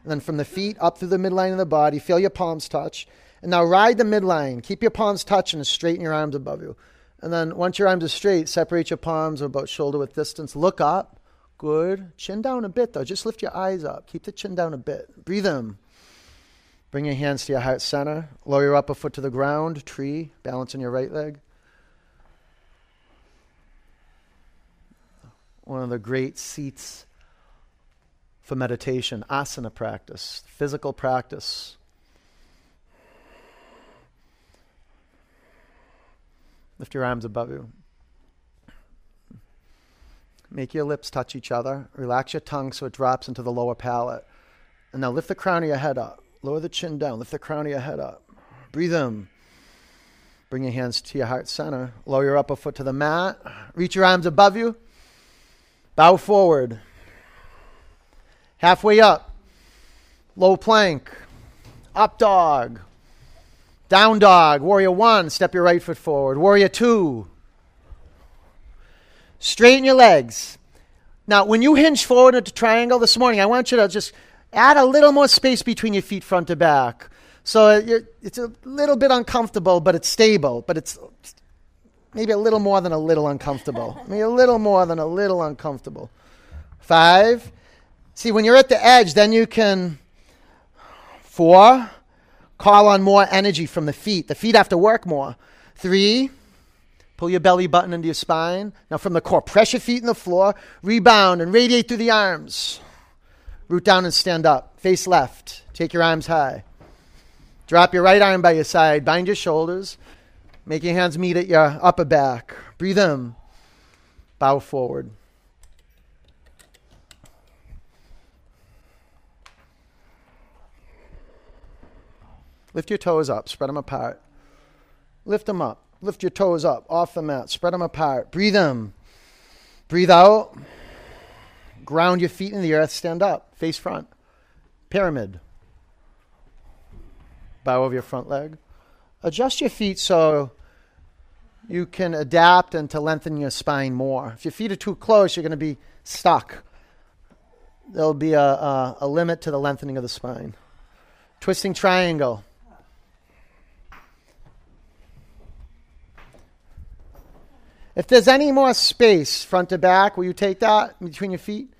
And 0.02 0.10
then 0.10 0.20
from 0.20 0.36
the 0.36 0.44
feet 0.44 0.76
up 0.80 0.98
through 0.98 1.08
the 1.08 1.16
midline 1.16 1.52
of 1.52 1.58
the 1.58 1.66
body, 1.66 1.98
feel 1.98 2.18
your 2.18 2.30
palms 2.30 2.68
touch. 2.68 3.06
And 3.42 3.50
now 3.50 3.64
ride 3.64 3.98
the 3.98 4.04
midline. 4.04 4.62
Keep 4.62 4.82
your 4.82 4.90
palms 4.90 5.24
touching 5.24 5.58
and 5.58 5.66
straighten 5.66 6.02
your 6.02 6.14
arms 6.14 6.34
above 6.34 6.62
you. 6.62 6.76
And 7.20 7.32
then 7.32 7.56
once 7.56 7.78
your 7.78 7.88
arms 7.88 8.04
are 8.04 8.08
straight, 8.08 8.48
separate 8.48 8.90
your 8.90 8.96
palms 8.98 9.40
about 9.40 9.68
shoulder 9.68 9.98
width 9.98 10.14
distance. 10.14 10.54
Look 10.54 10.80
up. 10.80 11.20
Good. 11.56 12.16
Chin 12.16 12.42
down 12.42 12.64
a 12.64 12.68
bit 12.68 12.92
though. 12.92 13.04
Just 13.04 13.24
lift 13.24 13.42
your 13.42 13.56
eyes 13.56 13.84
up. 13.84 14.06
Keep 14.06 14.24
the 14.24 14.32
chin 14.32 14.54
down 14.54 14.74
a 14.74 14.78
bit. 14.78 15.24
Breathe 15.24 15.46
in. 15.46 15.78
Bring 16.94 17.06
your 17.06 17.16
hands 17.16 17.46
to 17.46 17.52
your 17.52 17.60
heart 17.60 17.82
center. 17.82 18.28
Lower 18.46 18.62
your 18.62 18.76
upper 18.76 18.94
foot 18.94 19.14
to 19.14 19.20
the 19.20 19.28
ground. 19.28 19.84
Tree. 19.84 20.30
Balance 20.44 20.76
on 20.76 20.80
your 20.80 20.92
right 20.92 21.10
leg. 21.10 21.40
One 25.64 25.82
of 25.82 25.90
the 25.90 25.98
great 25.98 26.38
seats 26.38 27.04
for 28.42 28.54
meditation, 28.54 29.24
asana 29.28 29.74
practice, 29.74 30.44
physical 30.46 30.92
practice. 30.92 31.76
Lift 36.78 36.94
your 36.94 37.04
arms 37.04 37.24
above 37.24 37.50
you. 37.50 37.70
Make 40.48 40.74
your 40.74 40.84
lips 40.84 41.10
touch 41.10 41.34
each 41.34 41.50
other. 41.50 41.88
Relax 41.96 42.34
your 42.34 42.40
tongue 42.40 42.70
so 42.70 42.86
it 42.86 42.92
drops 42.92 43.26
into 43.26 43.42
the 43.42 43.50
lower 43.50 43.74
palate. 43.74 44.24
And 44.92 45.00
now 45.00 45.10
lift 45.10 45.26
the 45.26 45.34
crown 45.34 45.64
of 45.64 45.68
your 45.68 45.78
head 45.78 45.98
up. 45.98 46.23
Lower 46.44 46.60
the 46.60 46.68
chin 46.68 46.98
down. 46.98 47.18
Lift 47.20 47.30
the 47.30 47.38
crown 47.38 47.64
of 47.64 47.70
your 47.70 47.80
head 47.80 47.98
up. 47.98 48.22
Breathe 48.70 48.92
in. 48.92 49.28
Bring 50.50 50.64
your 50.64 50.74
hands 50.74 51.00
to 51.00 51.16
your 51.16 51.26
heart 51.26 51.48
center. 51.48 51.94
Lower 52.04 52.22
your 52.22 52.36
upper 52.36 52.54
foot 52.54 52.74
to 52.74 52.84
the 52.84 52.92
mat. 52.92 53.40
Reach 53.74 53.94
your 53.94 54.04
arms 54.04 54.26
above 54.26 54.54
you. 54.54 54.76
Bow 55.96 56.18
forward. 56.18 56.80
Halfway 58.58 59.00
up. 59.00 59.34
Low 60.36 60.58
plank. 60.58 61.10
Up 61.96 62.18
dog. 62.18 62.78
Down 63.88 64.18
dog. 64.18 64.60
Warrior 64.60 64.90
one. 64.90 65.30
Step 65.30 65.54
your 65.54 65.62
right 65.62 65.82
foot 65.82 65.96
forward. 65.96 66.36
Warrior 66.36 66.68
two. 66.68 67.26
Straighten 69.38 69.84
your 69.84 69.94
legs. 69.94 70.58
Now, 71.26 71.46
when 71.46 71.62
you 71.62 71.74
hinge 71.74 72.04
forward 72.04 72.34
into 72.34 72.52
triangle 72.52 72.98
this 72.98 73.16
morning, 73.16 73.40
I 73.40 73.46
want 73.46 73.70
you 73.70 73.78
to 73.78 73.88
just 73.88 74.12
Add 74.54 74.76
a 74.76 74.84
little 74.84 75.12
more 75.12 75.28
space 75.28 75.62
between 75.62 75.94
your 75.94 76.02
feet 76.02 76.24
front 76.24 76.48
to 76.48 76.56
back. 76.56 77.10
So 77.44 77.66
uh, 77.66 78.00
it's 78.22 78.38
a 78.38 78.50
little 78.64 78.96
bit 78.96 79.10
uncomfortable, 79.10 79.80
but 79.80 79.94
it's 79.94 80.08
stable. 80.08 80.62
But 80.66 80.78
it's 80.78 80.98
maybe 82.14 82.32
a 82.32 82.38
little 82.38 82.60
more 82.60 82.80
than 82.80 82.92
a 82.92 82.98
little 82.98 83.28
uncomfortable. 83.28 84.02
maybe 84.08 84.22
a 84.22 84.28
little 84.28 84.58
more 84.58 84.86
than 84.86 84.98
a 84.98 85.06
little 85.06 85.42
uncomfortable. 85.42 86.10
Five. 86.80 87.52
See, 88.14 88.32
when 88.32 88.44
you're 88.44 88.56
at 88.56 88.68
the 88.68 88.82
edge, 88.82 89.14
then 89.14 89.32
you 89.32 89.46
can. 89.46 89.98
Four. 91.22 91.90
Call 92.56 92.88
on 92.88 93.02
more 93.02 93.26
energy 93.30 93.66
from 93.66 93.86
the 93.86 93.92
feet. 93.92 94.28
The 94.28 94.34
feet 94.34 94.54
have 94.54 94.68
to 94.70 94.78
work 94.78 95.04
more. 95.04 95.36
Three. 95.74 96.30
Pull 97.16 97.30
your 97.30 97.40
belly 97.40 97.66
button 97.66 97.92
into 97.92 98.06
your 98.06 98.14
spine. 98.14 98.72
Now, 98.90 98.98
from 98.98 99.12
the 99.12 99.20
core, 99.20 99.42
press 99.42 99.72
your 99.72 99.80
feet 99.80 100.00
in 100.00 100.06
the 100.06 100.14
floor. 100.14 100.54
Rebound 100.82 101.42
and 101.42 101.52
radiate 101.52 101.88
through 101.88 101.98
the 101.98 102.10
arms. 102.10 102.80
Root 103.68 103.84
down 103.84 104.04
and 104.04 104.12
stand 104.12 104.46
up. 104.46 104.78
Face 104.78 105.06
left. 105.06 105.62
Take 105.72 105.92
your 105.92 106.02
arms 106.02 106.26
high. 106.26 106.64
Drop 107.66 107.94
your 107.94 108.02
right 108.02 108.20
arm 108.20 108.42
by 108.42 108.52
your 108.52 108.64
side. 108.64 109.04
Bind 109.04 109.26
your 109.26 109.36
shoulders. 109.36 109.96
Make 110.66 110.82
your 110.82 110.94
hands 110.94 111.18
meet 111.18 111.36
at 111.36 111.46
your 111.46 111.78
upper 111.82 112.04
back. 112.04 112.54
Breathe 112.78 112.98
in. 112.98 113.34
Bow 114.38 114.58
forward. 114.58 115.10
Lift 122.74 122.90
your 122.90 122.98
toes 122.98 123.30
up. 123.30 123.48
Spread 123.48 123.68
them 123.68 123.76
apart. 123.76 124.20
Lift 125.24 125.46
them 125.46 125.62
up. 125.62 125.80
Lift 126.02 126.22
your 126.22 126.30
toes 126.30 126.64
up 126.64 126.84
off 126.90 127.14
the 127.14 127.22
mat. 127.22 127.48
Spread 127.48 127.72
them 127.72 127.80
apart. 127.82 128.30
Breathe 128.30 128.56
in. 128.56 128.92
Breathe 129.88 130.10
out. 130.10 130.54
Ground 131.84 132.20
your 132.20 132.30
feet 132.30 132.52
in 132.52 132.62
the 132.62 132.74
earth. 132.74 132.90
Stand 132.90 133.22
up. 133.22 133.54
Face 133.56 133.78
front. 133.78 134.08
Pyramid. 134.90 135.40
Bow 137.64 137.84
over 137.84 137.94
your 137.94 138.02
front 138.02 138.28
leg. 138.28 138.58
Adjust 139.22 139.60
your 139.60 139.70
feet 139.70 139.98
so 139.98 140.52
you 141.68 141.86
can 141.86 142.14
adapt 142.14 142.74
and 142.74 142.90
to 142.90 143.00
lengthen 143.00 143.36
your 143.38 143.50
spine 143.50 143.94
more. 143.94 144.32
If 144.36 144.44
your 144.44 144.52
feet 144.52 144.72
are 144.72 144.76
too 144.76 144.96
close, 144.96 145.36
you're 145.36 145.42
going 145.42 145.50
to 145.50 145.56
be 145.56 145.78
stuck. 146.04 146.62
There'll 147.92 148.14
be 148.14 148.34
a, 148.34 148.40
a, 148.40 148.96
a 149.00 149.08
limit 149.08 149.40
to 149.42 149.50
the 149.50 149.58
lengthening 149.58 149.96
of 149.96 150.02
the 150.02 150.08
spine. 150.08 150.54
Twisting 151.40 151.74
triangle. 151.74 152.44
If 157.96 158.08
there's 158.08 158.26
any 158.26 158.50
more 158.50 158.74
space 158.74 159.44
front 159.44 159.68
to 159.68 159.78
back, 159.78 160.16
will 160.16 160.24
you 160.24 160.32
take 160.32 160.60
that 160.60 160.98
between 161.00 161.30
your 161.30 161.38
feet? 161.38 161.73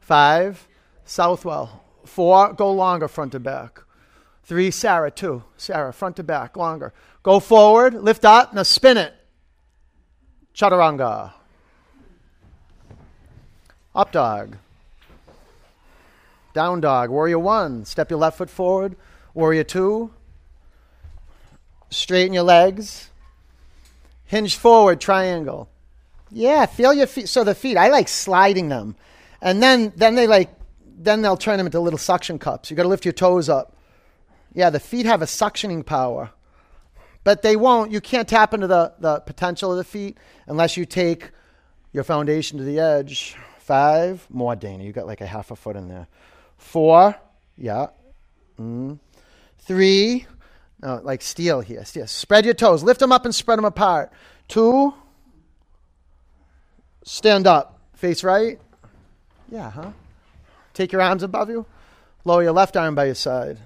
Five, 0.00 0.66
Southwell. 1.04 1.84
Four, 2.04 2.52
go 2.54 2.72
longer 2.72 3.06
front 3.06 3.32
to 3.32 3.40
back. 3.40 3.80
Three, 4.42 4.70
Sarah. 4.70 5.10
Two, 5.10 5.44
Sarah, 5.56 5.92
front 5.92 6.16
to 6.16 6.24
back, 6.24 6.56
longer. 6.56 6.92
Go 7.22 7.38
forward, 7.38 7.94
lift 7.94 8.24
up, 8.24 8.52
now 8.52 8.64
spin 8.64 8.96
it. 8.96 9.14
Chaturanga. 10.54 11.32
Up 13.94 14.12
dog. 14.12 14.56
Down 16.52 16.80
dog. 16.80 17.10
Warrior 17.10 17.38
one. 17.38 17.84
Step 17.84 18.10
your 18.10 18.18
left 18.18 18.38
foot 18.38 18.50
forward. 18.50 18.96
Warrior 19.34 19.64
two. 19.64 20.10
Straighten 21.90 22.32
your 22.32 22.44
legs. 22.44 23.10
Hinge 24.26 24.56
forward, 24.56 25.00
triangle. 25.00 25.68
Yeah, 26.30 26.66
feel 26.66 26.94
your 26.94 27.08
feet. 27.08 27.28
So 27.28 27.42
the 27.42 27.54
feet, 27.54 27.76
I 27.76 27.88
like 27.88 28.08
sliding 28.08 28.68
them 28.68 28.94
and 29.40 29.62
then 29.62 29.92
then 29.96 30.14
they 30.14 30.26
like 30.26 30.50
then 30.84 31.22
they'll 31.22 31.36
turn 31.36 31.56
them 31.56 31.66
into 31.66 31.80
little 31.80 31.98
suction 31.98 32.38
cups. 32.38 32.70
You 32.70 32.76
got 32.76 32.82
to 32.82 32.88
lift 32.88 33.04
your 33.04 33.12
toes 33.12 33.48
up. 33.48 33.76
Yeah, 34.52 34.70
the 34.70 34.80
feet 34.80 35.06
have 35.06 35.22
a 35.22 35.26
suctioning 35.26 35.84
power, 35.84 36.30
but 37.24 37.42
they 37.42 37.56
won't. 37.56 37.90
You 37.90 38.00
can't 38.00 38.28
tap 38.28 38.52
into 38.54 38.66
the 38.66 38.92
the 38.98 39.20
potential 39.20 39.70
of 39.70 39.78
the 39.78 39.84
feet 39.84 40.18
unless 40.46 40.76
you 40.76 40.84
take 40.84 41.30
your 41.92 42.04
foundation 42.04 42.58
to 42.58 42.64
the 42.64 42.78
edge. 42.78 43.36
Five 43.58 44.26
more, 44.30 44.56
Dana. 44.56 44.84
You 44.84 44.92
got 44.92 45.06
like 45.06 45.20
a 45.20 45.26
half 45.26 45.50
a 45.50 45.56
foot 45.56 45.76
in 45.76 45.88
there. 45.88 46.08
Four, 46.58 47.14
yeah. 47.56 47.88
Mm. 48.58 48.98
Three, 49.60 50.26
no, 50.82 51.00
like 51.02 51.22
steel 51.22 51.60
here. 51.60 51.84
Steel. 51.84 52.06
Spread 52.06 52.44
your 52.44 52.54
toes. 52.54 52.82
Lift 52.82 53.00
them 53.00 53.12
up 53.12 53.24
and 53.24 53.34
spread 53.34 53.58
them 53.58 53.64
apart. 53.64 54.12
Two. 54.48 54.94
Stand 57.04 57.46
up. 57.46 57.80
Face 57.94 58.24
right. 58.24 58.58
Yeah, 59.50 59.70
huh? 59.70 59.90
Take 60.74 60.92
your 60.92 61.02
arms 61.02 61.22
above 61.22 61.50
you. 61.50 61.66
Lower 62.24 62.42
your 62.42 62.52
left 62.52 62.76
arm 62.76 62.94
by 62.94 63.06
your 63.06 63.14
side. 63.14 63.58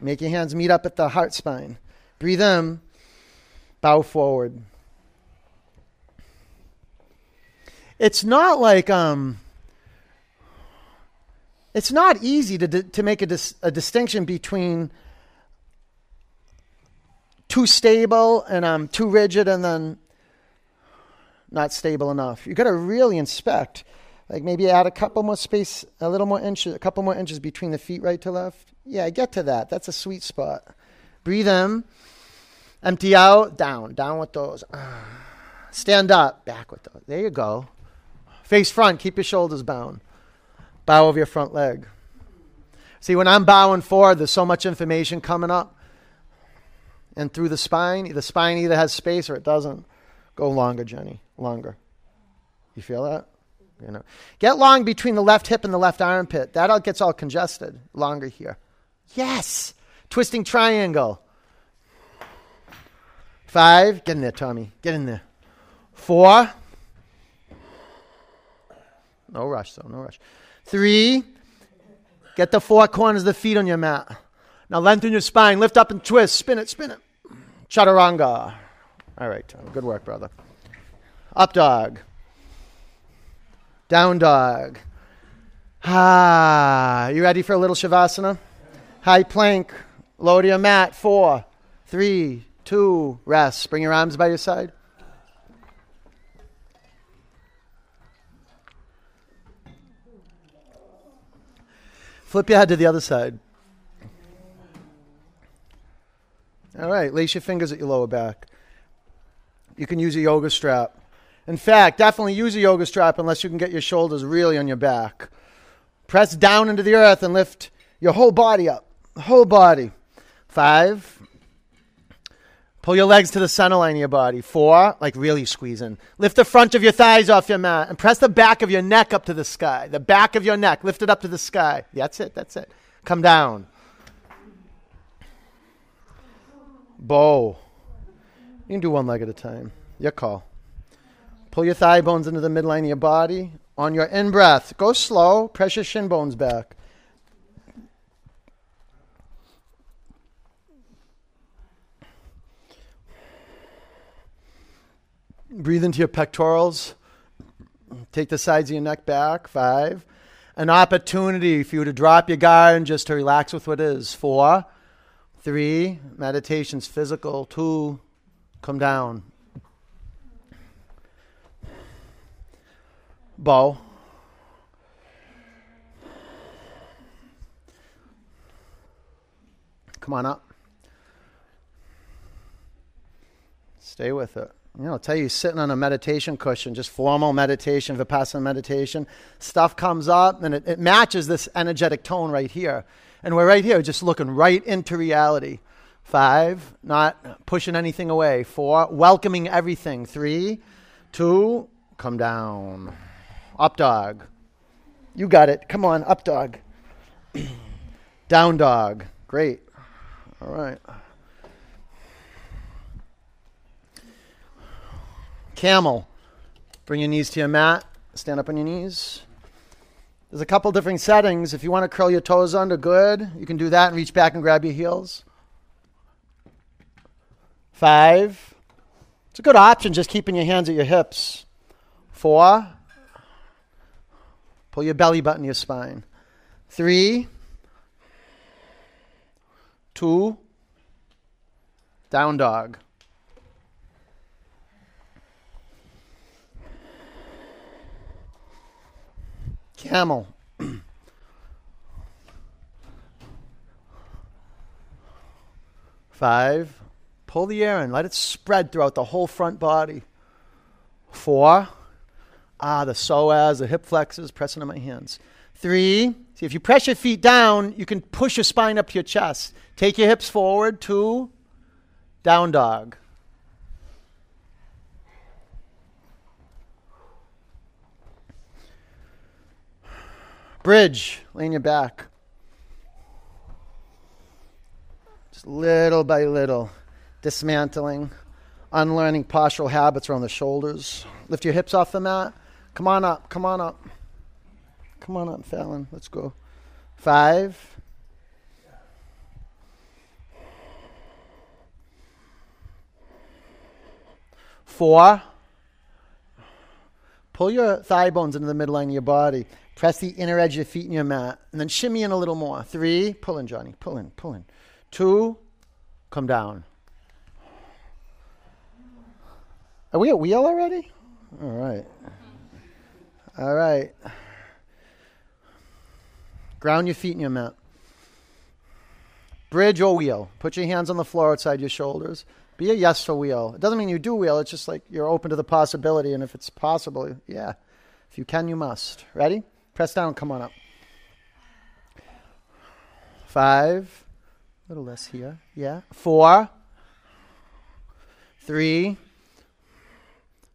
Make 0.00 0.20
your 0.20 0.30
hands 0.30 0.54
meet 0.54 0.70
up 0.70 0.86
at 0.86 0.96
the 0.96 1.08
heart 1.08 1.34
spine. 1.34 1.78
Breathe 2.18 2.40
in. 2.40 2.80
Bow 3.80 4.02
forward. 4.02 4.60
It's 7.98 8.22
not 8.22 8.60
like 8.60 8.88
um 8.90 9.40
it's 11.74 11.90
not 11.90 12.22
easy 12.22 12.58
to 12.58 12.68
to 12.68 13.02
make 13.02 13.22
a, 13.22 13.26
dis, 13.26 13.54
a 13.62 13.70
distinction 13.70 14.24
between 14.24 14.92
too 17.48 17.66
stable 17.66 18.44
and 18.44 18.64
um 18.64 18.86
too 18.86 19.08
rigid 19.08 19.48
and 19.48 19.64
then 19.64 19.98
not 21.50 21.72
stable 21.72 22.10
enough. 22.10 22.46
You've 22.46 22.56
got 22.56 22.64
to 22.64 22.72
really 22.72 23.18
inspect. 23.18 23.82
Like 24.28 24.42
maybe 24.42 24.68
add 24.68 24.86
a 24.86 24.90
couple 24.90 25.22
more 25.22 25.36
space, 25.36 25.84
a 26.00 26.08
little 26.08 26.26
more 26.26 26.40
inches, 26.40 26.74
a 26.74 26.78
couple 26.78 27.02
more 27.02 27.14
inches 27.14 27.40
between 27.40 27.70
the 27.70 27.78
feet 27.78 28.02
right 28.02 28.20
to 28.20 28.30
left. 28.30 28.72
Yeah, 28.84 29.08
get 29.10 29.32
to 29.32 29.42
that. 29.44 29.70
That's 29.70 29.88
a 29.88 29.92
sweet 29.92 30.22
spot. 30.22 30.64
Breathe 31.24 31.48
in, 31.48 31.84
empty 32.82 33.14
out, 33.14 33.56
down, 33.56 33.94
down 33.94 34.18
with 34.18 34.32
those. 34.32 34.64
Stand 35.70 36.10
up, 36.10 36.44
back 36.44 36.70
with 36.70 36.82
those. 36.84 37.02
There 37.06 37.20
you 37.20 37.30
go. 37.30 37.68
Face 38.42 38.70
front, 38.70 39.00
keep 39.00 39.16
your 39.16 39.24
shoulders 39.24 39.62
bound. 39.62 40.00
Bow 40.86 41.06
over 41.06 41.18
your 41.18 41.26
front 41.26 41.52
leg. 41.52 41.86
See, 43.00 43.14
when 43.14 43.28
I'm 43.28 43.44
bowing 43.44 43.82
forward, 43.82 44.18
there's 44.18 44.30
so 44.30 44.46
much 44.46 44.66
information 44.66 45.20
coming 45.20 45.50
up. 45.50 45.76
And 47.16 47.32
through 47.32 47.48
the 47.48 47.56
spine, 47.56 48.12
the 48.12 48.22
spine 48.22 48.58
either 48.58 48.76
has 48.76 48.92
space 48.92 49.28
or 49.28 49.34
it 49.34 49.42
doesn't. 49.42 49.84
Go 50.34 50.50
longer, 50.50 50.84
Jenny. 50.84 51.20
Longer. 51.36 51.76
You 52.74 52.82
feel 52.82 53.04
that? 53.04 53.26
You 53.80 53.92
know, 53.92 54.02
get 54.38 54.58
long 54.58 54.84
between 54.84 55.14
the 55.14 55.22
left 55.22 55.46
hip 55.46 55.64
and 55.64 55.72
the 55.72 55.78
left 55.78 56.00
armpit. 56.00 56.54
That 56.54 56.70
all 56.70 56.80
gets 56.80 57.00
all 57.00 57.12
congested. 57.12 57.78
Longer 57.94 58.28
here. 58.28 58.58
Yes. 59.14 59.74
Twisting 60.10 60.44
triangle. 60.44 61.22
Five. 63.46 64.04
Get 64.04 64.16
in 64.16 64.22
there, 64.22 64.32
Tommy. 64.32 64.72
Get 64.82 64.94
in 64.94 65.06
there. 65.06 65.22
Four. 65.92 66.50
No 69.32 69.46
rush, 69.46 69.74
though. 69.74 69.88
No 69.88 69.98
rush. 69.98 70.18
Three. 70.64 71.22
Get 72.36 72.50
the 72.50 72.60
four 72.60 72.86
corners 72.88 73.22
of 73.22 73.26
the 73.26 73.34
feet 73.34 73.56
on 73.56 73.66
your 73.66 73.76
mat. 73.76 74.16
Now 74.70 74.80
lengthen 74.80 75.12
your 75.12 75.20
spine. 75.20 75.60
Lift 75.60 75.76
up 75.76 75.90
and 75.90 76.02
twist. 76.02 76.36
Spin 76.36 76.58
it, 76.58 76.68
spin 76.68 76.90
it. 76.90 76.98
Chaturanga. 77.70 78.54
All 79.18 79.28
right. 79.28 79.54
Good 79.72 79.84
work, 79.84 80.04
brother. 80.04 80.30
Up 81.34 81.52
dog. 81.52 82.00
Down 83.88 84.18
dog. 84.18 84.78
Ah, 85.82 87.08
you 87.08 87.22
ready 87.22 87.40
for 87.40 87.54
a 87.54 87.58
little 87.58 87.76
shavasana? 87.76 88.36
High 89.00 89.22
plank. 89.22 89.72
Lower 90.18 90.42
to 90.42 90.48
your 90.48 90.58
mat. 90.58 90.94
Four, 90.94 91.46
three, 91.86 92.44
two, 92.66 93.18
rest. 93.24 93.70
Bring 93.70 93.82
your 93.82 93.94
arms 93.94 94.18
by 94.18 94.28
your 94.28 94.36
side. 94.36 94.72
Flip 102.24 102.50
your 102.50 102.58
head 102.58 102.68
to 102.68 102.76
the 102.76 102.84
other 102.84 103.00
side. 103.00 103.38
All 106.78 106.90
right, 106.90 107.12
lace 107.12 107.34
your 107.34 107.40
fingers 107.40 107.72
at 107.72 107.78
your 107.78 107.88
lower 107.88 108.06
back. 108.06 108.48
You 109.78 109.86
can 109.86 109.98
use 109.98 110.14
a 110.14 110.20
yoga 110.20 110.50
strap. 110.50 110.97
In 111.48 111.56
fact, 111.56 111.96
definitely 111.96 112.34
use 112.34 112.54
a 112.54 112.60
yoga 112.60 112.84
strap 112.84 113.18
unless 113.18 113.42
you 113.42 113.48
can 113.48 113.56
get 113.56 113.72
your 113.72 113.80
shoulders 113.80 114.22
really 114.22 114.58
on 114.58 114.68
your 114.68 114.76
back. 114.76 115.30
Press 116.06 116.36
down 116.36 116.68
into 116.68 116.82
the 116.82 116.94
earth 116.94 117.22
and 117.22 117.32
lift 117.32 117.70
your 118.00 118.12
whole 118.12 118.32
body 118.32 118.68
up. 118.68 118.84
Whole 119.18 119.46
body. 119.46 119.90
Five. 120.46 121.20
Pull 122.82 122.96
your 122.96 123.06
legs 123.06 123.30
to 123.30 123.40
the 123.40 123.48
center 123.48 123.76
line 123.76 123.96
of 123.96 123.98
your 123.98 124.08
body. 124.08 124.42
Four, 124.42 124.94
like 125.00 125.16
really 125.16 125.46
squeezing. 125.46 125.96
Lift 126.18 126.36
the 126.36 126.44
front 126.44 126.74
of 126.74 126.82
your 126.82 126.92
thighs 126.92 127.30
off 127.30 127.48
your 127.48 127.58
mat 127.58 127.88
and 127.88 127.98
press 127.98 128.18
the 128.18 128.28
back 128.28 128.60
of 128.60 128.70
your 128.70 128.82
neck 128.82 129.14
up 129.14 129.24
to 129.24 129.34
the 129.34 129.44
sky. 129.44 129.88
The 129.88 130.00
back 130.00 130.36
of 130.36 130.44
your 130.44 130.58
neck, 130.58 130.84
lift 130.84 131.00
it 131.00 131.08
up 131.08 131.22
to 131.22 131.28
the 131.28 131.38
sky. 131.38 131.84
That's 131.94 132.20
it, 132.20 132.34
that's 132.34 132.56
it. 132.56 132.70
Come 133.06 133.22
down. 133.22 133.66
Bow. 136.98 137.56
You 138.66 138.74
can 138.74 138.80
do 138.80 138.90
one 138.90 139.06
leg 139.06 139.22
at 139.22 139.30
a 139.30 139.32
time. 139.32 139.72
Your 139.98 140.12
call. 140.12 140.47
Pull 141.50 141.64
your 141.64 141.74
thigh 141.74 142.00
bones 142.00 142.26
into 142.26 142.40
the 142.40 142.48
midline 142.48 142.80
of 142.80 142.86
your 142.86 142.96
body. 142.96 143.52
On 143.76 143.94
your 143.94 144.06
in 144.06 144.30
breath, 144.30 144.76
go 144.76 144.92
slow. 144.92 145.48
Press 145.48 145.76
your 145.76 145.84
shin 145.84 146.08
bones 146.08 146.34
back. 146.34 146.74
Breathe 155.50 155.84
into 155.84 155.98
your 155.98 156.08
pectorals. 156.08 156.94
Take 158.12 158.28
the 158.28 158.38
sides 158.38 158.70
of 158.70 158.74
your 158.74 158.82
neck 158.82 159.06
back. 159.06 159.48
Five. 159.48 160.04
An 160.56 160.70
opportunity 160.70 161.62
for 161.62 161.76
you 161.76 161.84
to 161.84 161.92
drop 161.92 162.28
your 162.28 162.36
guard 162.36 162.76
and 162.76 162.86
just 162.86 163.06
to 163.06 163.14
relax 163.14 163.52
with 163.52 163.66
what 163.66 163.80
is. 163.80 164.12
Four. 164.12 164.64
Three. 165.40 166.00
Meditation's 166.16 166.86
physical. 166.86 167.44
Two. 167.44 168.00
Come 168.60 168.78
down. 168.78 169.22
Bow. 173.38 173.78
Come 180.00 180.14
on 180.14 180.26
up. 180.26 180.52
Stay 183.78 184.12
with 184.12 184.36
it. 184.36 184.50
You 184.78 184.84
know, 184.84 184.92
I'll 184.92 184.98
tell 184.98 185.16
you, 185.16 185.28
sitting 185.28 185.58
on 185.58 185.70
a 185.70 185.76
meditation 185.76 186.36
cushion, 186.36 186.72
just 186.72 186.90
formal 186.90 187.32
meditation, 187.32 187.96
vipassana 187.96 188.40
meditation, 188.42 189.06
stuff 189.38 189.74
comes 189.74 190.08
up 190.08 190.42
and 190.42 190.54
it, 190.54 190.68
it 190.68 190.78
matches 190.78 191.26
this 191.26 191.48
energetic 191.54 192.04
tone 192.04 192.30
right 192.30 192.50
here. 192.50 192.84
And 193.22 193.34
we're 193.34 193.46
right 193.46 193.64
here, 193.64 193.82
just 193.82 194.02
looking 194.02 194.30
right 194.30 194.64
into 194.64 194.96
reality. 194.96 195.58
Five, 196.04 196.74
not 196.82 197.44
pushing 197.44 197.74
anything 197.74 198.08
away. 198.08 198.44
Four, 198.44 198.88
welcoming 198.90 199.48
everything. 199.48 200.06
Three, 200.06 200.60
two, 201.12 201.68
come 201.96 202.16
down. 202.16 202.94
Up 203.58 203.76
dog. 203.76 204.24
You 205.14 205.28
got 205.28 205.48
it. 205.48 205.68
Come 205.68 205.84
on, 205.84 206.04
up 206.04 206.22
dog. 206.22 206.58
Down 208.28 208.56
dog. 208.56 209.04
Great. 209.26 209.60
All 210.40 210.52
right. 210.52 210.78
Camel. 215.56 216.06
Bring 216.86 217.00
your 217.00 217.08
knees 217.08 217.30
to 217.30 217.40
your 217.40 217.48
mat. 217.48 217.84
Stand 218.14 218.38
up 218.38 218.48
on 218.48 218.56
your 218.56 218.64
knees. 218.64 219.22
There's 220.30 220.40
a 220.40 220.46
couple 220.46 220.70
different 220.72 221.00
settings. 221.00 221.52
If 221.52 221.64
you 221.64 221.70
want 221.70 221.84
to 221.84 221.88
curl 221.88 222.10
your 222.10 222.20
toes 222.20 222.54
under, 222.54 222.76
good. 222.76 223.30
You 223.36 223.46
can 223.46 223.56
do 223.56 223.70
that 223.70 223.88
and 223.88 223.96
reach 223.96 224.14
back 224.14 224.34
and 224.34 224.42
grab 224.42 224.64
your 224.64 224.74
heels. 224.74 225.24
Five. 227.72 228.54
It's 229.30 229.38
a 229.40 229.42
good 229.42 229.56
option 229.56 229.92
just 229.92 230.10
keeping 230.10 230.36
your 230.36 230.44
hands 230.44 230.68
at 230.68 230.74
your 230.74 230.84
hips. 230.84 231.44
Four. 232.12 232.68
Pull 234.78 234.84
your 234.84 234.94
belly 234.94 235.20
button, 235.20 235.42
your 235.42 235.54
spine. 235.54 236.04
Three, 236.68 237.26
two, 239.92 240.38
down 242.10 242.36
dog. 242.36 242.78
Camel. 249.76 250.28
Five. 256.10 256.80
Pull 257.26 257.46
the 257.46 257.64
air 257.64 257.82
in. 257.82 257.90
Let 257.90 258.04
it 258.04 258.14
spread 258.14 258.70
throughout 258.70 258.94
the 258.94 259.02
whole 259.02 259.26
front 259.26 259.58
body. 259.58 260.04
Four. 261.10 261.66
Ah, 262.60 262.84
the 262.84 262.92
psoas, 262.92 263.58
the 263.58 263.66
hip 263.66 263.86
flexors, 263.86 264.30
pressing 264.30 264.62
on 264.62 264.68
my 264.68 264.78
hands. 264.78 265.18
Three. 265.54 266.14
See, 266.34 266.46
if 266.46 266.52
you 266.52 266.60
press 266.60 266.86
your 266.86 266.96
feet 266.96 267.20
down, 267.20 267.74
you 267.76 267.84
can 267.84 268.00
push 268.00 268.36
your 268.36 268.44
spine 268.44 268.78
up 268.78 268.88
to 268.88 268.94
your 268.94 269.02
chest. 269.02 269.54
Take 269.76 269.98
your 269.98 270.08
hips 270.08 270.28
forward. 270.28 270.80
Two. 270.80 271.30
Down 272.22 272.50
dog. 272.50 272.96
Bridge, 280.62 281.22
lean 281.34 281.52
your 281.52 281.60
back. 281.60 282.06
Just 285.32 285.46
little 285.46 286.04
by 286.04 286.24
little, 286.24 286.68
dismantling, 287.22 288.10
unlearning 288.72 289.24
postural 289.24 289.70
habits 289.70 290.10
around 290.10 290.22
the 290.22 290.28
shoulders. 290.28 291.06
Lift 291.28 291.44
your 291.44 291.54
hips 291.54 291.74
off 291.74 291.92
the 291.92 292.00
mat. 292.00 292.34
Come 292.78 292.86
on 292.86 293.04
up. 293.04 293.28
Come 293.28 293.44
on 293.44 293.60
up. 293.60 293.84
Come 295.00 295.16
on 295.16 295.28
up, 295.28 295.44
Fallon. 295.44 295.88
Let's 295.90 296.06
go. 296.06 296.32
Five. 296.94 297.58
Four. 304.64 305.20
Pull 307.32 307.50
your 307.50 307.78
thigh 307.78 308.10
bones 308.10 308.36
into 308.36 308.46
the 308.46 308.54
midline 308.54 308.84
of 308.84 308.90
your 308.90 309.02
body. 309.02 309.46
Press 309.74 309.98
the 309.98 310.10
inner 310.10 310.38
edge 310.38 310.52
of 310.52 310.58
your 310.58 310.64
feet 310.64 310.86
in 310.86 310.92
your 310.92 311.02
mat. 311.02 311.40
And 311.50 311.60
then 311.60 311.66
shimmy 311.66 312.04
in 312.04 312.12
a 312.12 312.16
little 312.16 312.36
more. 312.36 312.62
Three. 312.62 313.12
Pull 313.12 313.38
in, 313.38 313.48
Johnny. 313.48 313.74
Pull 313.80 313.98
in, 313.98 314.10
pull 314.12 314.34
in. 314.34 314.44
Two. 314.92 315.36
Come 316.10 316.28
down. 316.28 316.62
Are 319.92 319.98
we 319.98 320.10
at 320.10 320.18
wheel 320.20 320.46
already? 320.46 320.92
All 321.42 321.50
right. 321.50 321.84
All 323.38 323.54
right. 323.54 323.92
Ground 326.58 326.88
your 326.88 326.94
feet 326.96 327.12
in 327.12 327.20
your 327.20 327.30
mat. 327.30 327.54
Bridge 329.48 329.80
or 329.80 329.94
wheel. 329.94 330.28
Put 330.40 330.56
your 330.56 330.66
hands 330.66 330.90
on 330.90 330.96
the 330.96 331.04
floor 331.04 331.32
outside 331.32 331.60
your 331.60 331.68
shoulders. 331.68 332.24
Be 332.56 332.72
a 332.72 332.74
yes 332.74 333.04
for 333.04 333.14
wheel. 333.14 333.52
It 333.54 333.60
doesn't 333.60 333.78
mean 333.78 333.88
you 333.88 334.00
do 334.00 334.14
wheel. 334.14 334.40
It's 334.40 334.50
just 334.50 334.66
like 334.66 334.82
you're 334.90 335.06
open 335.06 335.30
to 335.30 335.36
the 335.36 335.44
possibility. 335.44 336.12
And 336.12 336.24
if 336.24 336.34
it's 336.34 336.50
possible, 336.50 337.16
yeah. 337.28 337.52
If 338.10 338.18
you 338.18 338.24
can, 338.24 338.48
you 338.48 338.56
must. 338.56 339.04
Ready? 339.14 339.44
Press 339.74 339.94
down. 339.94 340.14
Come 340.14 340.32
on 340.32 340.42
up. 340.42 340.50
Five. 343.26 344.04
A 344.66 344.72
little 344.72 344.84
less 344.84 345.06
here. 345.06 345.38
Yeah. 345.54 345.82
Four. 345.92 346.48
Three. 348.40 348.96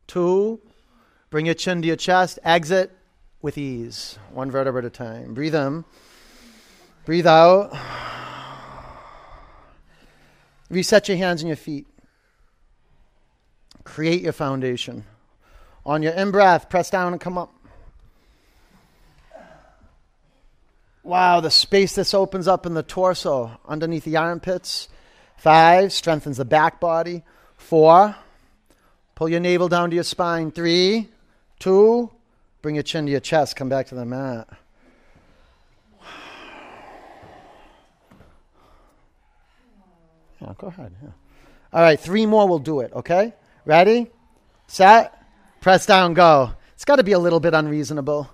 Two. 0.05 0.59
Bring 1.33 1.47
your 1.47 1.55
chin 1.55 1.81
to 1.81 1.87
your 1.87 1.95
chest. 1.95 2.37
Exit 2.43 2.91
with 3.41 3.57
ease. 3.57 4.19
One 4.33 4.51
vertebra 4.51 4.83
at 4.83 4.85
a 4.85 4.91
time. 4.91 5.33
Breathe 5.33 5.55
in. 5.55 5.83
Breathe 7.05 7.25
out. 7.25 7.75
Reset 10.69 11.07
your 11.07 11.17
hands 11.17 11.41
and 11.41 11.47
your 11.47 11.55
feet. 11.55 11.87
Create 13.83 14.21
your 14.21 14.31
foundation. 14.31 15.05
On 15.87 16.03
your 16.03 16.13
in 16.13 16.29
breath, 16.29 16.69
press 16.69 16.91
down 16.91 17.13
and 17.13 17.19
come 17.19 17.39
up. 17.39 17.51
Wow, 21.01 21.39
the 21.39 21.49
space 21.49 21.95
this 21.95 22.13
opens 22.13 22.47
up 22.47 22.67
in 22.67 22.75
the 22.75 22.83
torso 22.83 23.59
underneath 23.67 24.03
the 24.03 24.17
armpits. 24.17 24.87
Five, 25.37 25.93
strengthens 25.93 26.37
the 26.37 26.45
back 26.45 26.79
body. 26.79 27.23
Four, 27.57 28.15
pull 29.15 29.29
your 29.29 29.39
navel 29.39 29.67
down 29.67 29.89
to 29.89 29.95
your 29.95 30.03
spine. 30.03 30.51
Three, 30.51 31.09
two, 31.59 32.11
bring 32.61 32.75
your 32.75 32.83
chin 32.83 33.05
to 33.05 33.11
your 33.11 33.19
chest. 33.19 33.55
Come 33.55 33.69
back 33.69 33.87
to 33.87 33.95
the 33.95 34.05
mat. 34.05 34.47
Yeah, 40.41 40.53
go 40.57 40.67
ahead. 40.67 40.93
Yeah. 41.01 41.09
All 41.71 41.81
right, 41.81 41.99
three 41.99 42.25
more 42.25 42.47
will 42.47 42.59
do 42.59 42.81
it, 42.81 42.91
okay? 42.93 43.33
Ready? 43.65 44.11
Set? 44.67 45.17
Press 45.61 45.85
down, 45.85 46.13
go. 46.13 46.51
It's 46.73 46.85
got 46.85 46.97
to 46.97 47.03
be 47.03 47.13
a 47.13 47.19
little 47.19 47.39
bit 47.39 47.53
unreasonable. 47.53 48.29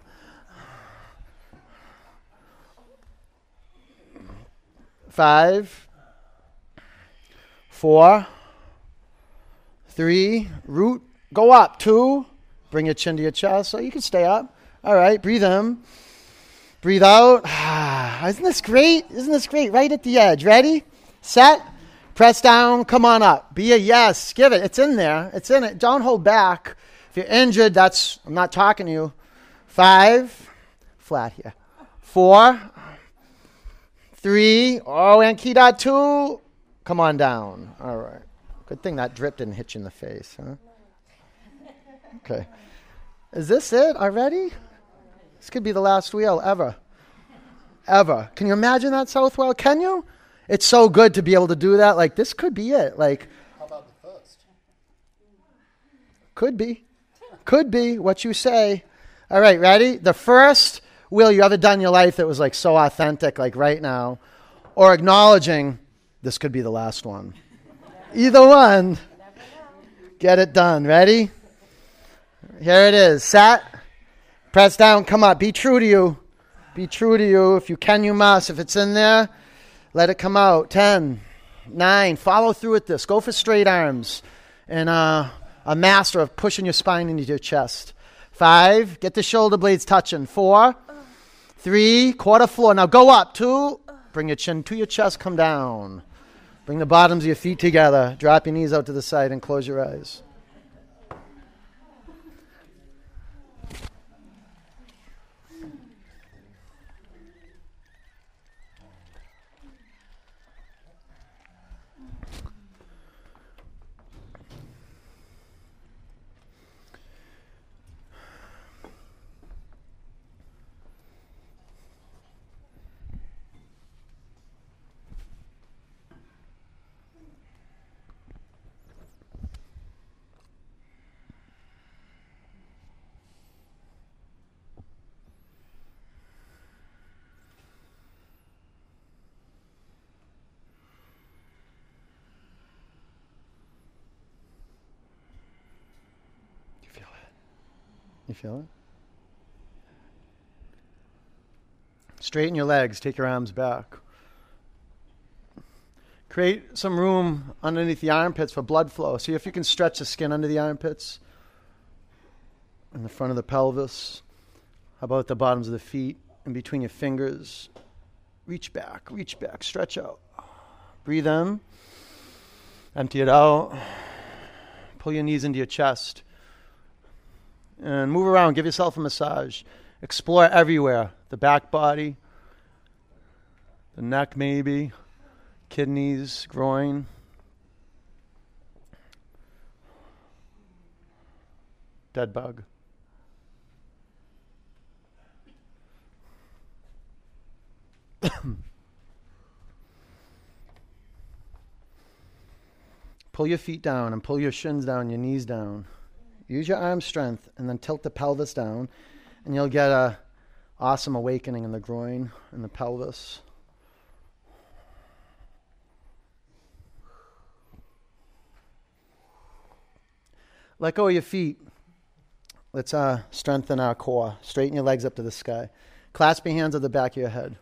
Five, 5.09 5.87
four, 7.69 8.25
three, 9.89 10.49
root, 10.65 11.03
go 11.33 11.51
up. 11.51 11.77
Two, 11.77 12.25
bring 12.71 12.85
your 12.85 12.95
chin 12.95 13.17
to 13.17 13.23
your 13.23 13.31
chest 13.31 13.71
so 13.71 13.79
you 13.79 13.91
can 13.91 14.01
stay 14.01 14.25
up. 14.25 14.55
All 14.83 14.95
right, 14.95 15.21
breathe 15.21 15.43
in. 15.43 15.79
Breathe 16.81 17.03
out. 17.03 17.45
Isn't 18.25 18.43
this 18.43 18.61
great? 18.61 19.05
Isn't 19.11 19.31
this 19.31 19.47
great? 19.47 19.71
Right 19.71 19.91
at 19.91 20.03
the 20.03 20.17
edge. 20.17 20.43
Ready? 20.43 20.83
Set? 21.21 21.61
Press 22.19 22.41
down, 22.41 22.83
come 22.83 23.05
on 23.05 23.23
up. 23.23 23.55
Be 23.55 23.71
a 23.71 23.77
yes, 23.77 24.33
give 24.33 24.51
it. 24.51 24.61
It's 24.61 24.77
in 24.77 24.97
there. 24.97 25.31
It's 25.33 25.49
in 25.49 25.63
it. 25.63 25.77
Don't 25.77 26.01
hold 26.01 26.21
back. 26.21 26.75
If 27.09 27.15
you're 27.15 27.25
injured, 27.25 27.73
that's, 27.73 28.19
I'm 28.25 28.33
not 28.33 28.51
talking 28.51 28.87
to 28.87 28.91
you. 28.91 29.13
Five, 29.67 30.49
flat 30.97 31.31
here. 31.31 31.53
Four, 32.01 32.59
three, 34.15 34.81
oh, 34.85 35.21
and 35.21 35.37
key 35.37 35.53
dot 35.53 35.79
two, 35.79 36.41
come 36.83 36.99
on 36.99 37.15
down. 37.15 37.73
All 37.79 37.95
right. 37.95 38.21
Good 38.65 38.83
thing 38.83 38.97
that 38.97 39.15
drip 39.15 39.37
didn't 39.37 39.53
hit 39.53 39.73
you 39.73 39.79
in 39.79 39.85
the 39.85 39.89
face, 39.89 40.35
huh? 40.37 40.55
Okay. 42.17 42.47
Is 43.33 43.47
this 43.47 43.73
it 43.73 43.95
already? 43.95 44.49
This 45.37 45.49
could 45.49 45.63
be 45.63 45.71
the 45.71 45.81
last 45.81 46.13
wheel 46.13 46.41
ever. 46.43 46.75
Ever. 47.87 48.29
Can 48.35 48.47
you 48.47 48.53
imagine 48.53 48.91
that, 48.91 49.09
Southwell? 49.09 49.53
Can 49.53 49.81
you? 49.81 50.05
it's 50.49 50.65
so 50.65 50.89
good 50.89 51.13
to 51.13 51.21
be 51.21 51.35
able 51.35 51.47
to 51.47 51.55
do 51.55 51.77
that. 51.77 51.95
Like 51.95 52.15
this 52.15 52.33
could 52.33 52.53
be 52.53 52.71
it. 52.71 52.97
Like 52.97 53.27
How 53.57 53.65
about 53.65 53.87
the 53.87 54.09
first? 54.09 54.41
could 56.35 56.57
be, 56.57 56.83
could 57.45 57.71
be 57.71 57.99
what 57.99 58.25
you 58.25 58.33
say. 58.33 58.83
All 59.29 59.39
right, 59.39 59.59
ready? 59.59 59.97
The 59.97 60.13
first 60.13 60.81
will 61.11 61.31
you 61.31 61.43
ever 61.43 61.55
done 61.55 61.75
in 61.75 61.81
your 61.81 61.91
life 61.91 62.15
that 62.17 62.27
was 62.27 62.39
like 62.39 62.55
so 62.55 62.75
authentic, 62.75 63.37
like 63.37 63.55
right 63.55 63.81
now, 63.81 64.19
or 64.75 64.93
acknowledging 64.93 65.77
this 66.23 66.39
could 66.39 66.51
be 66.51 66.61
the 66.61 66.71
last 66.71 67.05
one. 67.05 67.35
Either 68.13 68.45
one. 68.45 68.97
Get 70.17 70.39
it 70.39 70.51
done. 70.51 70.85
Ready? 70.85 71.29
Here 72.61 72.87
it 72.87 72.93
is. 72.93 73.23
Set. 73.23 73.63
Press 74.51 74.75
down. 74.75 75.05
Come 75.05 75.23
up. 75.23 75.39
Be 75.39 75.53
true 75.53 75.79
to 75.79 75.85
you. 75.85 76.17
Be 76.75 76.87
true 76.87 77.17
to 77.17 77.25
you. 77.25 77.55
If 77.55 77.69
you 77.69 77.77
can, 77.77 78.03
you 78.03 78.13
must. 78.13 78.49
If 78.49 78.59
it's 78.59 78.75
in 78.75 78.93
there, 78.93 79.29
let 79.93 80.09
it 80.09 80.17
come 80.17 80.35
out. 80.35 80.69
10, 80.69 81.21
9. 81.67 82.15
Follow 82.17 82.51
through 82.51 82.71
with 82.71 82.85
this. 82.85 83.05
Go 83.05 83.21
for 83.21 83.31
straight 83.31 83.65
arms. 83.65 84.23
And 84.67 84.89
uh, 84.89 85.29
a 85.65 85.75
master 85.75 86.19
of 86.19 86.35
pushing 86.35 86.65
your 86.65 86.73
spine 86.73 87.07
into 87.07 87.23
your 87.23 87.39
chest. 87.39 87.93
5. 88.33 88.99
Get 88.99 89.13
the 89.13 89.23
shoulder 89.23 89.55
blades 89.55 89.85
touching. 89.85 90.25
4. 90.25 90.75
3. 91.59 92.13
Quarter 92.13 92.47
floor. 92.47 92.73
Now 92.73 92.87
go 92.87 93.09
up. 93.09 93.35
2. 93.35 93.79
Bring 94.11 94.27
your 94.27 94.35
chin 94.35 94.63
to 94.63 94.75
your 94.75 94.85
chest. 94.85 95.17
Come 95.17 95.37
down. 95.37 96.03
Bring 96.65 96.79
the 96.79 96.85
bottoms 96.85 97.23
of 97.23 97.27
your 97.27 97.35
feet 97.37 97.59
together. 97.59 98.17
Drop 98.19 98.47
your 98.47 98.53
knees 98.53 98.73
out 98.73 98.85
to 98.87 98.91
the 98.91 99.01
side 99.01 99.31
and 99.31 99.41
close 99.41 99.65
your 99.65 99.81
eyes. 99.83 100.23
You 148.29 148.35
feel 148.35 148.59
it? 148.59 148.65
Straighten 152.21 152.53
your 152.53 152.65
legs, 152.65 152.99
take 152.99 153.17
your 153.17 153.25
arms 153.25 153.51
back. 153.51 153.95
Create 156.29 156.77
some 156.77 156.99
room 156.99 157.55
underneath 157.63 158.01
the 158.01 158.11
armpits 158.11 158.53
for 158.53 158.61
blood 158.61 158.91
flow. 158.91 159.17
See 159.17 159.33
if 159.33 159.47
you 159.47 159.51
can 159.51 159.63
stretch 159.63 159.97
the 159.97 160.05
skin 160.05 160.31
under 160.31 160.47
the 160.47 160.59
armpits 160.59 161.19
in 162.93 163.01
the 163.01 163.09
front 163.09 163.31
of 163.31 163.35
the 163.35 163.41
pelvis. 163.41 164.21
How 165.01 165.05
about 165.05 165.27
the 165.27 165.35
bottoms 165.35 165.65
of 165.67 165.73
the 165.73 165.79
feet 165.79 166.17
and 166.45 166.53
between 166.53 166.81
your 166.81 166.89
fingers? 166.89 167.69
Reach 168.45 168.71
back, 168.73 169.09
reach 169.09 169.39
back, 169.39 169.63
stretch 169.63 169.97
out. 169.97 170.19
Breathe 171.03 171.25
in, 171.25 171.61
empty 172.95 173.21
it 173.21 173.29
out. 173.29 173.75
Pull 174.99 175.13
your 175.13 175.23
knees 175.23 175.43
into 175.43 175.57
your 175.57 175.65
chest 175.65 176.21
and 177.81 178.11
move 178.11 178.27
around. 178.27 178.53
Give 178.55 178.65
yourself 178.65 178.97
a 178.97 178.99
massage. 178.99 179.63
Explore 180.01 180.45
everywhere 180.45 181.11
the 181.29 181.37
back 181.37 181.71
body, 181.71 182.15
the 183.95 184.01
neck, 184.01 184.35
maybe, 184.37 184.91
kidneys, 185.69 186.47
groin. 186.47 187.05
Dead 192.13 192.33
bug. 192.33 192.63
pull 203.31 203.47
your 203.47 203.57
feet 203.57 203.81
down 203.81 204.11
and 204.11 204.21
pull 204.23 204.39
your 204.39 204.51
shins 204.51 204.85
down, 204.85 205.09
your 205.09 205.19
knees 205.19 205.45
down. 205.45 205.85
Use 206.49 206.67
your 206.67 206.77
arm 206.77 206.99
strength 206.99 207.47
and 207.57 207.69
then 207.69 207.77
tilt 207.77 208.01
the 208.01 208.09
pelvis 208.09 208.55
down, 208.55 208.89
and 209.45 209.53
you'll 209.53 209.69
get 209.69 209.91
a 209.91 210.17
awesome 210.79 211.15
awakening 211.15 211.63
in 211.63 211.71
the 211.71 211.79
groin 211.79 212.31
and 212.51 212.63
the 212.63 212.67
pelvis. 212.67 213.41
Let 220.79 220.95
go 220.95 221.07
of 221.07 221.13
your 221.13 221.21
feet. 221.21 221.59
Let's 222.73 222.93
uh, 222.93 223.21
strengthen 223.29 223.79
our 223.79 223.93
core. 223.93 224.37
Straighten 224.41 224.73
your 224.73 224.83
legs 224.83 225.05
up 225.05 225.15
to 225.15 225.21
the 225.21 225.31
sky. 225.31 225.69
Clasp 226.13 226.45
your 226.45 226.55
hands 226.55 226.73
at 226.73 226.81
the 226.81 226.89
back 226.89 227.11
of 227.11 227.17
your 227.17 227.29
head. 227.29 227.57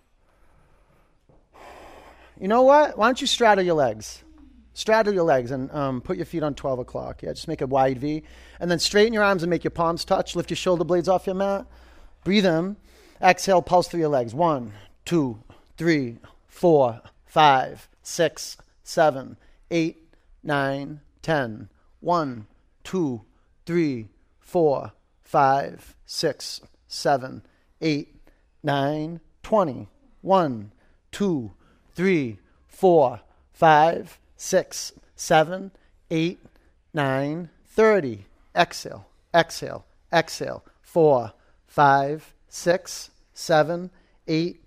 You 2.39 2.47
know 2.47 2.61
what? 2.61 2.97
Why 2.97 3.07
don't 3.07 3.19
you 3.19 3.27
straddle 3.27 3.65
your 3.65 3.75
legs? 3.75 4.23
Straddle 4.77 5.15
your 5.15 5.23
legs 5.23 5.49
and 5.49 5.71
um, 5.73 6.01
put 6.01 6.17
your 6.17 6.27
feet 6.27 6.43
on 6.43 6.53
12 6.53 6.77
o'clock. 6.77 7.23
Yeah, 7.23 7.33
just 7.33 7.47
make 7.47 7.61
a 7.61 7.65
wide 7.65 7.97
V. 7.97 8.21
And 8.59 8.69
then 8.69 8.77
straighten 8.77 9.11
your 9.11 9.23
arms 9.23 9.41
and 9.41 9.49
make 9.49 9.63
your 9.63 9.71
palms 9.71 10.05
touch. 10.05 10.35
Lift 10.35 10.51
your 10.51 10.55
shoulder 10.55 10.83
blades 10.83 11.09
off 11.09 11.25
your 11.25 11.33
mat. 11.33 11.65
Breathe 12.23 12.45
in. 12.45 12.75
Exhale, 13.19 13.63
pulse 13.63 13.87
through 13.87 14.01
your 14.01 14.09
legs. 14.09 14.35
One, 14.35 14.73
two, 15.03 15.39
three, 15.77 16.19
four, 16.45 17.01
five, 17.25 17.89
six, 18.03 18.55
seven, 18.83 19.37
eight, 19.71 20.13
nine, 20.43 21.01
ten. 21.23 21.69
One, 21.99 22.45
two, 22.83 23.23
three, 23.65 24.09
four, 24.39 24.91
five, 25.23 25.95
six, 26.05 26.61
seven, 26.87 27.41
eight, 27.81 28.21
nine, 28.61 29.21
twenty. 29.41 29.87
One, 30.21 30.71
two, 31.11 31.53
three, 31.95 32.37
four, 32.67 33.21
five, 33.51 34.19
six, 34.37 34.93
seven, 35.15 35.71
eight, 36.09 36.39
nine, 36.93 37.49
thirty. 37.65 38.25
Exhale, 38.55 39.05
exhale, 39.33 39.85
exhale. 40.13 40.63
Four, 40.81 41.33
five, 41.67 42.33
six, 42.47 43.09
seven, 43.33 43.89
eight, 44.27 44.61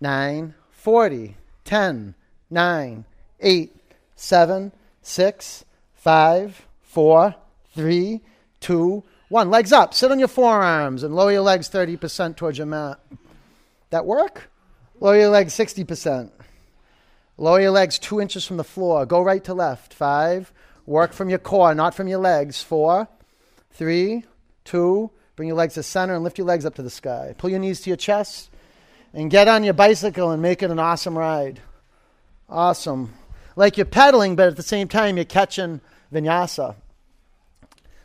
nine, 0.00 0.54
forty. 0.70 1.36
Ten, 1.64 2.14
nine, 2.48 3.04
eight, 3.40 3.74
seven, 4.14 4.72
six, 5.02 5.64
five, 5.94 6.66
four, 6.80 7.34
three, 7.74 8.20
two, 8.60 9.02
one. 9.28 9.50
Legs 9.50 9.72
up. 9.72 9.92
Sit 9.94 10.10
on 10.10 10.18
your 10.18 10.28
forearms 10.28 11.02
and 11.02 11.14
lower 11.14 11.32
your 11.32 11.42
legs 11.42 11.68
30% 11.68 12.36
towards 12.36 12.58
your 12.58 12.66
mat. 12.66 13.00
That 13.90 14.06
work? 14.06 14.50
Lower 15.00 15.16
your 15.16 15.28
legs 15.28 15.54
60%. 15.54 16.30
Lower 17.38 17.60
your 17.60 17.70
legs 17.70 17.98
two 17.98 18.20
inches 18.20 18.46
from 18.46 18.56
the 18.56 18.64
floor. 18.64 19.04
Go 19.04 19.20
right 19.20 19.44
to 19.44 19.54
left. 19.54 19.92
Five. 19.92 20.52
Work 20.86 21.12
from 21.12 21.28
your 21.28 21.38
core, 21.38 21.74
not 21.74 21.94
from 21.94 22.08
your 22.08 22.20
legs. 22.20 22.62
Four, 22.62 23.08
three, 23.72 24.24
two. 24.64 25.10
Bring 25.34 25.48
your 25.48 25.56
legs 25.56 25.74
to 25.74 25.82
center 25.82 26.14
and 26.14 26.24
lift 26.24 26.38
your 26.38 26.46
legs 26.46 26.64
up 26.64 26.76
to 26.76 26.82
the 26.82 26.90
sky. 26.90 27.34
Pull 27.36 27.50
your 27.50 27.58
knees 27.58 27.82
to 27.82 27.90
your 27.90 27.96
chest 27.98 28.48
and 29.12 29.30
get 29.30 29.48
on 29.48 29.64
your 29.64 29.74
bicycle 29.74 30.30
and 30.30 30.40
make 30.40 30.62
it 30.62 30.70
an 30.70 30.78
awesome 30.78 31.16
ride. 31.18 31.60
Awesome. 32.48 33.12
Like 33.54 33.76
you're 33.76 33.86
pedaling, 33.86 34.36
but 34.36 34.48
at 34.48 34.56
the 34.56 34.62
same 34.62 34.88
time, 34.88 35.16
you're 35.16 35.24
catching 35.24 35.80
vinyasa. 36.12 36.76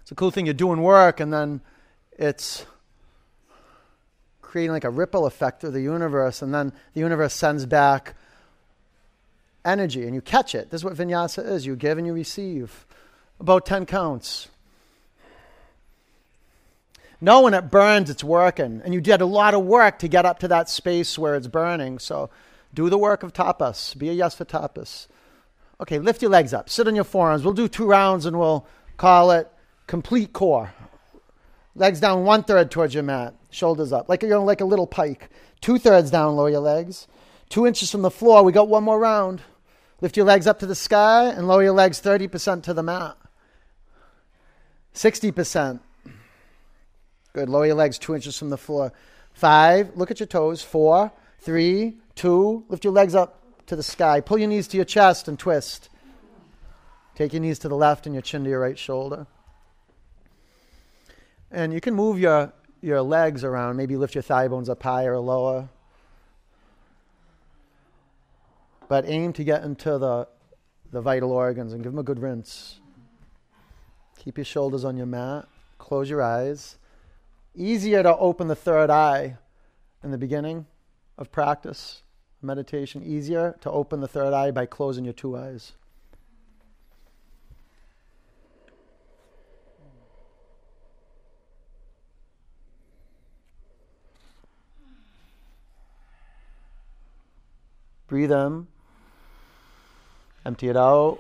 It's 0.02 0.12
a 0.12 0.16
cool 0.16 0.32
thing. 0.32 0.46
You're 0.46 0.54
doing 0.54 0.82
work, 0.82 1.20
and 1.20 1.32
then 1.32 1.62
it's 2.18 2.66
creating 4.42 4.72
like 4.72 4.84
a 4.84 4.90
ripple 4.90 5.26
effect 5.26 5.62
through 5.62 5.72
the 5.72 5.82
universe, 5.82 6.42
and 6.42 6.54
then 6.54 6.74
the 6.94 7.00
universe 7.00 7.34
sends 7.34 7.66
back 7.66 8.16
energy, 9.66 10.06
and 10.06 10.16
you 10.16 10.22
catch 10.22 10.56
it. 10.56 10.70
This 10.70 10.82
is 10.82 10.86
what 10.86 10.96
vinyasa 10.96 11.46
is 11.46 11.66
you 11.66 11.76
give 11.76 11.98
and 11.98 12.08
you 12.08 12.14
receive. 12.14 12.86
About 13.40 13.66
10 13.66 13.86
counts. 13.86 14.50
Know 17.20 17.42
when 17.42 17.54
it 17.54 17.70
burns, 17.70 18.10
it's 18.10 18.24
working. 18.24 18.82
And 18.84 18.94
you 18.94 19.02
did 19.02 19.22
a 19.22 19.26
lot 19.26 19.54
of 19.54 19.64
work 19.64 20.00
to 20.00 20.08
get 20.08 20.26
up 20.26 20.40
to 20.40 20.48
that 20.48 20.70
space 20.70 21.20
where 21.20 21.36
it's 21.36 21.48
burning. 21.48 22.00
So 22.00 22.32
do 22.74 22.90
the 22.90 22.98
work 22.98 23.22
of 23.22 23.32
tapas. 23.32 23.96
Be 23.98 24.10
a 24.10 24.14
yes 24.14 24.34
for 24.34 24.46
tapas. 24.46 25.08
Okay, 25.80 26.00
lift 26.00 26.22
your 26.22 26.32
legs 26.32 26.54
up. 26.54 26.70
Sit 26.70 26.88
on 26.88 26.96
your 26.96 27.04
forearms. 27.04 27.44
We'll 27.44 27.54
do 27.54 27.68
two 27.68 27.86
rounds 27.86 28.26
and 28.26 28.40
we'll 28.40 28.66
call 28.98 29.32
it 29.32 29.48
complete 29.86 30.34
core. 30.34 30.74
Legs 31.76 32.00
down 32.00 32.24
one 32.24 32.44
third 32.44 32.72
towards 32.72 32.94
your 32.94 33.04
mat. 33.04 33.36
Shoulders 33.52 33.94
up. 33.94 34.10
Like, 34.10 34.24
you 34.24 34.30
know, 34.30 34.44
like 34.44 34.62
a 34.62 34.66
little 34.66 34.88
pike. 34.88 35.30
Two 35.60 35.78
thirds 35.78 36.10
down, 36.10 36.36
lower 36.36 36.50
your 36.50 36.60
legs. 36.60 37.08
Two 37.50 37.68
inches 37.68 37.92
from 37.92 38.02
the 38.02 38.12
floor. 38.12 38.44
We 38.44 38.52
got 38.52 38.68
one 38.68 38.84
more 38.84 39.00
round. 39.00 39.42
Lift 40.02 40.18
your 40.18 40.26
legs 40.26 40.48
up 40.48 40.60
to 40.60 40.66
the 40.66 40.76
sky 40.76 41.28
and 41.28 41.48
lower 41.48 41.64
your 41.64 41.74
legs 41.74 42.02
30% 42.02 42.64
to 42.64 42.74
the 42.74 42.84
mat. 42.84 43.18
60%. 44.96 45.80
Good. 47.34 47.50
Lower 47.50 47.68
your 47.68 47.76
legs 47.76 47.98
two 47.98 48.16
inches 48.16 48.38
from 48.38 48.50
the 48.50 48.58
floor. 48.58 48.92
Five. 49.34 49.96
Look 49.96 50.12
at 50.12 50.20
your 50.20 50.28
toes. 50.28 50.62
Four, 50.62 51.12
three, 51.40 51.98
two. 52.16 52.66
Lift 52.68 52.84
your 52.84 52.94
legs 52.94 53.16
up 53.16 53.42
to 53.68 53.76
the 53.76 53.84
sky. 53.84 54.20
Pull 54.20 54.40
your 54.40 54.50
knees 54.50 54.68
to 54.70 54.78
your 54.78 54.86
chest 54.86 55.28
and 55.28 55.40
twist. 55.40 55.90
Take 57.16 57.34
your 57.34 57.42
knees 57.42 57.60
to 57.60 57.70
the 57.70 57.76
left 57.76 58.06
and 58.06 58.16
your 58.16 58.22
chin 58.22 58.44
to 58.44 58.50
your 58.50 58.60
right 58.60 58.78
shoulder. 58.78 59.28
And 61.52 61.72
you 61.74 61.80
can 61.80 61.94
move 61.94 62.20
your, 62.20 62.52
your 62.82 63.02
legs 63.02 63.44
around. 63.44 63.78
Maybe 63.78 63.96
lift 63.96 64.16
your 64.16 64.22
thigh 64.24 64.48
bones 64.48 64.68
up 64.68 64.82
higher 64.82 65.14
or 65.14 65.20
lower. 65.20 65.70
But 68.92 69.08
aim 69.08 69.32
to 69.34 69.46
get 69.46 69.64
into 69.64 69.98
the, 69.98 70.28
the 70.92 71.00
vital 71.00 71.32
organs 71.32 71.72
and 71.72 71.82
give 71.82 71.94
them 71.94 72.00
a 72.00 72.04
good 72.04 72.20
rinse. 72.20 72.82
Keep 74.18 74.38
your 74.38 74.44
shoulders 74.44 74.84
on 74.84 74.98
your 74.98 75.06
mat. 75.06 75.48
Close 75.78 76.10
your 76.10 76.22
eyes 76.22 76.76
easier 77.56 78.04
to 78.04 78.18
open 78.18 78.50
the 78.50 78.56
third 78.56 78.90
eye 78.90 79.38
in 80.04 80.12
the 80.12 80.18
beginning 80.18 80.66
of 81.18 81.32
practice, 81.32 82.04
meditation, 82.42 83.02
easier 83.02 83.56
to 83.62 83.72
open 83.72 84.02
the 84.02 84.10
third 84.10 84.34
eye 84.34 84.52
by 84.52 84.66
closing 84.66 85.06
your 85.06 85.14
two 85.14 85.38
eyes. 85.38 85.72
Breathe 98.10 98.34
in, 98.34 98.68
empty 100.46 100.70
it 100.70 100.78
out. 100.78 101.20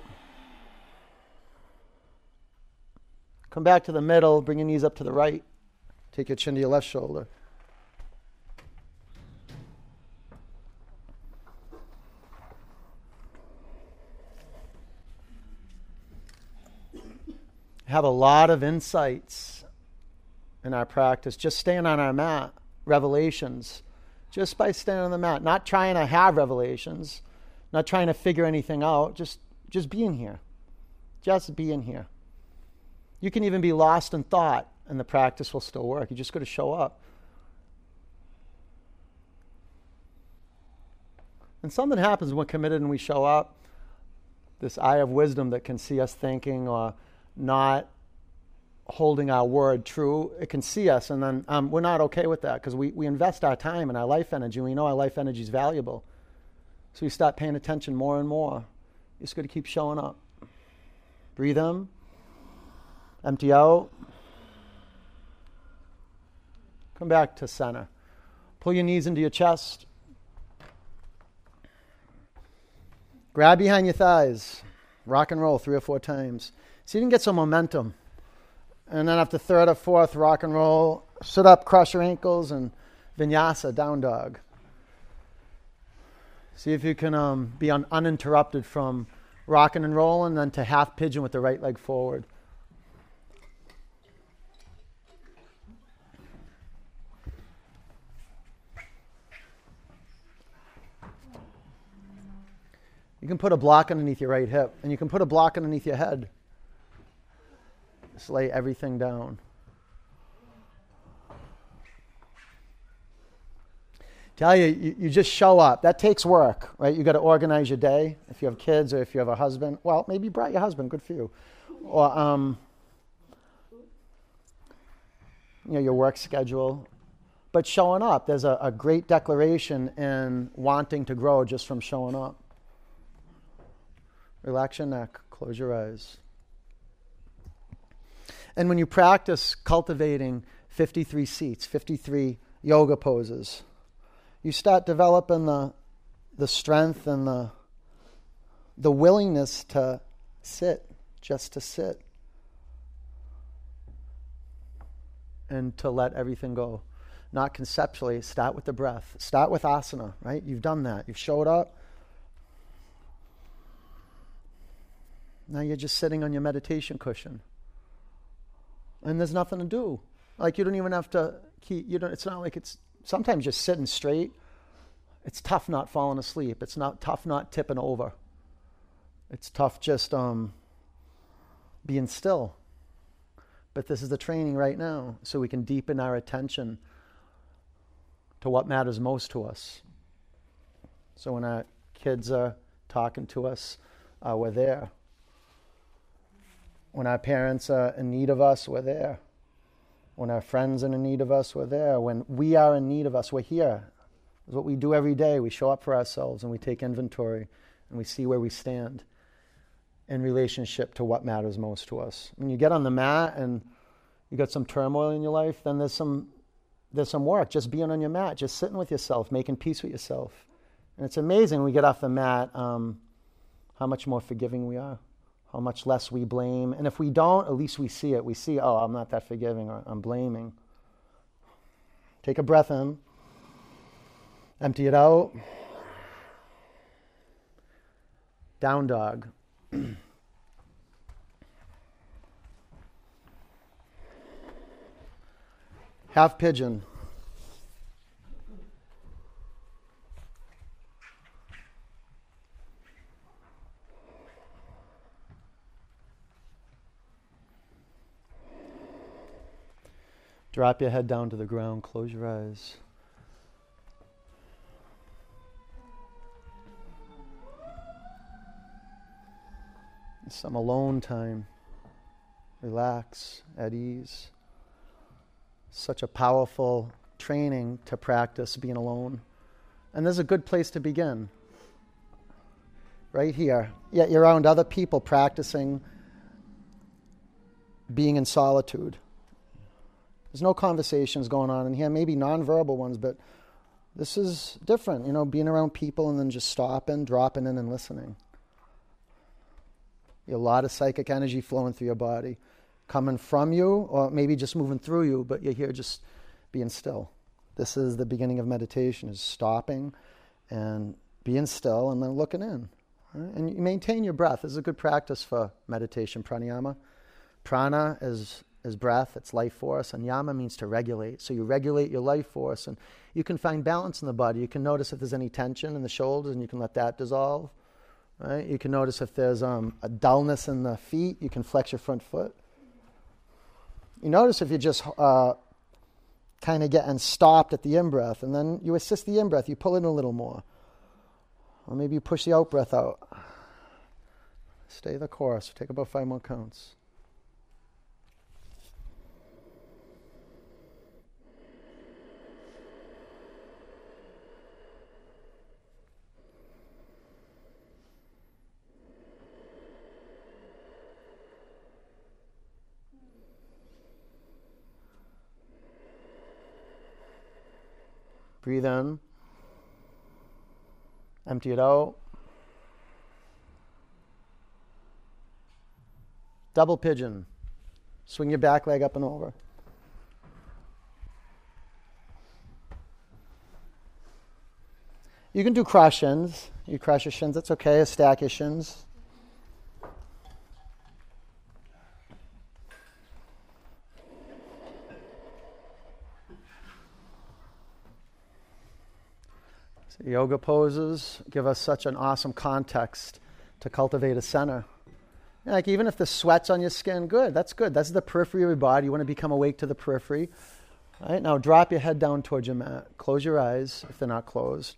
Come 3.49 3.63
back 3.63 3.83
to 3.83 3.91
the 3.91 4.01
middle, 4.01 4.41
bring 4.41 4.59
your 4.59 4.67
knees 4.67 4.83
up 4.83 4.95
to 4.95 5.03
the 5.03 5.11
right. 5.11 5.43
Take 6.11 6.29
your 6.29 6.35
chin 6.35 6.55
to 6.55 6.61
your 6.61 6.69
left 6.69 6.87
shoulder. 6.87 7.27
Have 17.85 18.05
a 18.05 18.09
lot 18.09 18.49
of 18.49 18.63
insights 18.63 19.65
in 20.63 20.73
our 20.73 20.85
practice 20.85 21.35
just 21.35 21.57
staying 21.57 21.85
on 21.85 21.99
our 21.99 22.13
mat, 22.13 22.53
revelations, 22.85 23.83
just 24.29 24.57
by 24.57 24.71
staying 24.71 24.99
on 24.99 25.11
the 25.11 25.17
mat, 25.17 25.43
not 25.43 25.65
trying 25.65 25.95
to 25.95 26.05
have 26.05 26.37
revelations, 26.37 27.21
not 27.73 27.87
trying 27.87 28.07
to 28.07 28.13
figure 28.13 28.45
anything 28.45 28.83
out, 28.83 29.15
just 29.15 29.39
just 29.69 29.89
being 29.89 30.15
here. 30.15 30.39
Just 31.21 31.55
being 31.55 31.83
here. 31.83 32.07
You 33.19 33.31
can 33.31 33.43
even 33.43 33.61
be 33.61 33.73
lost 33.73 34.13
in 34.13 34.23
thought 34.23 34.67
and 34.87 34.99
the 34.99 35.03
practice 35.03 35.53
will 35.53 35.61
still 35.61 35.87
work. 35.87 36.09
You 36.11 36.17
just 36.17 36.33
got 36.33 36.39
to 36.39 36.45
show 36.45 36.73
up. 36.73 36.99
And 41.63 41.71
something 41.71 41.99
happens 41.99 42.31
when 42.31 42.39
we're 42.39 42.45
committed 42.45 42.81
and 42.81 42.89
we 42.89 42.97
show 42.97 43.23
up. 43.23 43.55
This 44.59 44.77
eye 44.77 44.97
of 44.97 45.09
wisdom 45.09 45.51
that 45.51 45.63
can 45.63 45.77
see 45.77 45.99
us 45.99 46.13
thinking 46.13 46.67
or 46.67 46.93
not 47.35 47.87
holding 48.87 49.29
our 49.29 49.45
word 49.45 49.85
true, 49.85 50.31
it 50.39 50.49
can 50.49 50.61
see 50.61 50.89
us, 50.89 51.09
and 51.09 51.23
then 51.23 51.45
um, 51.47 51.71
we're 51.71 51.79
not 51.79 52.01
okay 52.01 52.27
with 52.27 52.41
that 52.41 52.55
because 52.55 52.75
we, 52.75 52.91
we 52.91 53.07
invest 53.07 53.43
our 53.43 53.55
time 53.55 53.89
and 53.89 53.97
our 53.97 54.05
life 54.05 54.33
energy, 54.33 54.59
we 54.59 54.73
know 54.73 54.85
our 54.85 54.93
life 54.93 55.17
energy 55.17 55.41
is 55.41 55.49
valuable. 55.49 56.03
So 56.93 57.05
we 57.05 57.09
start 57.09 57.37
paying 57.37 57.55
attention 57.55 57.95
more 57.95 58.19
and 58.19 58.27
more. 58.27 58.65
You 59.19 59.25
just 59.25 59.35
got 59.35 59.43
to 59.43 59.47
keep 59.47 59.65
showing 59.65 59.99
up. 59.99 60.17
Breathe 61.35 61.57
in, 61.57 61.87
empty 63.23 63.53
out. 63.53 63.89
Come 66.99 67.07
back 67.07 67.35
to 67.37 67.47
center. 67.47 67.87
Pull 68.59 68.73
your 68.73 68.83
knees 68.83 69.07
into 69.07 69.21
your 69.21 69.29
chest. 69.29 69.87
Grab 73.33 73.57
behind 73.57 73.87
your 73.87 73.93
thighs. 73.93 74.61
Rock 75.05 75.31
and 75.31 75.41
roll 75.41 75.57
three 75.57 75.75
or 75.75 75.81
four 75.81 75.99
times. 75.99 76.51
So 76.85 76.97
you 76.97 77.01
can 77.01 77.09
get 77.09 77.21
some 77.21 77.37
momentum. 77.37 77.93
And 78.87 79.07
then 79.07 79.17
after 79.17 79.37
third 79.37 79.69
or 79.69 79.75
fourth, 79.75 80.15
rock 80.15 80.43
and 80.43 80.53
roll. 80.53 81.07
Sit 81.23 81.45
up, 81.45 81.65
cross 81.65 81.93
your 81.93 82.03
ankles, 82.03 82.51
and 82.51 82.71
vinyasa, 83.17 83.73
down 83.73 84.01
dog. 84.01 84.39
See 86.55 86.73
if 86.73 86.83
you 86.83 86.93
can 86.93 87.13
um, 87.13 87.53
be 87.57 87.71
un- 87.71 87.85
uninterrupted 87.91 88.65
from 88.65 89.07
rocking 89.47 89.83
and 89.83 89.95
rolling, 89.95 90.35
then 90.35 90.51
to 90.51 90.63
half 90.63 90.95
pigeon 90.95 91.21
with 91.21 91.31
the 91.31 91.39
right 91.39 91.61
leg 91.61 91.77
forward. 91.77 92.25
You 103.21 103.27
can 103.27 103.37
put 103.37 103.51
a 103.53 103.57
block 103.57 103.91
underneath 103.91 104.19
your 104.19 104.31
right 104.31 104.49
hip, 104.49 104.73
and 104.81 104.91
you 104.91 104.97
can 104.97 105.07
put 105.07 105.21
a 105.21 105.25
block 105.25 105.55
underneath 105.55 105.85
your 105.85 105.95
head. 105.95 106.27
Just 108.13 108.31
lay 108.31 108.51
everything 108.51 108.97
down. 108.97 109.37
Tell 114.41 114.55
you, 114.55 114.65
you, 114.65 114.95
you 114.97 115.09
just 115.11 115.29
show 115.29 115.59
up. 115.59 115.83
That 115.83 115.99
takes 115.99 116.25
work, 116.25 116.73
right? 116.79 116.95
You 116.95 117.03
got 117.03 117.11
to 117.11 117.19
organize 117.19 117.69
your 117.69 117.77
day. 117.77 118.17
If 118.27 118.41
you 118.41 118.47
have 118.47 118.57
kids 118.57 118.91
or 118.91 118.99
if 118.99 119.13
you 119.13 119.19
have 119.19 119.27
a 119.27 119.35
husband, 119.35 119.77
well, 119.83 120.03
maybe 120.07 120.25
you 120.25 120.31
brought 120.31 120.51
your 120.51 120.61
husband. 120.61 120.89
Good 120.89 121.03
for 121.03 121.13
you. 121.13 121.29
Or 121.83 122.17
um, 122.17 122.57
you 123.71 125.73
know 125.73 125.79
your 125.79 125.93
work 125.93 126.17
schedule. 126.17 126.87
But 127.51 127.67
showing 127.67 128.01
up, 128.01 128.25
there's 128.25 128.43
a, 128.43 128.57
a 128.59 128.71
great 128.71 129.07
declaration 129.07 129.89
in 129.89 130.49
wanting 130.55 131.05
to 131.05 131.13
grow 131.13 131.45
just 131.45 131.67
from 131.67 131.79
showing 131.79 132.15
up. 132.15 132.35
Relax 134.41 134.79
your 134.79 134.87
neck, 134.87 135.19
close 135.29 135.59
your 135.59 135.71
eyes. 135.71 136.17
And 138.55 138.67
when 138.67 138.79
you 138.79 138.87
practice 138.87 139.53
cultivating 139.53 140.43
53 140.69 141.27
seats, 141.27 141.67
53 141.67 142.39
yoga 142.63 142.97
poses, 142.97 143.61
you 144.43 144.51
start 144.51 144.85
developing 144.85 145.45
the, 145.45 145.73
the 146.37 146.47
strength 146.47 147.07
and 147.07 147.27
the, 147.27 147.51
the 148.77 148.91
willingness 148.91 149.63
to 149.65 150.01
sit, 150.41 150.89
just 151.21 151.53
to 151.53 151.61
sit, 151.61 152.01
and 155.49 155.77
to 155.77 155.89
let 155.89 156.13
everything 156.13 156.53
go. 156.53 156.81
Not 157.33 157.53
conceptually, 157.53 158.21
start 158.21 158.55
with 158.55 158.65
the 158.65 158.73
breath. 158.73 159.15
Start 159.19 159.51
with 159.51 159.61
asana, 159.61 160.13
right? 160.21 160.41
You've 160.43 160.61
done 160.61 160.83
that. 160.83 161.07
You've 161.07 161.17
showed 161.17 161.47
up. 161.47 161.77
Now 165.47 165.61
you're 165.61 165.77
just 165.77 165.97
sitting 165.97 166.23
on 166.23 166.33
your 166.33 166.41
meditation 166.41 166.97
cushion. 166.97 167.41
And 169.03 169.19
there's 169.19 169.33
nothing 169.33 169.59
to 169.59 169.65
do. 169.65 169.99
Like 170.37 170.57
you 170.57 170.63
don't 170.63 170.75
even 170.75 170.91
have 170.93 171.09
to 171.11 171.35
keep 171.61 171.85
you 171.87 171.99
don't 171.99 172.11
it's 172.11 172.25
not 172.25 172.39
like 172.39 172.57
it's 172.57 172.77
sometimes 173.03 173.45
just 173.45 173.61
sitting 173.61 173.85
straight. 173.85 174.31
It's 175.23 175.41
tough 175.41 175.69
not 175.69 175.89
falling 175.89 176.17
asleep. 176.17 176.63
It's 176.63 176.77
not 176.77 177.01
tough 177.01 177.25
not 177.25 177.51
tipping 177.51 177.77
over. 177.77 178.13
It's 179.29 179.49
tough 179.49 179.79
just 179.79 180.13
um, 180.13 180.53
being 181.85 182.07
still. 182.07 182.55
But 183.73 183.87
this 183.87 184.01
is 184.01 184.09
the 184.09 184.17
training 184.17 184.55
right 184.55 184.77
now, 184.77 185.15
so 185.23 185.39
we 185.39 185.47
can 185.47 185.63
deepen 185.63 185.99
our 185.99 186.15
attention 186.15 186.79
to 188.41 188.49
what 188.49 188.67
matters 188.67 188.99
most 188.99 189.31
to 189.31 189.43
us. 189.43 189.81
So 191.15 191.33
when 191.33 191.43
our 191.43 191.65
kids 191.93 192.31
are 192.31 192.55
talking 192.89 193.27
to 193.27 193.47
us, 193.47 193.77
uh, 194.21 194.35
we're 194.35 194.51
there. 194.51 194.91
When 196.91 197.07
our 197.07 197.19
parents 197.19 197.69
are 197.69 197.93
in 197.97 198.11
need 198.11 198.29
of 198.29 198.41
us, 198.41 198.67
we're 198.67 198.81
there. 198.81 199.19
When 200.15 200.29
our 200.29 200.41
friends 200.41 200.83
are 200.83 200.93
in 200.93 201.03
need 201.03 201.21
of 201.21 201.31
us, 201.31 201.55
we're 201.55 201.65
there. 201.65 201.99
When 201.99 202.25
we 202.27 202.55
are 202.55 202.75
in 202.75 202.87
need 202.87 203.05
of 203.05 203.15
us, 203.15 203.31
we're 203.31 203.41
here. 203.41 203.91
It's 204.45 204.55
what 204.55 204.65
we 204.65 204.75
do 204.75 204.93
every 204.93 205.15
day. 205.15 205.39
We 205.39 205.49
show 205.49 205.71
up 205.71 205.83
for 205.83 205.95
ourselves 205.95 206.43
and 206.43 206.51
we 206.51 206.57
take 206.57 206.83
inventory 206.83 207.47
and 207.89 207.97
we 207.97 208.03
see 208.03 208.25
where 208.25 208.39
we 208.39 208.49
stand 208.49 209.03
in 210.07 210.21
relationship 210.21 210.93
to 210.95 211.03
what 211.03 211.23
matters 211.23 211.57
most 211.57 211.87
to 211.87 211.99
us. 211.99 212.31
When 212.35 212.49
you 212.49 212.57
get 212.57 212.71
on 212.71 212.83
the 212.83 212.91
mat 212.91 213.35
and 213.37 213.61
you 214.29 214.37
got 214.37 214.51
some 214.51 214.65
turmoil 214.65 215.11
in 215.11 215.21
your 215.21 215.31
life, 215.31 215.63
then 215.63 215.77
there's 215.77 215.93
some 215.93 216.29
there's 216.93 217.09
some 217.09 217.25
work 217.25 217.49
just 217.49 217.71
being 217.71 217.89
on 217.89 218.01
your 218.01 218.09
mat, 218.09 218.35
just 218.35 218.57
sitting 218.57 218.75
with 218.75 218.91
yourself, 218.91 219.31
making 219.31 219.55
peace 219.55 219.81
with 219.81 219.93
yourself. 219.93 220.45
And 220.97 221.05
it's 221.05 221.15
amazing 221.15 221.59
when 221.59 221.65
we 221.65 221.71
get 221.71 221.85
off 221.85 222.01
the 222.01 222.09
mat 222.09 222.53
um, 222.53 222.99
how 223.79 223.87
much 223.87 224.07
more 224.07 224.19
forgiving 224.19 224.67
we 224.67 224.75
are 224.75 224.99
how 225.51 225.59
much 225.59 225.85
less 225.85 226.11
we 226.11 226.23
blame. 226.23 226.73
And 226.73 226.87
if 226.87 226.97
we 226.99 227.09
don't, 227.09 227.45
at 227.45 227.53
least 227.55 227.77
we 227.77 227.87
see 227.87 228.13
it. 228.13 228.23
We 228.23 228.33
see, 228.33 228.59
oh, 228.59 228.77
I'm 228.77 228.93
not 228.93 229.09
that 229.11 229.27
forgiving 229.27 229.69
or 229.69 229.83
I'm 229.85 230.01
blaming. 230.01 230.53
Take 232.23 232.37
a 232.37 232.43
breath 232.43 232.71
in, 232.71 232.99
empty 234.61 234.87
it 234.87 234.93
out. 234.93 235.33
Down 238.59 238.87
dog. 238.87 239.27
Half 246.11 246.37
pigeon. 246.37 246.83
Drop 260.51 260.81
your 260.81 260.89
head 260.89 261.07
down 261.07 261.29
to 261.29 261.37
the 261.37 261.45
ground, 261.45 261.81
close 261.81 262.11
your 262.11 262.27
eyes. 262.27 262.75
Some 270.29 270.55
alone 270.55 271.01
time. 271.01 271.45
Relax, 272.61 273.41
at 273.57 273.73
ease. 273.73 274.29
Such 275.71 276.03
a 276.03 276.07
powerful 276.07 276.91
training 277.17 277.79
to 277.85 277.97
practice 277.97 278.55
being 278.57 278.77
alone. 278.77 279.21
And 279.93 280.05
there's 280.05 280.19
a 280.19 280.23
good 280.23 280.45
place 280.45 280.69
to 280.71 280.79
begin. 280.79 281.29
Right 283.13 283.33
here. 283.33 283.71
Yet 283.91 284.11
you're 284.11 284.21
around 284.21 284.45
other 284.45 284.63
people 284.63 285.01
practicing 285.01 285.81
being 287.93 288.15
in 288.15 288.25
solitude. 288.25 288.97
There's 290.31 290.41
no 290.41 290.53
conversations 290.53 291.27
going 291.27 291.49
on 291.49 291.67
in 291.67 291.73
here, 291.73 291.89
maybe 291.89 292.15
nonverbal 292.15 292.77
ones, 292.77 292.97
but 292.97 293.17
this 293.95 294.17
is 294.17 294.57
different, 294.63 295.05
you 295.05 295.11
know, 295.11 295.25
being 295.25 295.47
around 295.47 295.71
people 295.73 296.09
and 296.09 296.17
then 296.17 296.29
just 296.29 296.49
stopping, 296.49 297.03
dropping 297.03 297.45
in, 297.45 297.57
and 297.57 297.69
listening. 297.69 298.15
A 300.29 300.37
lot 300.37 300.63
of 300.63 300.71
psychic 300.71 301.09
energy 301.09 301.41
flowing 301.41 301.73
through 301.73 301.87
your 301.87 301.95
body, 301.95 302.37
coming 302.87 303.17
from 303.17 303.51
you, 303.51 303.69
or 303.69 304.09
maybe 304.09 304.37
just 304.37 304.55
moving 304.55 304.79
through 304.79 305.03
you, 305.03 305.25
but 305.27 305.43
you're 305.43 305.53
here 305.53 305.73
just 305.73 306.01
being 306.53 306.69
still. 306.69 307.11
This 307.57 307.75
is 307.75 307.97
the 307.97 308.05
beginning 308.05 308.39
of 308.39 308.47
meditation: 308.47 309.09
is 309.09 309.19
stopping 309.19 309.93
and 310.49 310.95
being 311.25 311.45
still, 311.45 311.91
and 311.91 312.01
then 312.01 312.11
looking 312.11 312.41
in. 312.41 312.69
Right? 313.13 313.35
And 313.35 313.49
you 313.49 313.57
maintain 313.57 314.05
your 314.05 314.13
breath. 314.13 314.43
This 314.43 314.51
is 314.51 314.57
a 314.57 314.61
good 314.61 314.77
practice 314.77 315.21
for 315.21 315.51
meditation. 315.67 316.23
Pranayama, 316.23 316.77
prana 317.43 317.97
is 318.01 318.45
is 318.63 318.75
breath, 318.75 319.15
it's 319.15 319.33
life 319.33 319.53
force, 319.53 319.93
and 319.93 320.05
yama 320.05 320.33
means 320.33 320.55
to 320.57 320.67
regulate. 320.67 321.21
So 321.21 321.33
you 321.33 321.43
regulate 321.43 321.89
your 321.89 322.01
life 322.01 322.27
force, 322.27 322.67
and 322.67 322.77
you 323.13 323.23
can 323.23 323.37
find 323.37 323.63
balance 323.63 324.01
in 324.01 324.05
the 324.05 324.13
body. 324.13 324.39
You 324.39 324.47
can 324.47 324.63
notice 324.63 324.93
if 324.93 324.99
there's 324.99 325.13
any 325.13 325.29
tension 325.29 325.75
in 325.75 325.81
the 325.81 325.89
shoulders, 325.89 326.33
and 326.33 326.41
you 326.41 326.47
can 326.47 326.59
let 326.59 326.75
that 326.75 326.97
dissolve. 326.97 327.49
Right? 328.19 328.45
You 328.45 328.59
can 328.59 328.71
notice 328.71 329.01
if 329.01 329.15
there's 329.15 329.41
um, 329.41 329.75
a 329.81 329.89
dullness 329.89 330.47
in 330.47 330.63
the 330.63 330.77
feet, 330.77 331.17
you 331.21 331.29
can 331.29 331.41
flex 331.41 331.71
your 331.71 331.79
front 331.79 332.03
foot. 332.03 332.35
You 334.03 334.09
notice 334.09 334.41
if 334.41 334.49
you're 334.49 334.59
just 334.59 334.83
uh, 334.97 335.33
kind 336.41 336.63
of 336.63 336.69
getting 336.69 336.99
stopped 336.99 337.53
at 337.53 337.63
the 337.63 337.77
in 337.77 337.89
breath, 337.89 338.21
and 338.21 338.33
then 338.33 338.59
you 338.63 338.75
assist 338.75 339.05
the 339.05 339.19
in 339.19 339.29
breath, 339.29 339.49
you 339.49 339.55
pull 339.55 339.75
in 339.75 339.85
a 339.85 339.91
little 339.91 340.13
more. 340.13 340.43
Or 341.67 341.75
maybe 341.75 341.95
you 341.95 342.01
push 342.01 342.25
the 342.25 342.33
out 342.33 342.51
breath 342.51 342.73
out. 342.73 342.99
Stay 344.67 344.97
the 344.97 345.07
course. 345.07 345.51
Take 345.55 345.69
about 345.69 345.87
five 345.87 346.07
more 346.07 346.19
counts. 346.19 346.75
Breathe 368.51 368.65
in. 368.65 368.99
Empty 371.25 371.51
it 371.51 371.59
out. 371.59 371.95
Double 376.53 376.75
pigeon. 376.75 377.25
Swing 378.05 378.29
your 378.29 378.39
back 378.39 378.67
leg 378.67 378.81
up 378.81 378.97
and 378.97 379.05
over. 379.05 379.31
You 385.31 385.45
can 385.45 385.53
do 385.53 385.63
cross 385.63 385.93
shins. 385.93 386.51
You 386.65 386.77
cross 386.77 387.05
your 387.05 387.13
shins, 387.13 387.35
that's 387.35 387.51
okay. 387.51 387.85
Stack 387.85 388.19
your 388.19 388.29
shins. 388.29 388.83
Yoga 400.05 400.37
poses 400.37 401.21
give 401.29 401.45
us 401.45 401.59
such 401.59 401.85
an 401.85 401.95
awesome 401.95 402.33
context 402.33 403.19
to 403.59 403.69
cultivate 403.69 404.17
a 404.17 404.21
center. 404.21 404.65
Like 405.45 405.67
even 405.67 405.87
if 405.87 405.97
the 405.97 406.05
sweat's 406.05 406.49
on 406.49 406.61
your 406.61 406.69
skin, 406.69 407.07
good. 407.07 407.33
That's 407.33 407.53
good. 407.53 407.73
That's 407.73 407.89
the 407.91 408.01
periphery 408.01 408.43
of 408.43 408.49
your 408.49 408.55
body. 408.55 408.85
You 408.85 408.91
want 408.91 409.01
to 409.01 409.05
become 409.05 409.31
awake 409.31 409.57
to 409.59 409.65
the 409.65 409.75
periphery. 409.75 410.29
All 411.01 411.13
right, 411.13 411.21
now 411.21 411.37
drop 411.37 411.71
your 411.71 411.79
head 411.79 411.97
down 411.97 412.21
towards 412.21 412.45
your 412.45 412.55
mat. 412.55 412.87
Close 412.97 413.25
your 413.25 413.39
eyes 413.39 413.83
if 413.89 413.97
they're 413.97 414.07
not 414.07 414.25
closed. 414.27 414.75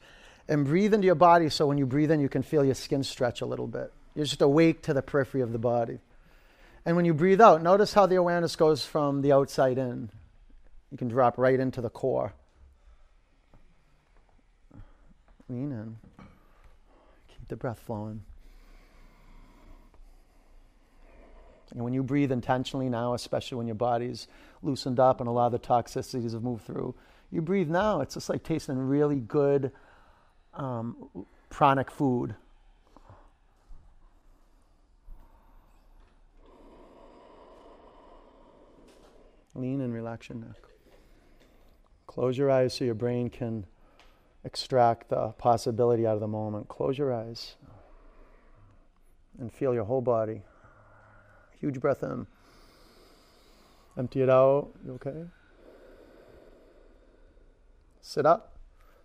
And 0.47 0.65
breathe 0.65 0.93
into 0.93 1.05
your 1.05 1.15
body 1.15 1.49
so 1.49 1.67
when 1.67 1.77
you 1.77 1.85
breathe 1.85 2.11
in, 2.11 2.19
you 2.19 2.29
can 2.29 2.43
feel 2.43 2.63
your 2.63 2.75
skin 2.75 3.03
stretch 3.03 3.41
a 3.41 3.45
little 3.45 3.67
bit. 3.67 3.91
You're 4.15 4.25
just 4.25 4.41
awake 4.41 4.81
to 4.83 4.93
the 4.93 5.01
periphery 5.01 5.41
of 5.41 5.51
the 5.51 5.59
body. 5.59 5.99
And 6.85 6.95
when 6.95 7.05
you 7.05 7.13
breathe 7.13 7.41
out, 7.41 7.61
notice 7.61 7.93
how 7.93 8.05
the 8.05 8.15
awareness 8.15 8.55
goes 8.55 8.85
from 8.85 9.21
the 9.21 9.31
outside 9.31 9.77
in. 9.77 10.09
You 10.91 10.97
can 10.97 11.07
drop 11.07 11.37
right 11.37 11.59
into 11.59 11.81
the 11.81 11.89
core. 11.89 12.33
Lean 15.53 15.71
in. 15.71 15.97
Keep 17.27 17.47
the 17.47 17.55
breath 17.55 17.77
flowing. 17.77 18.23
And 21.71 21.83
when 21.83 21.93
you 21.93 22.01
breathe 22.01 22.31
intentionally 22.31 22.89
now, 22.89 23.13
especially 23.13 23.57
when 23.57 23.67
your 23.67 23.75
body's 23.75 24.27
loosened 24.63 24.99
up 24.99 25.19
and 25.19 25.29
a 25.29 25.31
lot 25.31 25.53
of 25.53 25.61
the 25.61 25.67
toxicities 25.67 26.33
have 26.33 26.41
moved 26.41 26.65
through, 26.65 26.95
you 27.31 27.41
breathe 27.41 27.69
now. 27.69 28.01
It's 28.01 28.15
just 28.15 28.29
like 28.29 28.41
tasting 28.43 28.77
really 28.79 29.19
good 29.19 29.71
um, 30.55 31.09
pranic 31.49 31.91
food. 31.91 32.33
Lean 39.53 39.81
and 39.81 39.93
relax 39.93 40.29
your 40.29 40.39
neck. 40.39 40.57
Close 42.07 42.39
your 42.39 42.49
eyes 42.49 42.73
so 42.73 42.85
your 42.85 42.95
brain 42.95 43.29
can 43.29 43.67
extract 44.45 45.09
the 45.09 45.29
possibility 45.37 46.05
out 46.05 46.15
of 46.15 46.19
the 46.19 46.27
moment. 46.27 46.67
Close 46.67 46.97
your 46.97 47.13
eyes 47.13 47.55
and 49.39 49.51
feel 49.51 49.73
your 49.73 49.85
whole 49.85 50.01
body. 50.01 50.41
Huge 51.59 51.79
breath 51.79 52.03
in. 52.03 52.27
Empty 53.97 54.21
it 54.21 54.29
out. 54.29 54.69
You 54.85 54.93
okay? 54.93 55.25
Sit 58.01 58.25
up. 58.25 58.57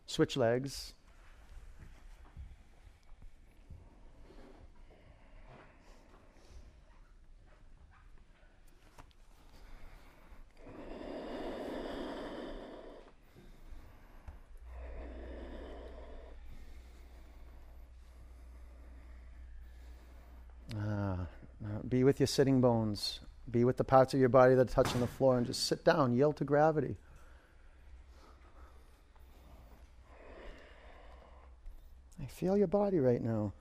Switch 0.07 0.37
legs. 0.37 0.95
Uh, 21.65 21.83
be 21.89 22.05
with 22.05 22.21
your 22.21 22.27
sitting 22.27 22.61
bones. 22.61 23.21
Be 23.51 23.65
with 23.65 23.77
the 23.77 23.85
parts 23.85 24.15
of 24.15 24.21
your 24.21 24.29
body 24.29 24.55
that 24.55 24.71
are 24.71 24.83
touching 24.85 25.01
the 25.01 25.07
floor 25.07 25.39
and 25.39 25.47
just 25.47 25.67
sit 25.67 25.85
down. 25.85 26.15
Yield 26.15 26.37
to 26.37 26.45
gravity. 26.45 26.97
I 32.23 32.27
feel 32.27 32.57
your 32.57 32.67
body 32.67 32.99
right 32.99 33.23
now. 33.23 33.53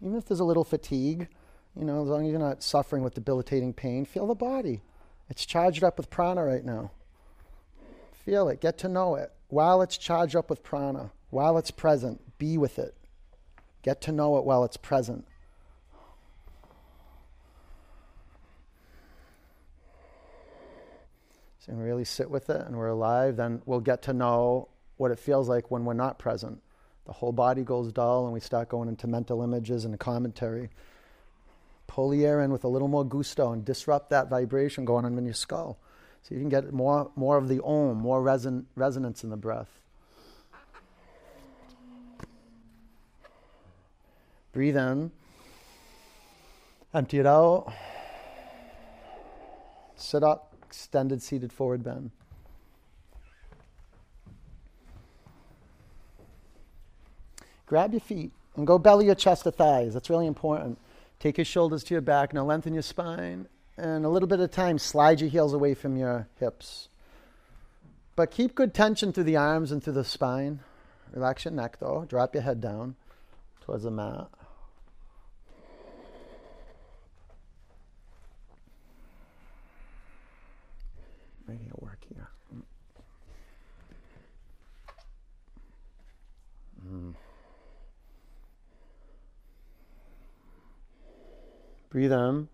Even 0.00 0.16
if 0.16 0.26
there's 0.26 0.40
a 0.40 0.44
little 0.44 0.64
fatigue, 0.64 1.28
you 1.74 1.84
know, 1.84 2.02
as 2.02 2.08
long 2.08 2.26
as 2.26 2.30
you're 2.30 2.40
not 2.40 2.62
suffering 2.62 3.02
with 3.02 3.14
debilitating 3.14 3.72
pain, 3.72 4.04
feel 4.04 4.26
the 4.26 4.34
body. 4.34 4.82
It's 5.28 5.44
charged 5.44 5.82
up 5.82 5.96
with 5.96 6.10
prana 6.10 6.44
right 6.44 6.64
now. 6.64 6.92
Feel 8.12 8.48
it. 8.48 8.60
Get 8.60 8.78
to 8.78 8.88
know 8.88 9.14
it. 9.16 9.32
While 9.48 9.82
it's 9.82 9.96
charged 9.96 10.36
up 10.36 10.50
with 10.50 10.62
prana, 10.62 11.10
while 11.30 11.58
it's 11.58 11.70
present, 11.70 12.38
be 12.38 12.58
with 12.58 12.78
it. 12.78 12.94
Get 13.82 14.00
to 14.02 14.12
know 14.12 14.36
it 14.38 14.44
while 14.44 14.64
it's 14.64 14.76
present. 14.76 15.26
And 21.68 21.82
really 21.82 22.04
sit 22.04 22.30
with 22.30 22.50
it 22.50 22.66
and 22.66 22.76
we're 22.76 22.88
alive, 22.88 23.36
then 23.36 23.62
we'll 23.66 23.80
get 23.80 24.02
to 24.02 24.12
know 24.12 24.68
what 24.96 25.10
it 25.10 25.18
feels 25.18 25.48
like 25.48 25.70
when 25.70 25.84
we're 25.84 25.94
not 25.94 26.18
present. 26.18 26.62
The 27.06 27.12
whole 27.12 27.32
body 27.32 27.62
goes 27.62 27.92
dull 27.92 28.24
and 28.24 28.32
we 28.32 28.40
start 28.40 28.68
going 28.68 28.88
into 28.88 29.06
mental 29.06 29.42
images 29.42 29.84
and 29.84 29.98
commentary. 29.98 30.70
Pull 31.86 32.10
the 32.10 32.24
air 32.24 32.40
in 32.40 32.50
with 32.50 32.64
a 32.64 32.68
little 32.68 32.88
more 32.88 33.04
gusto 33.04 33.52
and 33.52 33.64
disrupt 33.64 34.10
that 34.10 34.28
vibration 34.28 34.84
going 34.84 35.04
on 35.04 35.16
in 35.16 35.24
your 35.24 35.34
skull. 35.34 35.78
So 36.22 36.34
you 36.34 36.40
can 36.40 36.48
get 36.48 36.72
more, 36.72 37.10
more 37.14 37.36
of 37.36 37.48
the 37.48 37.62
om, 37.62 37.98
more 37.98 38.20
reson- 38.22 38.64
resonance 38.74 39.22
in 39.22 39.30
the 39.30 39.36
breath. 39.36 39.80
Breathe 44.52 44.76
in. 44.76 45.12
Empty 46.92 47.18
it 47.18 47.26
out. 47.26 47.72
Sit 49.94 50.24
up 50.24 50.45
extended 50.66 51.22
seated 51.22 51.52
forward 51.52 51.84
bend. 51.84 52.10
Grab 57.66 57.92
your 57.92 58.00
feet 58.00 58.32
and 58.56 58.66
go 58.66 58.78
belly 58.78 59.06
your 59.06 59.14
chest 59.14 59.44
to 59.44 59.50
thighs. 59.50 59.94
That's 59.94 60.10
really 60.10 60.26
important. 60.26 60.78
Take 61.18 61.38
your 61.38 61.44
shoulders 61.44 61.82
to 61.84 61.94
your 61.94 62.00
back. 62.00 62.32
Now 62.32 62.44
lengthen 62.44 62.74
your 62.74 62.82
spine. 62.82 63.46
And 63.76 64.04
a 64.04 64.08
little 64.08 64.28
bit 64.28 64.40
of 64.40 64.50
time, 64.50 64.78
slide 64.78 65.20
your 65.20 65.30
heels 65.30 65.52
away 65.52 65.74
from 65.74 65.96
your 65.96 66.28
hips. 66.38 66.88
But 68.14 68.30
keep 68.30 68.54
good 68.54 68.72
tension 68.72 69.12
through 69.12 69.24
the 69.24 69.36
arms 69.36 69.72
and 69.72 69.82
through 69.82 69.94
the 69.94 70.04
spine. 70.04 70.60
Relax 71.12 71.44
your 71.44 71.52
neck 71.52 71.78
though. 71.78 72.06
Drop 72.08 72.34
your 72.34 72.42
head 72.42 72.60
down 72.60 72.96
towards 73.60 73.84
the 73.84 73.90
mat. 73.90 74.28
It 81.54 81.82
work 81.82 81.98
here. 82.08 82.28
Mm. 86.86 87.14
Breathe 91.90 92.12
in. 92.12 92.48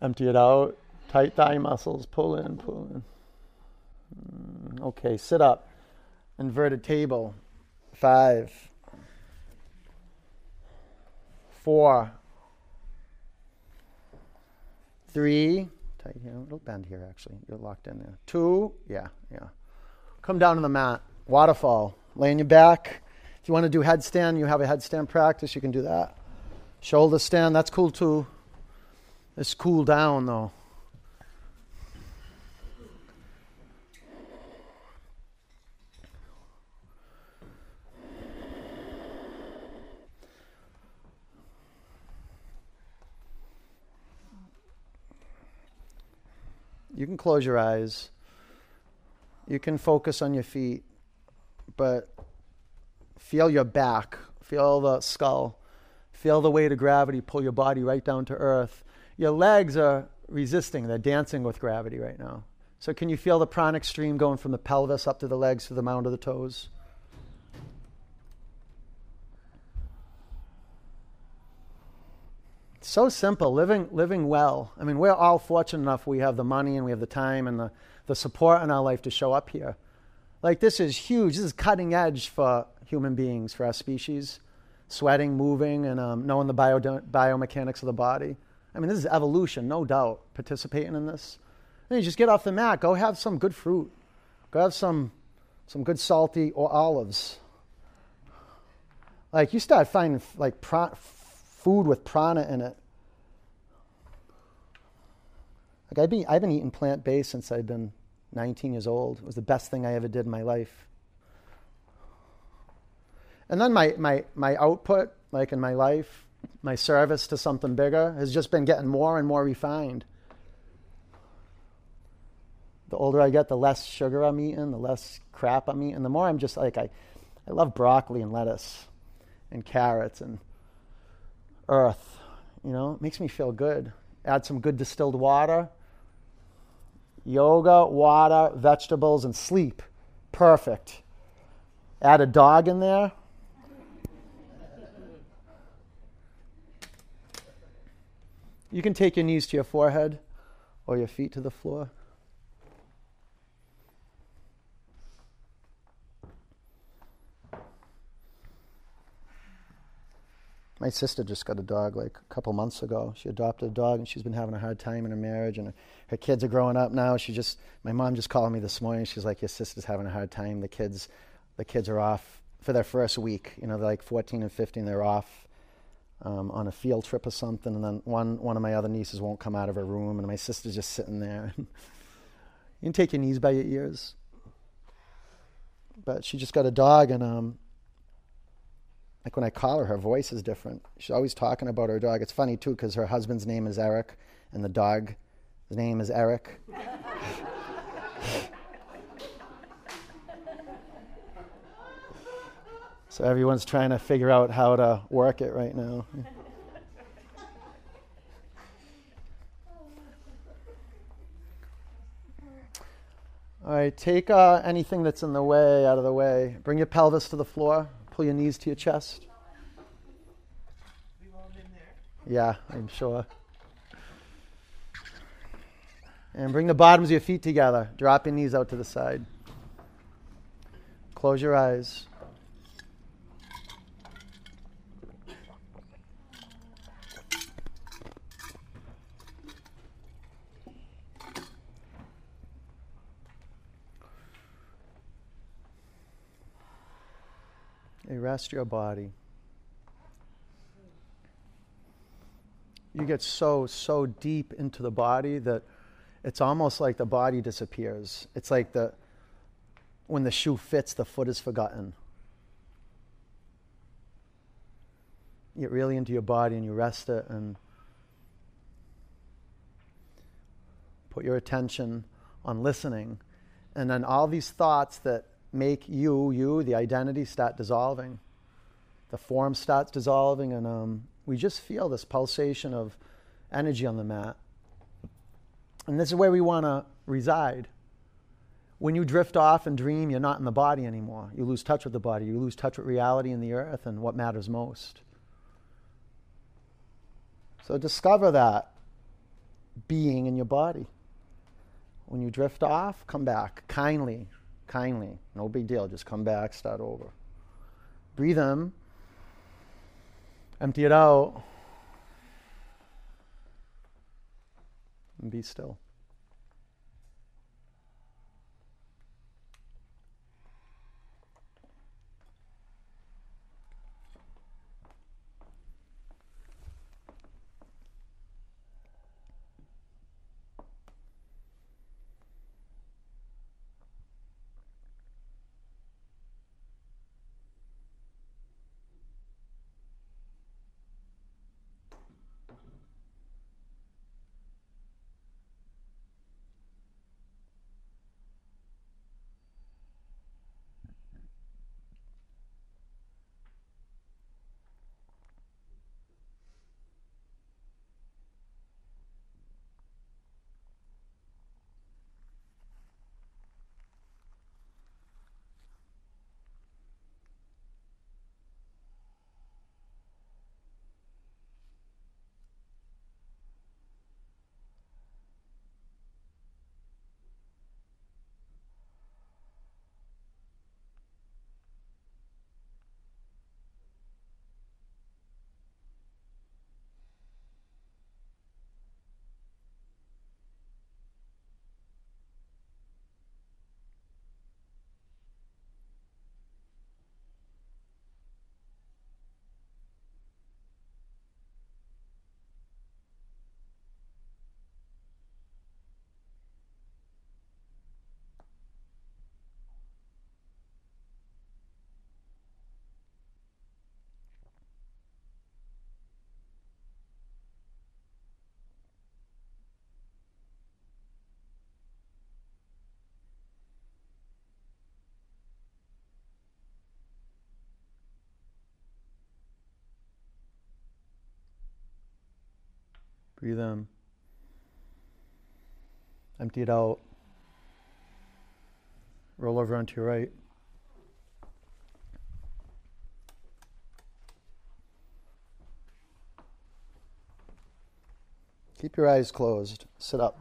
Empty 0.00 0.28
it 0.28 0.36
out. 0.36 0.76
Tight 1.08 1.34
thigh 1.34 1.58
muscles. 1.58 2.06
Pull 2.06 2.36
in, 2.36 2.56
pull 2.56 2.88
in. 2.92 3.04
Mm. 4.18 4.80
Okay, 4.82 5.16
sit 5.16 5.40
up. 5.40 5.68
Inverted 6.38 6.82
table. 6.82 7.34
Five. 7.94 8.70
Four. 11.62 12.12
Three 15.12 15.68
tight 16.02 16.16
here. 16.22 16.32
It'll 16.46 16.58
bend 16.58 16.86
here, 16.86 17.06
actually. 17.08 17.36
You're 17.48 17.58
locked 17.58 17.86
in 17.86 17.98
there. 17.98 18.18
Two. 18.26 18.72
Yeah, 18.88 19.08
yeah. 19.30 19.48
Come 20.22 20.38
down 20.38 20.56
to 20.56 20.62
the 20.62 20.68
mat. 20.68 21.02
Waterfall. 21.26 21.96
Lay 22.16 22.30
on 22.30 22.38
your 22.38 22.46
back. 22.46 23.02
If 23.42 23.48
you 23.48 23.54
want 23.54 23.64
to 23.64 23.70
do 23.70 23.80
headstand, 23.80 24.38
you 24.38 24.46
have 24.46 24.60
a 24.60 24.66
headstand 24.66 25.08
practice, 25.08 25.54
you 25.54 25.60
can 25.60 25.72
do 25.72 25.82
that. 25.82 26.16
Shoulder 26.80 27.18
stand, 27.18 27.56
that's 27.56 27.70
cool 27.70 27.90
too. 27.90 28.26
It's 29.36 29.54
cool 29.54 29.84
down 29.84 30.26
though. 30.26 30.52
You 47.02 47.06
can 47.08 47.16
close 47.16 47.44
your 47.44 47.58
eyes. 47.58 48.10
You 49.48 49.58
can 49.58 49.76
focus 49.76 50.22
on 50.22 50.34
your 50.34 50.44
feet, 50.44 50.84
but 51.76 52.08
feel 53.18 53.50
your 53.50 53.64
back, 53.64 54.16
feel 54.40 54.80
the 54.80 55.00
skull, 55.00 55.58
feel 56.12 56.40
the 56.40 56.48
weight 56.48 56.70
of 56.70 56.78
gravity 56.78 57.20
pull 57.20 57.42
your 57.42 57.50
body 57.50 57.82
right 57.82 58.04
down 58.04 58.24
to 58.26 58.34
earth. 58.34 58.84
Your 59.16 59.32
legs 59.32 59.76
are 59.76 60.06
resisting, 60.28 60.86
they're 60.86 60.96
dancing 60.96 61.42
with 61.42 61.58
gravity 61.58 61.98
right 61.98 62.20
now. 62.20 62.44
So, 62.78 62.94
can 62.94 63.08
you 63.08 63.16
feel 63.16 63.40
the 63.40 63.48
pranic 63.48 63.82
stream 63.82 64.16
going 64.16 64.38
from 64.38 64.52
the 64.52 64.58
pelvis 64.58 65.08
up 65.08 65.18
to 65.18 65.26
the 65.26 65.36
legs 65.36 65.66
to 65.66 65.74
the 65.74 65.82
mound 65.82 66.06
of 66.06 66.12
the 66.12 66.18
toes? 66.18 66.68
So 72.88 73.08
simple, 73.08 73.52
living, 73.52 73.88
living 73.92 74.28
well. 74.28 74.72
I 74.78 74.84
mean, 74.84 74.98
we're 74.98 75.12
all 75.12 75.38
fortunate 75.38 75.82
enough 75.82 76.06
we 76.06 76.18
have 76.18 76.36
the 76.36 76.44
money 76.44 76.76
and 76.76 76.84
we 76.84 76.90
have 76.90 77.00
the 77.00 77.06
time 77.06 77.46
and 77.46 77.58
the, 77.58 77.70
the 78.06 78.14
support 78.14 78.62
in 78.62 78.70
our 78.70 78.82
life 78.82 79.02
to 79.02 79.10
show 79.10 79.32
up 79.32 79.50
here. 79.50 79.76
Like, 80.42 80.60
this 80.60 80.80
is 80.80 80.96
huge. 80.96 81.36
This 81.36 81.44
is 81.44 81.52
cutting 81.52 81.94
edge 81.94 82.28
for 82.28 82.66
human 82.86 83.14
beings, 83.14 83.54
for 83.54 83.66
our 83.66 83.72
species. 83.72 84.40
Sweating, 84.88 85.36
moving, 85.36 85.86
and 85.86 85.98
um, 85.98 86.26
knowing 86.26 86.46
the 86.46 86.54
bio, 86.54 86.80
biomechanics 86.80 87.82
of 87.82 87.86
the 87.86 87.92
body. 87.92 88.36
I 88.74 88.78
mean, 88.78 88.88
this 88.88 88.98
is 88.98 89.06
evolution, 89.06 89.68
no 89.68 89.84
doubt, 89.84 90.20
participating 90.34 90.94
in 90.94 91.06
this. 91.06 91.38
Then 91.88 91.98
you 91.98 92.04
just 92.04 92.18
get 92.18 92.28
off 92.28 92.44
the 92.44 92.52
mat, 92.52 92.80
go 92.80 92.94
have 92.94 93.18
some 93.18 93.38
good 93.38 93.54
fruit. 93.54 93.90
Go 94.50 94.60
have 94.60 94.74
some 94.74 95.12
some 95.66 95.84
good 95.84 95.98
salty 95.98 96.52
or 96.52 96.70
olives. 96.70 97.38
Like 99.32 99.54
you 99.54 99.60
start 99.60 99.88
finding 99.88 100.20
like 100.36 100.60
pra- 100.60 100.94
food 101.62 101.86
with 101.86 102.04
prana 102.04 102.46
in 102.48 102.60
it. 102.60 102.76
Like 105.90 106.04
I've 106.04 106.10
been, 106.10 106.24
I've 106.28 106.40
been 106.40 106.50
eating 106.50 106.70
plant 106.70 107.04
based 107.04 107.30
since 107.30 107.52
I've 107.52 107.66
been 107.66 107.92
19 108.34 108.72
years 108.72 108.86
old. 108.86 109.18
It 109.18 109.24
was 109.24 109.34
the 109.34 109.42
best 109.42 109.70
thing 109.70 109.84
I 109.84 109.94
ever 109.94 110.08
did 110.08 110.24
in 110.24 110.30
my 110.30 110.42
life. 110.42 110.86
And 113.48 113.60
then 113.60 113.72
my, 113.72 113.94
my, 113.98 114.24
my 114.34 114.56
output, 114.56 115.12
like 115.30 115.52
in 115.52 115.60
my 115.60 115.74
life, 115.74 116.24
my 116.62 116.74
service 116.74 117.26
to 117.28 117.36
something 117.36 117.74
bigger, 117.74 118.14
has 118.14 118.32
just 118.32 118.50
been 118.50 118.64
getting 118.64 118.86
more 118.86 119.18
and 119.18 119.28
more 119.28 119.44
refined. 119.44 120.04
The 122.88 122.96
older 122.96 123.20
I 123.20 123.30
get, 123.30 123.48
the 123.48 123.56
less 123.56 123.84
sugar 123.84 124.22
I'm 124.22 124.40
eating, 124.40 124.70
the 124.70 124.78
less 124.78 125.20
crap 125.32 125.68
I'm 125.68 125.82
eating. 125.82 126.02
The 126.02 126.08
more 126.08 126.26
I'm 126.26 126.38
just 126.38 126.56
like, 126.56 126.78
I, 126.78 126.88
I 127.46 127.50
love 127.50 127.74
broccoli 127.74 128.22
and 128.22 128.32
lettuce 128.32 128.86
and 129.50 129.64
carrots 129.64 130.20
and 130.22 130.38
earth. 131.68 132.18
You 132.64 132.70
know, 132.70 132.92
it 132.92 133.02
makes 133.02 133.20
me 133.20 133.28
feel 133.28 133.52
good. 133.52 133.92
Add 134.24 134.46
some 134.46 134.60
good 134.60 134.76
distilled 134.76 135.14
water. 135.14 135.68
Yoga, 137.24 137.86
water, 137.86 138.54
vegetables, 138.56 139.24
and 139.24 139.34
sleep. 139.34 139.82
Perfect. 140.32 141.02
Add 142.00 142.20
a 142.20 142.26
dog 142.26 142.68
in 142.68 142.80
there. 142.80 143.12
You 148.70 148.80
can 148.80 148.94
take 148.94 149.16
your 149.16 149.24
knees 149.24 149.46
to 149.48 149.56
your 149.56 149.64
forehead 149.64 150.18
or 150.86 150.96
your 150.96 151.06
feet 151.06 151.32
to 151.32 151.40
the 151.40 151.50
floor. 151.50 151.90
My 160.82 160.90
sister 160.90 161.22
just 161.22 161.46
got 161.46 161.60
a 161.60 161.62
dog 161.62 161.94
like 161.94 162.18
a 162.18 162.34
couple 162.34 162.52
months 162.52 162.82
ago. 162.82 163.14
She 163.16 163.28
adopted 163.28 163.68
a 163.68 163.70
dog 163.70 164.00
and 164.00 164.08
she's 164.08 164.24
been 164.24 164.32
having 164.32 164.52
a 164.52 164.58
hard 164.58 164.80
time 164.80 165.04
in 165.04 165.12
her 165.12 165.16
marriage 165.16 165.56
and 165.56 165.68
her, 165.68 165.74
her 166.08 166.16
kids 166.16 166.42
are 166.42 166.48
growing 166.48 166.76
up 166.76 166.90
now. 166.90 167.16
She 167.16 167.32
just 167.32 167.60
my 167.84 167.92
mom 167.92 168.16
just 168.16 168.28
called 168.28 168.52
me 168.52 168.58
this 168.58 168.82
morning. 168.82 169.04
She's 169.04 169.24
like, 169.24 169.40
Your 169.40 169.48
sister's 169.48 169.84
having 169.84 170.06
a 170.06 170.10
hard 170.10 170.32
time. 170.32 170.60
The 170.60 170.66
kids 170.66 171.08
the 171.56 171.64
kids 171.64 171.88
are 171.88 172.00
off 172.00 172.40
for 172.62 172.72
their 172.72 172.82
first 172.82 173.16
week. 173.16 173.52
You 173.60 173.68
know, 173.68 173.76
they're 173.76 173.86
like 173.86 174.02
fourteen 174.02 174.42
and 174.42 174.50
fifteen, 174.50 174.84
they're 174.84 175.04
off 175.04 175.46
um, 176.22 176.50
on 176.50 176.66
a 176.66 176.72
field 176.72 177.04
trip 177.04 177.28
or 177.28 177.30
something, 177.30 177.76
and 177.76 177.84
then 177.84 178.02
one 178.04 178.40
one 178.40 178.56
of 178.56 178.62
my 178.64 178.74
other 178.74 178.88
nieces 178.88 179.20
won't 179.20 179.38
come 179.38 179.54
out 179.54 179.68
of 179.68 179.76
her 179.76 179.86
room, 179.86 180.18
and 180.18 180.26
my 180.26 180.34
sister's 180.34 180.74
just 180.74 180.90
sitting 180.90 181.20
there. 181.20 181.54
you 181.58 181.66
can 182.82 182.92
take 182.92 183.12
your 183.12 183.22
knees 183.22 183.38
by 183.38 183.50
your 183.50 183.66
ears, 183.66 184.14
but 186.04 186.24
she 186.24 186.38
just 186.38 186.52
got 186.52 186.66
a 186.66 186.72
dog, 186.72 187.12
and 187.12 187.22
um, 187.22 187.58
like 189.24 189.36
when 189.36 189.44
I 189.44 189.50
call 189.50 189.78
her, 189.78 189.84
her 189.86 189.98
voice 189.98 190.32
is 190.32 190.42
different. 190.42 190.84
She's 190.98 191.14
always 191.14 191.34
talking 191.34 191.68
about 191.68 191.88
her 191.88 192.00
dog. 192.00 192.22
It's 192.22 192.32
funny 192.32 192.56
too 192.56 192.70
because 192.70 192.94
her 192.94 193.06
husband's 193.06 193.46
name 193.46 193.66
is 193.66 193.78
Eric, 193.78 194.18
and 194.52 194.64
the 194.64 194.68
dog, 194.68 195.14
the 195.68 195.76
name 195.76 196.00
is 196.00 196.10
Eric. 196.10 196.60
So 203.12 203.24
everyone's 203.24 203.66
trying 203.66 203.90
to 203.90 203.98
figure 203.98 204.30
out 204.30 204.50
how 204.50 204.74
to 204.74 205.02
work 205.10 205.42
it 205.42 205.52
right 205.52 205.76
now. 205.76 206.06
All 213.66 213.74
right, 213.74 213.94
take 213.94 214.30
uh, 214.30 214.62
anything 214.64 215.02
that's 215.02 215.22
in 215.22 215.34
the 215.34 215.42
way 215.42 215.84
out 215.84 215.98
of 215.98 216.04
the 216.04 216.12
way. 216.12 216.56
Bring 216.64 216.78
your 216.78 216.86
pelvis 216.86 217.28
to 217.28 217.36
the 217.36 217.44
floor. 217.44 217.86
Pull 218.12 218.26
your 218.26 218.34
knees 218.34 218.58
to 218.58 218.68
your 218.68 218.76
chest. 218.76 219.26
Yeah, 222.26 222.54
I'm 222.70 222.88
sure. 222.88 223.26
And 226.34 226.52
bring 226.52 226.66
the 226.66 226.74
bottoms 226.74 227.08
of 227.08 227.12
your 227.12 227.20
feet 227.20 227.42
together. 227.42 227.90
Drop 227.96 228.26
your 228.26 228.34
knees 228.34 228.54
out 228.54 228.68
to 228.68 228.76
the 228.76 228.84
side. 228.84 229.24
Close 231.14 231.42
your 231.42 231.56
eyes. 231.56 232.06
Rest 248.18 248.52
your 248.52 248.64
body. 248.64 249.12
You 252.94 253.06
get 253.06 253.22
so, 253.22 253.66
so 253.66 254.06
deep 254.06 254.52
into 254.58 254.82
the 254.82 254.90
body 254.90 255.38
that 255.38 255.62
it's 256.24 256.40
almost 256.40 256.80
like 256.80 256.96
the 256.96 257.06
body 257.06 257.40
disappears. 257.40 258.28
It's 258.34 258.50
like 258.50 258.72
the 258.72 258.92
when 260.06 260.24
the 260.24 260.30
shoe 260.30 260.56
fits, 260.56 260.92
the 260.94 261.04
foot 261.04 261.26
is 261.26 261.38
forgotten. 261.38 261.94
You 265.54 265.62
get 265.62 265.70
really 265.70 265.96
into 265.96 266.12
your 266.12 266.22
body 266.22 266.56
and 266.56 266.64
you 266.64 266.72
rest 266.74 267.08
it 267.08 267.24
and 267.28 267.56
put 271.10 271.24
your 271.24 271.36
attention 271.36 272.04
on 272.44 272.62
listening. 272.62 273.20
And 273.74 273.88
then 273.90 274.04
all 274.04 274.26
these 274.26 274.50
thoughts 274.50 274.98
that 274.98 275.26
make 275.52 275.88
you, 275.88 276.30
you, 276.30 276.62
the 276.62 276.74
identity, 276.74 277.24
start 277.24 277.56
dissolving. 277.56 278.18
The 279.10 279.18
form 279.18 279.54
starts 279.54 279.90
dissolving, 279.90 280.52
and 280.52 280.66
um, 280.66 281.04
we 281.26 281.36
just 281.36 281.60
feel 281.60 281.88
this 281.88 282.04
pulsation 282.04 282.72
of 282.72 282.96
energy 283.52 283.86
on 283.86 283.96
the 283.96 284.04
mat. 284.04 284.36
And 285.86 285.98
this 286.00 286.08
is 286.08 286.14
where 286.14 286.30
we 286.30 286.40
want 286.40 286.64
to 286.64 286.84
reside. 287.06 287.68
When 288.78 288.94
you 288.94 289.04
drift 289.04 289.36
off 289.36 289.66
and 289.66 289.76
dream, 289.76 290.10
you're 290.10 290.20
not 290.20 290.38
in 290.38 290.44
the 290.44 290.52
body 290.52 290.86
anymore. 290.86 291.30
You 291.36 291.44
lose 291.44 291.62
touch 291.62 291.84
with 291.84 291.92
the 291.92 292.00
body. 292.00 292.24
You 292.24 292.38
lose 292.38 292.56
touch 292.56 292.78
with 292.78 292.86
reality 292.86 293.30
in 293.30 293.40
the 293.40 293.52
earth 293.52 293.86
and 293.86 294.00
what 294.00 294.16
matters 294.16 294.48
most. 294.48 295.02
So 297.66 297.78
discover 297.78 298.32
that 298.32 298.72
being 299.86 300.26
in 300.26 300.36
your 300.36 300.46
body. 300.46 300.86
When 302.06 302.20
you 302.20 302.30
drift 302.30 302.62
off, 302.62 303.06
come 303.06 303.24
back 303.24 303.62
kindly, 303.68 304.28
kindly. 304.72 305.18
No 305.34 305.50
big 305.50 305.66
deal. 305.66 305.86
Just 305.86 306.06
come 306.06 306.24
back, 306.24 306.54
start 306.54 306.80
over. 306.80 307.04
Breathe 308.16 308.38
in, 308.38 308.72
empty 310.62 310.86
it 310.86 310.92
out, 310.92 311.42
and 315.20 315.30
be 315.30 315.42
still. 315.42 315.76
Breathe 433.42 433.58
in. 433.58 433.88
Empty 436.38 436.62
it 436.62 436.70
out. 436.70 437.00
Roll 439.36 439.58
over 439.58 439.74
onto 439.74 440.00
your 440.00 440.08
right. 440.08 440.30
Keep 448.80 448.96
your 448.96 449.08
eyes 449.08 449.32
closed. 449.32 449.86
Sit 449.98 450.20
up. 450.20 450.38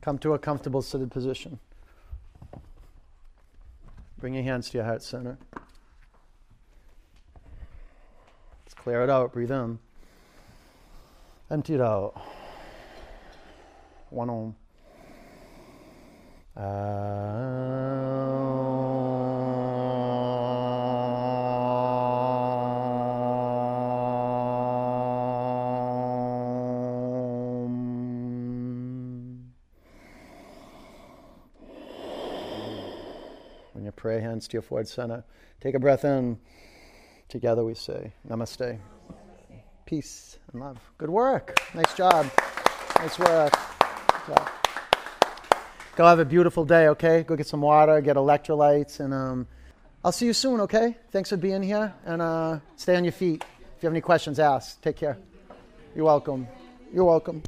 Come 0.00 0.18
to 0.18 0.34
a 0.34 0.40
comfortable 0.40 0.82
seated 0.82 1.12
position. 1.12 1.60
Bring 4.18 4.34
your 4.34 4.42
hands 4.42 4.70
to 4.70 4.78
your 4.78 4.86
heart 4.86 5.04
center. 5.04 5.38
Let's 8.64 8.74
clear 8.74 9.04
it 9.04 9.10
out. 9.10 9.32
Breathe 9.32 9.52
in. 9.52 9.78
Empty 11.50 11.74
it 11.74 11.80
out. 11.80 12.14
One 14.10 14.30
on. 14.30 14.54
Uh, 16.54 16.62
when 33.72 33.84
you 33.84 33.92
pray, 33.92 34.20
hands 34.20 34.46
to 34.48 34.54
your 34.54 34.62
forward 34.62 34.88
center. 34.88 35.24
Take 35.60 35.74
a 35.74 35.78
breath 35.78 36.04
in. 36.04 36.38
Together 37.28 37.64
we 37.64 37.74
say, 37.74 38.12
Namaste. 38.28 38.78
Peace 39.84 40.38
and 40.52 40.60
love. 40.60 40.78
Good 40.98 41.10
work. 41.10 41.58
Nice 41.74 41.94
job. 41.94 42.30
Nice 42.98 43.18
work. 43.18 43.52
Go 45.94 46.06
have 46.06 46.20
a 46.20 46.24
beautiful 46.24 46.64
day, 46.64 46.88
okay? 46.88 47.22
Go 47.22 47.36
get 47.36 47.46
some 47.46 47.60
water, 47.60 48.00
get 48.00 48.16
electrolytes, 48.16 49.00
and 49.00 49.12
um, 49.12 49.46
I'll 50.02 50.12
see 50.12 50.24
you 50.26 50.32
soon, 50.32 50.60
okay? 50.60 50.96
Thanks 51.10 51.28
for 51.28 51.36
being 51.36 51.62
here, 51.62 51.92
and 52.06 52.22
uh, 52.22 52.60
stay 52.76 52.96
on 52.96 53.04
your 53.04 53.12
feet. 53.12 53.44
If 53.76 53.82
you 53.82 53.86
have 53.88 53.92
any 53.92 54.00
questions, 54.00 54.38
ask. 54.38 54.80
Take 54.80 54.96
care. 54.96 55.18
You're 55.94 56.06
welcome. 56.06 56.48
You're 56.94 57.04
welcome. 57.04 57.42